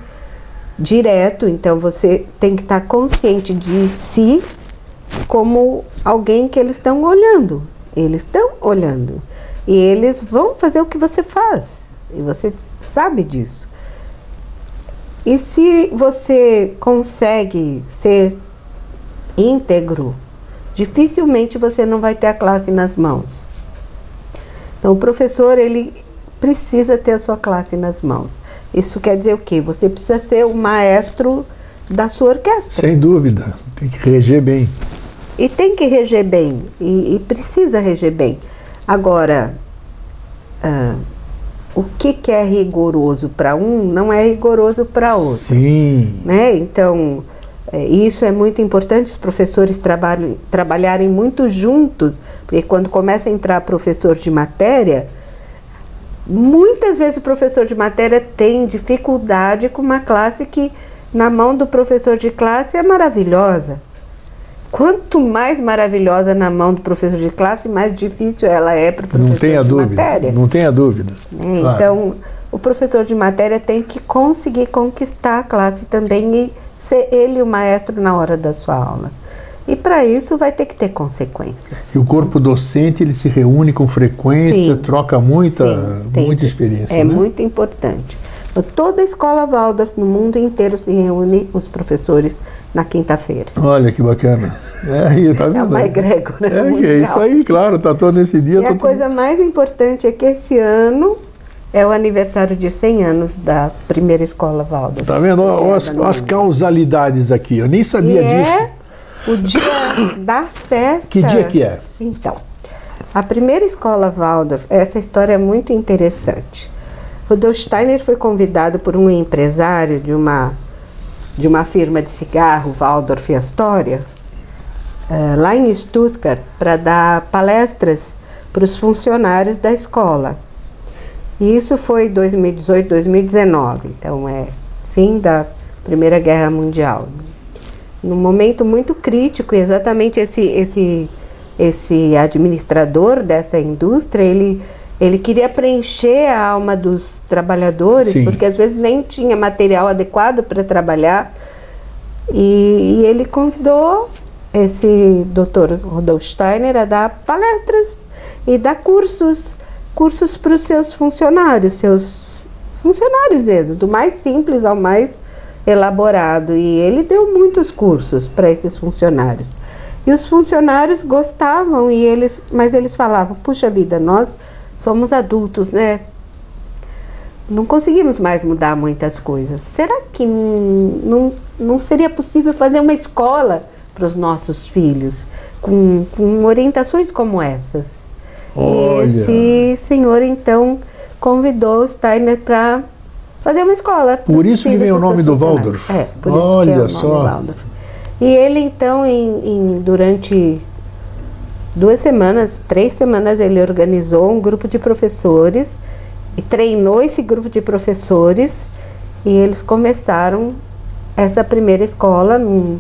direto. 0.80 1.48
Então 1.48 1.78
você 1.78 2.26
tem 2.40 2.56
que 2.56 2.64
estar 2.64 2.82
consciente 2.82 3.54
de 3.54 3.88
si 3.90 4.42
como 5.28 5.84
alguém 6.04 6.48
que 6.48 6.60
eles 6.60 6.78
estão 6.78 7.04
olhando. 7.04 7.62
Eles 7.96 8.22
estão 8.22 8.54
olhando. 8.62 9.22
E 9.68 9.76
eles 9.76 10.24
vão 10.24 10.56
fazer 10.56 10.82
o 10.82 10.86
que 10.86 10.98
você 10.98 11.22
faz. 11.22 11.90
E 12.12 12.22
você 12.22 12.54
sabe 12.82 13.24
disso. 13.24 13.68
E 15.26 15.38
se 15.38 15.88
você 15.94 16.74
consegue 16.80 17.84
ser 17.88 18.38
íntegro, 19.38 20.16
dificilmente 20.74 21.58
você 21.58 21.86
não 21.86 22.00
vai 22.00 22.16
ter 22.16 22.28
a 22.28 22.34
classe 22.34 22.72
nas 22.72 22.96
mãos. 22.96 23.50
Então, 24.80 24.94
o 24.94 24.96
professor, 24.96 25.58
ele 25.58 25.94
precisa 26.40 26.98
ter 26.98 27.12
a 27.12 27.20
sua 27.20 27.38
classe 27.38 27.76
nas 27.76 28.02
mãos. 28.02 28.40
Isso 28.74 29.00
quer 29.00 29.18
dizer 29.18 29.34
o 29.34 29.38
quê? 29.38 29.62
Você 29.62 29.90
precisa 29.90 30.20
ser 30.20 30.46
o 30.46 30.54
maestro 30.54 31.46
da 31.90 32.08
sua 32.08 32.30
orquestra. 32.30 32.88
Sem 32.88 32.98
dúvida, 32.98 33.54
tem 33.76 33.90
que 33.90 34.10
reger 34.10 34.42
bem. 34.42 34.70
E 35.38 35.48
tem 35.48 35.76
que 35.76 35.86
reger 35.86 36.24
bem, 36.24 36.64
e, 36.80 37.16
e 37.16 37.20
precisa 37.20 37.80
reger 37.80 38.12
bem. 38.12 38.38
Agora, 38.86 39.54
ah, 40.62 40.96
o 41.76 41.84
que, 41.98 42.14
que 42.14 42.32
é 42.32 42.44
rigoroso 42.44 43.30
para 43.30 43.56
um 43.56 43.86
não 43.86 44.12
é 44.12 44.28
rigoroso 44.28 44.86
para 44.86 45.16
outro. 45.16 45.36
Sim. 45.36 46.20
Né? 46.26 46.56
Então, 46.56 47.24
é, 47.72 47.86
isso 47.86 48.26
é 48.26 48.32
muito 48.32 48.62
importante, 48.62 49.12
os 49.12 49.18
professores 49.18 49.78
trabalhem, 49.78 50.38
trabalharem 50.52 51.08
muito 51.08 51.48
juntos, 51.48 52.20
porque 52.46 52.62
quando 52.62 52.90
começa 52.90 53.30
a 53.30 53.32
entrar 53.32 53.62
professor 53.62 54.16
de 54.16 54.30
matéria, 54.30 55.08
muitas 56.30 57.00
vezes 57.00 57.18
o 57.18 57.22
professor 57.22 57.66
de 57.66 57.74
matéria 57.74 58.22
tem 58.22 58.68
dificuldade 58.68 59.68
com 59.68 59.82
uma 59.82 60.00
classe 60.00 60.46
que, 60.46 60.72
na 61.12 61.30
mão 61.30 61.56
do 61.56 61.66
professor 61.66 62.16
de 62.18 62.30
classe, 62.30 62.78
é 62.78 62.84
maravilhosa. 62.84 63.82
Quanto 64.72 65.20
mais 65.20 65.60
maravilhosa 65.60 66.36
na 66.36 66.52
mão 66.52 66.72
do 66.74 66.82
professor 66.82 67.18
de 67.18 67.32
classe, 67.32 67.68
mais 67.68 67.96
difícil 67.96 68.48
ela 68.48 68.74
é 68.74 68.92
para 68.92 69.06
o 69.06 69.10
professor 69.10 69.32
não 69.32 69.40
tenha 69.40 69.64
de 69.64 69.70
dúvida, 69.70 69.90
matéria. 69.90 70.32
Não 70.32 70.48
tenha 70.48 70.72
dúvida. 70.72 71.14
É, 71.34 71.62
claro. 71.62 71.76
Então, 71.76 72.16
o 72.52 72.60
professor 72.60 73.04
de 73.04 73.16
matéria 73.16 73.60
tem 73.60 73.82
que 73.82 74.00
conseguir 74.00 74.68
conquistar 74.68 75.40
a 75.40 75.44
classe 75.44 75.86
também 75.86 76.36
e 76.36 76.54
ser 76.80 77.10
ele 77.12 77.42
o 77.42 77.48
maestro 77.48 78.00
na 78.00 78.16
hora 78.16 78.38
da 78.38 78.54
sua 78.54 78.76
aula. 78.76 79.12
E 79.70 79.76
para 79.76 80.04
isso 80.04 80.36
vai 80.38 80.52
ter 80.52 80.66
que 80.66 80.74
ter 80.74 80.90
consequências. 80.90 81.94
E 81.94 82.00
o 82.00 82.04
corpo 82.04 82.40
docente 82.40 83.04
ele 83.04 83.14
se 83.14 83.30
reúne 83.30 83.72
com 83.72 83.88
frequência, 83.88 84.76
Sim. 84.76 84.82
troca 84.82 85.20
muita, 85.20 86.02
Sim, 86.14 86.26
muita 86.26 86.44
experiência. 86.44 86.96
É 86.96 87.04
né? 87.04 87.14
muito 87.14 87.42
importante. 87.42 88.18
Então, 88.52 88.64
toda 88.64 89.04
a 89.04 89.06
escola 89.06 89.46
Waldorf 89.46 89.92
no 89.96 90.08
mundo 90.08 90.38
inteiro 90.40 90.76
se 90.76 90.90
reúne 90.92 91.48
os 91.54 91.68
professores 91.68 92.36
na 92.74 92.84
quinta-feira. 92.84 93.46
Olha 93.62 93.92
que 93.92 94.02
bacana. 94.02 94.56
É, 94.88 95.08
aí, 95.08 95.34
tá 95.36 95.46
vendo? 95.46 95.58
É 95.58 95.64
uma 95.64 95.84
egrégora 95.86 96.48
É, 96.48 96.64
mundial. 96.64 96.92
é 96.92 96.98
isso 96.98 97.20
aí, 97.20 97.44
claro, 97.44 97.78
tá 97.78 97.94
todo 97.94 98.16
nesse 98.18 98.42
dia. 98.42 98.60
E 98.60 98.62
tá 98.64 98.70
a 98.70 98.72
todo- 98.72 98.80
coisa 98.80 99.08
mais 99.08 99.40
importante 99.40 100.08
é 100.08 100.12
que 100.12 100.26
esse 100.26 100.58
ano 100.58 101.18
é 101.72 101.86
o 101.86 101.92
aniversário 101.92 102.56
de 102.56 102.72
100 102.72 103.04
anos 103.04 103.36
da 103.36 103.70
primeira 103.88 104.24
escola 104.24 104.64
Waldorf. 104.64 105.06
Tá 105.06 105.20
vendo? 105.20 105.44
Ó 105.44 105.76
as, 105.76 105.96
as 106.00 106.20
causalidades 106.20 107.32
aqui. 107.32 107.60
Eu 107.60 107.68
nem 107.68 107.84
sabia 107.84 108.22
e 108.24 108.26
disso. 108.26 108.50
é 108.52 108.72
o 109.28 109.38
dia 109.38 109.62
da 110.20 110.44
festa. 110.44 111.10
Que 111.10 111.22
dia 111.22 111.44
que 111.46 111.64
é? 111.64 111.80
Então, 112.00 112.38
a 113.14 113.24
primeira 113.24 113.66
escola 113.66 114.10
Waldorf, 114.10 114.66
essa 114.70 115.00
história 115.00 115.34
é 115.34 115.38
muito 115.38 115.74
interessante. 115.74 116.72
Rudolf 117.30 117.58
Steiner 117.58 118.04
foi 118.04 118.16
convidado 118.16 118.80
por 118.80 118.96
um 118.96 119.10
empresário 119.10 120.00
de 120.00 120.14
uma, 120.14 120.54
de 121.38 121.48
uma 121.48 121.64
firma 121.66 122.02
de 122.02 122.10
cigarro, 122.10 122.72
Waldorf 122.72 123.34
Astoria, 123.36 124.04
eh, 125.10 125.36
lá 125.36 125.56
em 125.56 125.74
Stuttgart, 125.74 126.40
para 126.58 126.76
dar 126.76 127.22
palestras 127.32 128.16
para 128.52 128.64
os 128.64 128.78
funcionários 128.78 129.58
da 129.58 129.72
escola. 129.72 130.38
E 131.40 131.56
isso 131.56 131.78
foi 131.78 132.10
2018, 132.10 132.90
2019, 132.90 133.88
então 133.88 134.28
é 134.28 134.48
fim 134.92 135.20
da 135.20 135.46
Primeira 135.84 136.20
Guerra 136.20 136.50
Mundial 136.50 137.08
num 138.04 138.16
momento 138.16 138.64
muito 138.64 138.96
crítico, 138.96 139.54
e 139.54 139.60
exatamente 139.60 140.20
esse, 140.20 140.42
esse, 140.42 141.10
esse 141.58 142.16
administrador 142.18 143.24
dessa 143.24 143.60
indústria, 143.60 144.24
ele, 144.24 144.62
ele 145.00 145.18
queria 145.18 145.50
preencher 145.50 146.28
a 146.28 146.48
alma 146.48 146.76
dos 146.76 147.22
trabalhadores, 147.28 148.14
Sim. 148.14 148.24
porque 148.24 148.46
às 148.46 148.58
vezes 148.58 148.78
nem 148.78 149.02
tinha 149.02 149.36
material 149.36 149.88
adequado 149.88 150.44
para 150.44 150.64
trabalhar, 150.64 151.34
e, 152.32 153.02
e 153.02 153.06
ele 153.06 153.26
convidou 153.26 154.10
esse 154.54 155.26
doutor 155.28 155.72
Rodolfo 155.84 156.26
Steiner 156.26 156.76
a 156.78 156.86
dar 156.86 157.22
palestras 157.26 158.08
e 158.48 158.58
dar 158.58 158.76
cursos, 158.76 159.56
cursos 159.94 160.38
para 160.38 160.54
os 160.54 160.62
seus 160.62 160.94
funcionários, 160.94 161.74
seus 161.74 162.16
funcionários 162.82 163.44
mesmo, 163.44 163.76
do 163.76 163.88
mais 163.88 164.22
simples 164.24 164.64
ao 164.64 164.76
mais 164.76 165.12
elaborado 165.70 166.56
e 166.56 166.80
ele 166.80 167.04
deu 167.04 167.32
muitos 167.34 167.72
cursos 167.72 168.28
para 168.28 168.50
esses 168.50 168.78
funcionários. 168.78 169.48
E 170.06 170.12
os 170.12 170.28
funcionários 170.28 171.04
gostavam 171.04 171.92
e 171.92 172.04
eles, 172.04 172.42
mas 172.52 172.74
eles 172.74 172.96
falavam: 172.96 173.36
"Puxa 173.38 173.70
vida, 173.70 174.00
nós 174.00 174.30
somos 174.78 175.14
adultos, 175.14 175.72
né? 175.72 176.02
Não 177.50 177.66
conseguimos 177.66 178.20
mais 178.20 178.44
mudar 178.44 178.76
muitas 178.76 179.20
coisas. 179.20 179.60
Será 179.60 180.02
que 180.14 180.26
não, 180.26 181.34
não, 181.60 181.80
seria 181.80 182.10
possível 182.10 182.54
fazer 182.54 182.80
uma 182.80 182.94
escola 182.94 183.64
para 183.94 184.06
os 184.06 184.16
nossos 184.16 184.68
filhos 184.68 185.26
com, 185.62 186.06
com 186.16 186.46
orientações 186.46 187.12
como 187.12 187.42
essas?" 187.42 188.10
Olha. 188.56 189.06
E 189.06 189.74
esse 189.74 189.80
senhor 189.88 190.22
então 190.22 190.80
convidou 191.20 191.84
o 191.84 191.88
Steiner 191.88 192.40
para 192.40 192.84
fazer 193.42 193.64
uma 193.64 193.74
escola. 193.74 194.18
Por 194.18 194.46
isso 194.46 194.70
que 194.70 194.78
vem 194.78 194.92
o 194.92 195.00
nome 195.00 195.24
do. 195.24 195.36
Waldorf. 195.36 195.92
É, 195.92 196.08
por 196.22 196.32
isso 196.32 196.42
Olha 196.42 196.66
que 196.66 196.72
é 196.72 196.76
o 196.76 196.78
nome 196.80 196.90
só. 196.90 197.24
Waldorf. 197.24 197.60
E 198.22 198.26
ele 198.28 198.60
então, 198.60 199.06
em, 199.06 199.40
em- 199.46 199.80
durante 199.82 200.62
duas 201.76 202.00
semanas, 202.00 202.62
três 202.68 202.94
semanas, 202.94 203.40
ele 203.40 203.62
organizou 203.62 204.30
um 204.32 204.40
grupo 204.42 204.68
de 204.68 204.78
professores 204.78 205.78
e 206.36 206.42
treinou 206.42 207.02
esse 207.02 207.22
grupo 207.22 207.50
de 207.50 207.62
professores 207.62 208.70
e 209.26 209.30
eles 209.30 209.62
começaram 209.62 210.52
essa 211.16 211.44
primeira 211.44 211.84
escola 211.84 212.38
num, 212.38 212.80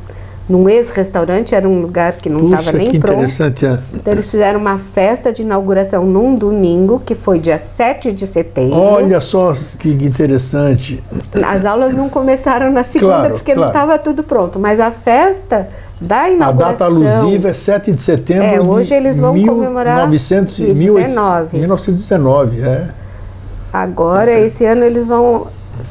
num 0.49 0.67
ex-restaurante, 0.67 1.53
era 1.53 1.69
um 1.69 1.79
lugar 1.79 2.15
que 2.15 2.27
não 2.27 2.49
estava 2.49 2.75
nem 2.75 2.89
que 2.89 2.99
pronto. 2.99 3.17
interessante. 3.19 3.67
é. 3.67 3.77
Então 3.93 4.11
eles 4.13 4.29
fizeram 4.31 4.59
uma 4.59 4.79
festa 4.79 5.31
de 5.31 5.43
inauguração 5.43 6.03
num 6.05 6.33
domingo, 6.33 6.99
que 7.05 7.13
foi 7.13 7.37
dia 7.39 7.59
7 7.59 8.11
de 8.11 8.25
setembro. 8.25 8.79
Olha 8.79 9.21
só 9.21 9.53
que 9.77 9.89
interessante. 9.89 11.03
As 11.47 11.63
aulas 11.65 11.93
não 11.93 12.09
começaram 12.09 12.71
na 12.71 12.83
segunda 12.83 13.13
Claro, 13.13 13.33
porque 13.35 13.53
não 13.53 13.63
claro. 13.63 13.71
estava 13.71 13.99
tudo 13.99 14.23
pronto, 14.23 14.59
mas 14.59 14.79
a 14.79 14.91
festa 14.91 15.69
da 16.01 16.21
A 16.21 16.29
inauguração. 16.31 16.71
data 16.71 16.85
alusiva 16.85 17.49
é 17.49 17.53
7 17.53 17.91
de 17.91 18.01
setembro 18.01 18.45
É, 18.45 18.59
hoje 18.59 18.89
de 18.89 18.95
eles 18.95 19.19
vão 19.19 19.33
comemorar 19.39 20.07
1900 20.09 20.59
e 20.59 20.73
19. 20.73 21.57
1919, 21.59 22.61
é. 22.63 22.87
Agora, 23.71 24.31
esse 24.31 24.65
ano 24.65 24.83
eles 24.83 25.05
vão 25.05 25.45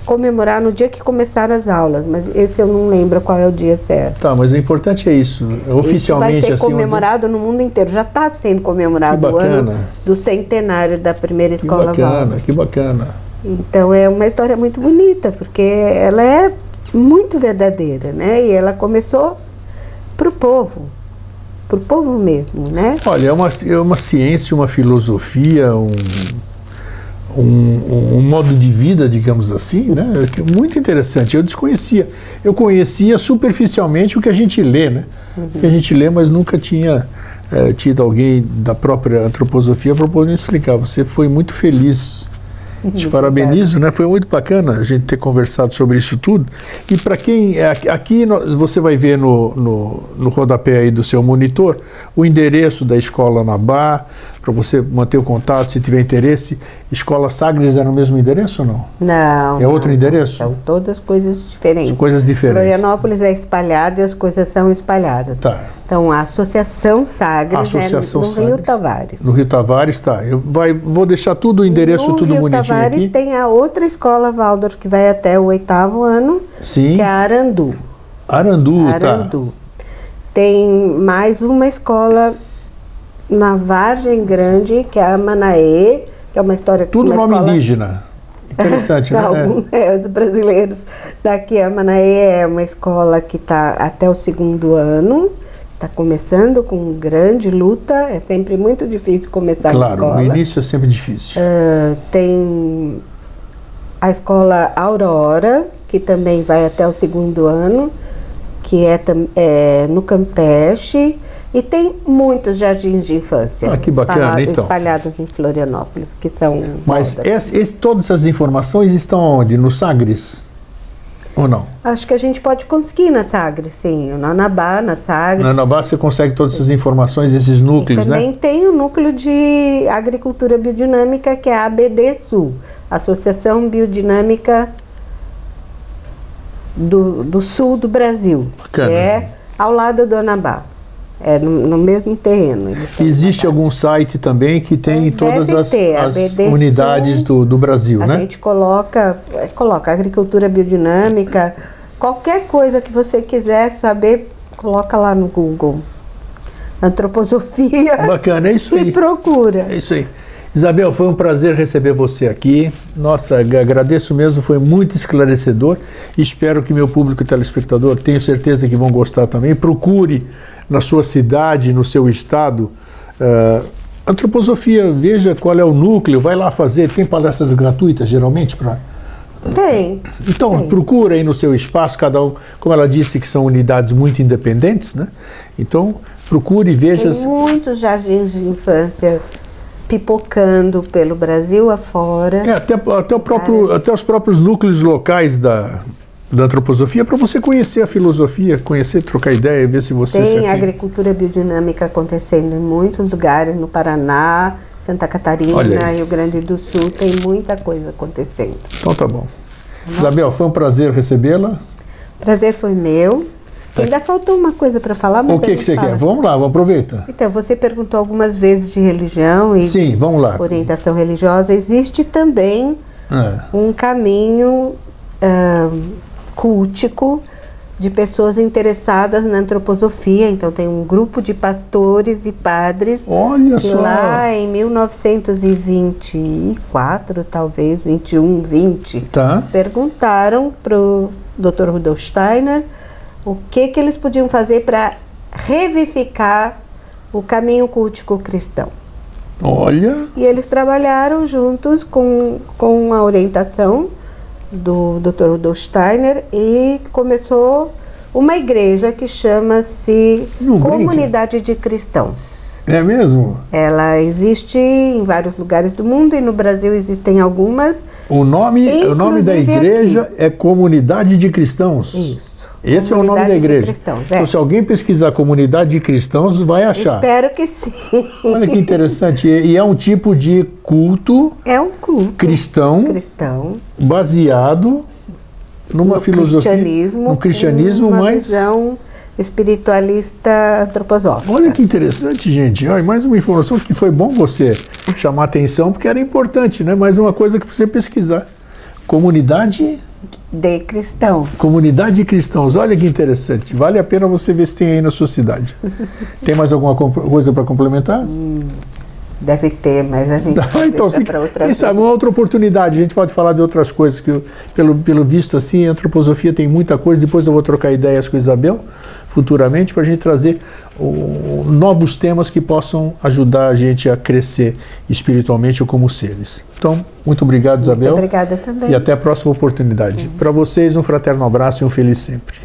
comemorar 0.05 0.61
no 0.61 0.73
dia 0.73 0.89
que 0.89 1.01
começaram 1.01 1.55
as 1.55 1.69
aulas, 1.69 2.05
mas 2.07 2.27
esse 2.35 2.61
eu 2.61 2.67
não 2.67 2.89
lembro 2.89 3.21
qual 3.21 3.39
é 3.39 3.47
o 3.47 3.53
dia 3.53 3.77
certo. 3.77 4.21
Tá, 4.21 4.35
mas 4.35 4.53
o 4.53 4.57
importante 4.57 5.09
é 5.09 5.13
isso. 5.13 5.49
Oficialmente, 5.69 6.39
Isso 6.39 6.41
vai 6.41 6.43
ser 6.43 6.53
assim. 6.53 6.65
comemorado 6.65 7.29
no 7.29 7.39
mundo 7.39 7.61
inteiro. 7.63 7.91
Já 7.91 8.03
está 8.03 8.31
sendo 8.31 8.61
comemorado 8.63 9.27
Que 9.27 9.33
o 9.33 9.39
ano 9.39 9.63
bacana. 9.65 9.89
do 10.05 10.15
centenário 10.15 10.99
da 10.99 11.13
primeira 11.15 11.57
Que 11.57 11.65
escola 11.65 11.87
bacana, 11.87 12.11
Waldorf. 12.17 12.43
que 12.45 12.53
bacana. 12.53 13.09
Então 13.45 13.95
é 13.95 14.09
uma 14.09 14.27
história 14.27 14.57
muito 14.57 14.81
bonita, 14.81 15.31
porque 15.31 15.63
ela 15.63 16.23
é 16.23 16.53
muito 16.93 17.39
verdadeira, 17.39 18.13
né? 18.13 18.45
E 18.45 18.51
ela 18.51 18.73
começou 18.73 19.37
para 20.17 20.29
o 20.29 20.33
povo, 20.33 20.83
para 21.69 21.77
o 21.77 21.81
povo 21.81 22.19
mesmo, 22.19 22.69
né? 22.69 22.97
Olha, 23.07 23.29
é 23.29 23.33
uma, 23.33 23.49
é 23.67 23.79
uma 23.79 23.95
ciência, 23.97 24.57
uma 24.57 24.67
filosofia, 24.67 25.75
um, 25.77 25.91
um, 27.37 28.17
um 28.19 28.21
modo 28.23 28.55
de 28.55 28.71
vida, 28.71 29.09
digamos 29.09 29.53
assim, 29.53 29.91
né? 29.91 30.27
é 30.39 30.53
Muito 30.57 30.79
interessante. 30.79 31.37
Eu 31.37 31.43
desconhecia. 31.43 32.09
Eu 32.43 32.55
conhecia 32.55 33.19
superficialmente 33.19 34.19
o 34.19 34.21
que 34.21 34.29
a 34.29 34.33
gente 34.33 34.63
lê, 34.63 34.91
né? 34.91 35.05
O 35.37 35.59
que 35.59 35.67
a 35.67 35.71
gente 35.71 35.95
lê, 35.95 36.11
mas 36.11 36.29
nunca 36.31 36.59
tinha 36.59 37.07
eh, 37.53 37.73
tido 37.73 38.03
alguém 38.03 38.45
da 38.59 38.75
própria 38.75 39.21
antroposofia 39.27 39.95
para 39.95 40.09
poder 40.09 40.33
explicar. 40.33 40.77
Você 40.77 41.05
foi 41.05 41.29
muito 41.29 41.53
feliz. 41.53 42.29
Te 42.95 43.09
parabenizo, 43.09 43.81
né? 43.81 43.91
Foi 43.91 44.07
muito 44.07 44.29
bacana 44.29 44.79
a 44.79 44.83
gente 44.85 45.05
ter 45.05 45.17
conversado 45.17 45.75
sobre 45.75 45.99
isso 45.99 46.17
tudo. 46.17 46.47
E 46.89 46.97
para 46.97 47.17
quem. 47.17 47.57
é, 47.59 47.71
aqui- 47.89 48.25
você 48.57 48.79
vai 48.81 48.97
ver 48.97 49.19
no, 49.19 49.53
no, 49.57 50.03
no 50.17 50.29
rodapé 50.29 50.79
aí 50.79 50.91
do 50.93 51.03
seu 51.03 51.21
monitor 51.21 51.79
o 52.15 52.25
endereço 52.25 52.85
da 52.85 52.97
escola 52.97 53.43
Nabá, 53.43 54.07
para 54.41 54.53
você 54.53 54.81
manter 54.81 55.19
o 55.19 55.23
contato 55.23 55.73
se 55.73 55.81
tiver 55.81 56.01
interesse. 56.01 56.59
Escola 56.91 57.29
Sagres 57.29 57.77
é 57.77 57.85
no 57.85 57.93
mesmo 57.93 58.19
endereço 58.19 58.63
ou 58.63 58.69
não? 58.69 58.85
Não. 59.01 59.61
É 59.61 59.67
outro 59.67 59.89
não, 59.89 59.95
endereço? 59.95 60.39
São 60.39 60.57
todas 60.65 61.01
coisas 61.01 61.51
diferentes. 61.51 61.97
Coisas 61.97 62.25
diferentes. 62.25 62.63
Florianópolis 62.63 63.21
é 63.21 63.33
espalhada 63.33 64.01
e 64.01 64.05
as 64.05 64.15
coisas 64.15 64.49
são 64.49 64.71
espalhadas. 64.71 65.39
Tá. 65.39 65.61
Então, 65.85 66.13
a 66.13 66.21
Associação 66.21 67.05
Sagres 67.05 67.61
Associação 67.61 68.21
é 68.21 68.25
no 68.25 68.31
Sagres. 68.31 68.55
Rio 68.55 68.65
Tavares. 68.65 69.21
No 69.23 69.33
Rio 69.33 69.47
Tavares, 69.47 70.03
tá. 70.03 70.25
Eu 70.25 70.39
vai, 70.39 70.73
vou 70.73 71.07
deixar 71.07 71.35
tudo 71.35 71.63
o 71.63 71.65
endereço, 71.67 72.11
no 72.11 72.17
tudo 72.17 72.33
Rio 72.33 72.43
bonitinho 72.43 72.65
Tavares 72.65 72.99
aqui. 72.99 73.09
tem 73.09 73.35
a 73.35 73.49
outra 73.49 73.87
escola 73.87 74.31
Waldorf 74.31 74.77
que 74.77 74.87
vai 74.89 75.09
até 75.09 75.39
o 75.41 75.45
oitavo 75.45 76.03
ano, 76.03 76.43
Sim. 76.63 76.97
que 76.97 77.01
é 77.01 77.07
a 77.07 77.15
Arandu. 77.15 77.75
Arandu, 78.29 78.85
tá. 78.87 78.95
Arandu. 78.95 79.53
Tem 80.35 80.95
mais 80.99 81.41
uma 81.41 81.67
escola 81.67 82.35
na 83.29 83.57
Vargem 83.57 84.25
Grande, 84.25 84.87
que 84.91 84.99
é 84.99 85.05
a 85.13 85.19
Manaê, 85.19 86.01
que 86.33 86.39
é 86.39 86.43
uma 86.43 86.55
história 86.55 86.87
Tudo 86.87 87.07
uma 87.11 87.17
nome 87.17 87.35
escola- 87.35 87.51
indígena. 87.53 88.03
Interessante, 88.51 89.13
né? 89.15 89.21
Algum- 89.21 89.65
é, 89.71 89.97
os 89.99 90.07
brasileiros. 90.07 90.85
Daqui 91.23 91.61
a 91.61 91.69
Manaê 91.71 92.41
é 92.41 92.47
uma 92.47 92.63
escola 92.63 93.21
que 93.21 93.37
está 93.37 93.71
até 93.71 94.09
o 94.09 94.15
segundo 94.15 94.75
ano, 94.75 95.31
está 95.75 95.89
começando 95.89 96.63
com 96.63 96.95
grande 96.95 97.51
luta, 97.51 97.95
é 97.95 98.19
sempre 98.21 98.57
muito 98.57 98.87
difícil 98.87 99.31
começar 99.31 99.69
a 99.69 99.73
Claro, 99.73 99.95
escola. 99.95 100.15
no 100.17 100.23
início 100.35 100.59
é 100.59 100.63
sempre 100.63 100.89
difícil. 100.89 101.41
Ah, 101.41 101.95
tem 102.11 103.01
a 104.01 104.11
escola 104.11 104.73
Aurora, 104.75 105.67
que 105.87 106.01
também 106.01 106.43
vai 106.43 106.65
até 106.67 106.87
o 106.87 106.93
segundo 106.93 107.47
ano, 107.47 107.93
que 108.63 108.85
é, 108.85 109.01
é 109.37 109.87
no 109.89 110.03
Campeche, 110.03 111.19
e 111.55 111.63
tem 111.63 111.95
muitos 112.07 112.59
jardins 112.59 113.07
de 113.07 113.15
infância 113.17 113.73
Ah, 113.73 113.77
que 113.77 113.91
bacana, 113.91 114.21
espalhados, 114.21 114.49
então. 114.53 114.65
espalhados 114.65 115.19
em 115.19 115.27
Florianópolis, 115.27 116.11
que 116.21 116.29
são 116.29 116.63
Mas 116.87 117.19
esse- 117.25 117.57
esse- 117.57 117.77
todas 117.77 118.05
essas 118.05 118.27
informações 118.27 118.93
estão 118.93 119.19
onde? 119.21 119.57
No 119.57 119.71
Sagres? 119.71 120.47
Ou 121.35 121.47
não? 121.47 121.65
Acho 121.85 122.05
que 122.05 122.13
a 122.13 122.19
gente 122.19 122.41
pode 122.41 122.67
conseguir 122.67 123.11
na 123.11 123.23
Sagres, 123.23 123.73
sim, 123.73 124.13
na 124.19 124.31
Anabá, 124.31 124.83
na 124.83 124.97
Sagres. 124.97 125.45
Na 125.45 125.51
Anabá 125.53 125.81
você 125.83 125.97
consegue 125.97 126.35
todas 126.35 126.55
essas 126.55 126.69
informações, 126.69 127.33
esses 127.33 127.61
E 127.61 127.63
núcleos, 127.63 128.07
também 128.09 128.31
né? 128.33 128.37
tem 128.41 128.67
o 128.67 128.73
núcleo 128.73 129.13
de 129.13 129.87
agricultura 129.89 130.59
biodinâmica, 130.59 131.37
que 131.37 131.49
é 131.49 131.57
a 131.57 131.67
ABD 131.67 132.17
Sul, 132.29 132.55
Associação 132.91 133.69
Biodinâmica 133.69 134.69
do, 136.77 137.25
do 137.25 137.41
Sul 137.41 137.77
do 137.77 137.89
Brasil, 137.89 138.49
Bacana. 138.59 138.89
que 138.89 138.95
é 138.95 139.31
ao 139.59 139.73
lado 139.73 140.07
do 140.07 140.17
Anabá, 140.17 140.65
é 141.21 141.39
no, 141.39 141.51
no 141.51 141.79
mesmo 141.79 142.17
terreno. 142.17 142.77
Existe 143.01 143.47
algum 143.47 143.71
site 143.71 144.19
também 144.19 144.61
que 144.61 144.77
tem 144.77 145.05
Deve 145.05 145.11
todas 145.13 145.51
as, 145.51 145.71
ter, 145.71 145.97
a 145.97 146.07
as 146.07 146.17
unidades 146.39 147.23
do, 147.23 147.45
do 147.45 147.59
Brasil, 147.59 148.03
A 148.03 148.07
né? 148.07 148.17
gente 148.19 148.39
coloca, 148.39 149.19
é, 149.35 149.47
coloca 149.49 149.93
agricultura 149.93 150.49
biodinâmica, 150.49 151.55
qualquer 151.99 152.47
coisa 152.47 152.81
que 152.81 152.93
você 152.93 153.21
quiser 153.21 153.73
saber, 153.73 154.31
coloca 154.57 154.97
lá 154.97 155.15
no 155.15 155.27
Google. 155.27 155.81
Antroposofia 156.81 157.97
Bacana, 158.07 158.49
é 158.49 158.53
isso 158.53 158.75
e 158.79 158.81
aí. 158.81 158.93
procura. 158.93 159.67
É 159.69 159.77
isso 159.77 159.95
aí. 159.95 160.07
Isabel, 160.59 160.91
foi 160.93 161.07
um 161.07 161.15
prazer 161.15 161.55
receber 161.55 161.93
você 161.93 162.27
aqui. 162.27 162.73
Nossa, 162.97 163.39
ag- 163.39 163.57
agradeço 163.57 164.13
mesmo, 164.13 164.43
foi 164.43 164.59
muito 164.59 164.97
esclarecedor. 164.97 165.77
Espero 166.17 166.63
que 166.65 166.75
meu 166.75 166.89
público 166.89 167.25
telespectador, 167.25 167.95
tenho 167.97 168.21
certeza 168.21 168.69
que 168.69 168.77
vão 168.77 168.91
gostar 168.91 169.29
também. 169.29 169.55
Procure 169.55 170.27
na 170.69 170.81
sua 170.81 171.05
cidade, 171.05 171.73
no 171.73 171.85
seu 171.85 172.09
estado, 172.09 172.73
ah, 173.21 173.63
antroposofia, 174.05 174.91
veja 174.93 175.33
qual 175.37 175.57
é 175.57 175.65
o 175.65 175.73
núcleo, 175.73 176.21
vai 176.21 176.35
lá 176.35 176.51
fazer. 176.51 176.91
Tem 176.91 177.07
palestras 177.07 177.53
gratuitas, 177.53 178.09
geralmente, 178.09 178.57
para. 178.57 178.81
Tem. 179.55 180.03
Então, 180.27 180.59
Tem. 180.59 180.69
procura 180.69 181.15
aí 181.15 181.23
no 181.23 181.33
seu 181.33 181.55
espaço, 181.55 181.97
cada 181.97 182.21
um, 182.21 182.35
como 182.59 182.73
ela 182.75 182.89
disse, 182.89 183.21
que 183.21 183.29
são 183.29 183.45
unidades 183.45 183.93
muito 183.93 184.21
independentes, 184.21 184.97
né? 184.97 185.07
Então, 185.57 185.95
procure 186.29 186.73
e 186.73 186.75
veja. 186.75 187.13
Tem 187.13 187.27
muitos 187.29 187.79
jardins 187.79 188.33
de 188.33 188.41
infância 188.41 189.21
pipocando 189.89 190.83
pelo 190.83 191.17
Brasil 191.17 191.71
afora. 191.71 192.43
É, 192.47 192.53
até, 192.53 192.75
até, 192.75 193.15
o 193.15 193.21
próprio, 193.21 193.73
até 193.73 193.93
os 193.93 194.03
próprios 194.03 194.39
núcleos 194.39 194.83
locais 194.83 195.39
da, 195.39 195.83
da 196.31 196.45
antroposofia, 196.45 197.05
para 197.05 197.17
você 197.17 197.41
conhecer 197.41 197.81
a 197.81 197.87
filosofia, 197.87 198.59
conhecer, 198.59 199.03
trocar 199.03 199.33
ideia, 199.33 199.67
ver 199.67 199.83
se 199.83 199.95
você 199.95 200.25
se 200.25 200.35
Tem 200.35 200.47
afim. 200.47 200.49
agricultura 200.49 201.15
biodinâmica 201.15 201.87
acontecendo 201.87 202.55
em 202.55 202.61
muitos 202.61 203.11
lugares, 203.11 203.57
no 203.57 203.67
Paraná, 203.67 204.57
Santa 204.83 205.09
Catarina. 205.09 205.91
Rio 205.91 206.07
Grande 206.07 206.41
do 206.41 206.59
Sul, 206.59 206.91
tem 206.91 207.17
muita 207.17 207.57
coisa 207.57 207.91
acontecendo. 207.91 208.59
Então 208.79 208.95
tá 208.95 209.09
bom. 209.09 209.27
Isabel, 209.89 210.31
foi 210.31 210.47
um 210.47 210.51
prazer 210.51 210.93
recebê-la. 210.93 211.59
Prazer 212.21 212.53
foi 212.53 212.75
meu. 212.75 213.27
Tá. 213.75 213.83
Ainda 213.85 214.01
faltou 214.01 214.37
uma 214.37 214.53
coisa 214.53 214.81
para 214.81 214.95
falar, 214.95 215.23
mas 215.23 215.37
O 215.37 215.41
que, 215.41 215.55
que 215.57 215.63
você 215.65 215.75
fala. 215.77 215.89
quer? 215.89 215.97
Vamos 215.97 216.25
lá, 216.25 216.33
vamos 216.33 216.49
aproveitar. 216.49 217.05
Então, 217.09 217.31
você 217.31 217.55
perguntou 217.55 217.99
algumas 218.01 218.37
vezes 218.37 218.73
de 218.73 218.81
religião 218.81 219.57
e 219.57 219.69
Sim, 219.69 219.95
vamos 219.97 220.21
lá. 220.21 220.37
orientação 220.39 220.95
religiosa. 220.95 221.53
Existe 221.53 222.03
também 222.05 222.77
É. 223.11 223.39
um 223.57 223.73
caminho 223.73 224.75
ahn, 225.23 225.71
cultico 226.35 227.23
de 227.79 227.89
pessoas 227.91 228.37
interessadas 228.39 229.23
na 229.25 229.39
antroposofia. 229.39 230.29
Então, 230.29 230.51
tem 230.51 230.67
um 230.67 230.83
grupo 230.83 231.23
de 231.23 231.33
pastores 231.33 232.27
e 232.27 232.33
padres 232.33 233.05
Olha 233.07 233.55
que 233.57 233.69
só. 233.69 233.81
lá 233.81 234.29
em 234.35 234.49
1924, 234.49 237.23
talvez, 237.25 237.79
21, 237.85 238.43
20, 238.43 239.01
Tá. 239.13 239.45
perguntaram 239.53 240.53
para 240.63 240.77
o 240.77 241.09
Dr. 241.39 241.69
Rudolf 241.71 242.01
Steiner 242.01 242.65
o 243.25 243.37
que, 243.51 243.69
que 243.69 243.79
eles 243.79 243.97
podiam 243.97 244.29
fazer 244.29 244.61
para 244.61 244.97
revivificar 245.33 246.61
o 247.13 247.23
caminho 247.23 247.69
cultico 247.69 248.19
cristão. 248.19 248.69
Olha. 249.43 250.09
E 250.17 250.25
eles 250.25 250.47
trabalharam 250.47 251.27
juntos 251.27 251.85
com, 251.85 252.41
com 252.57 252.93
a 252.93 253.03
orientação 253.03 253.89
do 254.51 254.99
Dr. 255.01 255.29
Rudolf 255.29 255.59
Steiner 255.59 256.25
e 256.33 256.81
começou 256.91 257.73
uma 258.13 258.37
igreja 258.37 258.91
que 258.91 259.07
chama-se. 259.07 260.27
Comunidade 260.61 261.41
de 261.41 261.55
Cristãos. 261.55 262.63
É 262.67 262.83
mesmo? 262.83 263.39
Ela 263.51 264.01
existe 264.01 264.59
em 264.59 265.03
vários 265.05 265.39
lugares 265.39 265.73
do 265.73 265.83
mundo 265.83 266.15
e 266.15 266.21
no 266.21 266.33
Brasil 266.33 266.75
existem 266.75 267.21
algumas. 267.21 267.83
O 268.11 268.25
nome, 268.25 268.69
o 268.85 268.95
nome 268.95 269.23
da 269.23 269.37
igreja 269.37 270.03
aqui. 270.03 270.15
é 270.19 270.29
Comunidade 270.29 271.17
de 271.17 271.31
Cristãos. 271.31 271.95
Isso. 271.95 272.28
Esse 272.69 272.93
é 272.93 272.97
o 272.97 273.03
nome 273.03 273.27
da 273.27 273.35
igreja. 273.35 273.67
Cristãos, 273.67 274.11
é. 274.11 274.15
Então, 274.15 274.27
se 274.27 274.37
alguém 274.37 274.63
pesquisar 274.63 275.13
comunidade 275.13 275.71
de 275.71 275.81
cristãos, 275.81 276.39
vai 276.41 276.65
achar. 276.65 276.97
Espero 276.97 277.31
que 277.31 277.47
sim. 277.47 277.73
Olha 278.25 278.47
que 278.47 278.59
interessante. 278.59 279.27
E 279.27 279.57
é 279.57 279.63
um 279.63 279.75
tipo 279.75 280.15
de 280.15 280.47
culto. 280.63 281.33
É 281.45 281.61
um 281.61 281.71
culto. 281.71 282.13
Cristão. 282.13 282.85
Cristão. 282.85 283.57
Baseado 283.79 284.85
numa 285.73 285.97
no 285.97 286.01
filosofia. 286.01 286.53
Cristianismo. 286.53 287.09
No 287.09 287.17
cristianismo, 287.17 287.89
uma 287.89 287.99
mas. 287.99 288.27
Visão 288.27 288.79
espiritualista 289.19 290.63
antroposófica. 290.63 291.33
Olha 291.33 291.51
que 291.51 291.61
interessante, 291.61 292.31
gente. 292.31 292.69
Olha, 292.69 292.85
mais 292.85 293.05
uma 293.05 293.19
informação 293.19 293.59
que 293.59 293.75
foi 293.75 293.91
bom 293.91 294.11
você 294.11 294.57
chamar 294.97 295.25
atenção, 295.25 295.73
porque 295.73 295.89
era 295.89 295.99
importante, 295.99 296.63
né? 296.63 296.75
Mais 296.77 296.99
uma 296.99 297.13
coisa 297.13 297.41
que 297.41 297.47
você 297.47 297.67
pesquisar. 297.67 298.29
Comunidade 298.87 299.81
de 300.33 300.61
cristãos. 300.61 301.31
Comunidade 301.39 301.97
de 301.97 302.05
cristãos. 302.05 302.57
Olha 302.57 302.77
que 302.77 302.87
interessante. 302.87 303.55
Vale 303.55 303.79
a 303.79 303.85
pena 303.85 304.07
você 304.07 304.33
ver 304.33 304.47
se 304.47 304.57
tem 304.59 304.73
aí 304.73 304.81
na 304.81 304.91
sua 304.91 305.07
cidade. 305.07 305.57
tem 306.25 306.35
mais 306.35 306.53
alguma 306.53 306.75
coisa 306.75 307.33
para 307.33 307.45
complementar? 307.45 308.01
Hum, 308.01 308.41
deve 309.21 309.51
ter, 309.51 309.83
mas 309.83 310.11
a 310.11 310.19
gente 310.19 310.39
ah, 310.39 310.67
então 310.67 310.91
fica, 310.91 311.19
outra 311.19 311.45
Quem 311.47 311.55
sabe, 311.55 311.79
uma 311.79 311.91
outra 311.91 312.09
oportunidade. 312.09 312.79
A 312.79 312.83
gente 312.83 312.95
pode 312.95 313.13
falar 313.13 313.33
de 313.33 313.41
outras 313.41 313.73
coisas 313.73 314.01
que, 314.01 314.23
pelo, 314.55 314.77
pelo 314.77 315.03
visto 315.03 315.37
assim, 315.37 315.67
a 315.67 315.71
antroposofia 315.71 316.33
tem 316.33 316.47
muita 316.47 316.77
coisa. 316.77 317.01
Depois 317.01 317.27
eu 317.27 317.33
vou 317.33 317.43
trocar 317.43 317.73
ideias 317.73 318.09
com 318.09 318.17
a 318.17 318.19
Isabel 318.19 318.65
futuramente 319.09 319.75
para 319.75 319.83
a 319.83 319.87
gente 319.87 319.99
trazer 319.99 320.41
o, 320.79 321.43
novos 321.45 321.97
temas 321.97 322.31
que 322.31 322.41
possam 322.41 322.95
ajudar 323.03 323.49
a 323.49 323.55
gente 323.55 323.91
a 323.91 323.97
crescer 323.97 324.57
espiritualmente 324.89 325.63
ou 325.63 325.67
como 325.67 325.89
seres. 325.89 326.45
Então, 326.57 326.85
muito 327.05 327.25
obrigado, 327.25 327.63
Isabel. 327.63 327.93
Muito 327.93 328.05
obrigada 328.05 328.37
também. 328.37 328.71
E 328.71 328.75
até 328.75 328.93
a 328.93 328.97
próxima 328.97 329.33
oportunidade. 329.33 330.09
Para 330.17 330.31
vocês, 330.31 330.77
um 330.77 330.83
fraterno 330.83 331.25
abraço 331.25 331.65
e 331.65 331.67
um 331.67 331.71
feliz 331.71 331.99
sempre. 331.99 332.39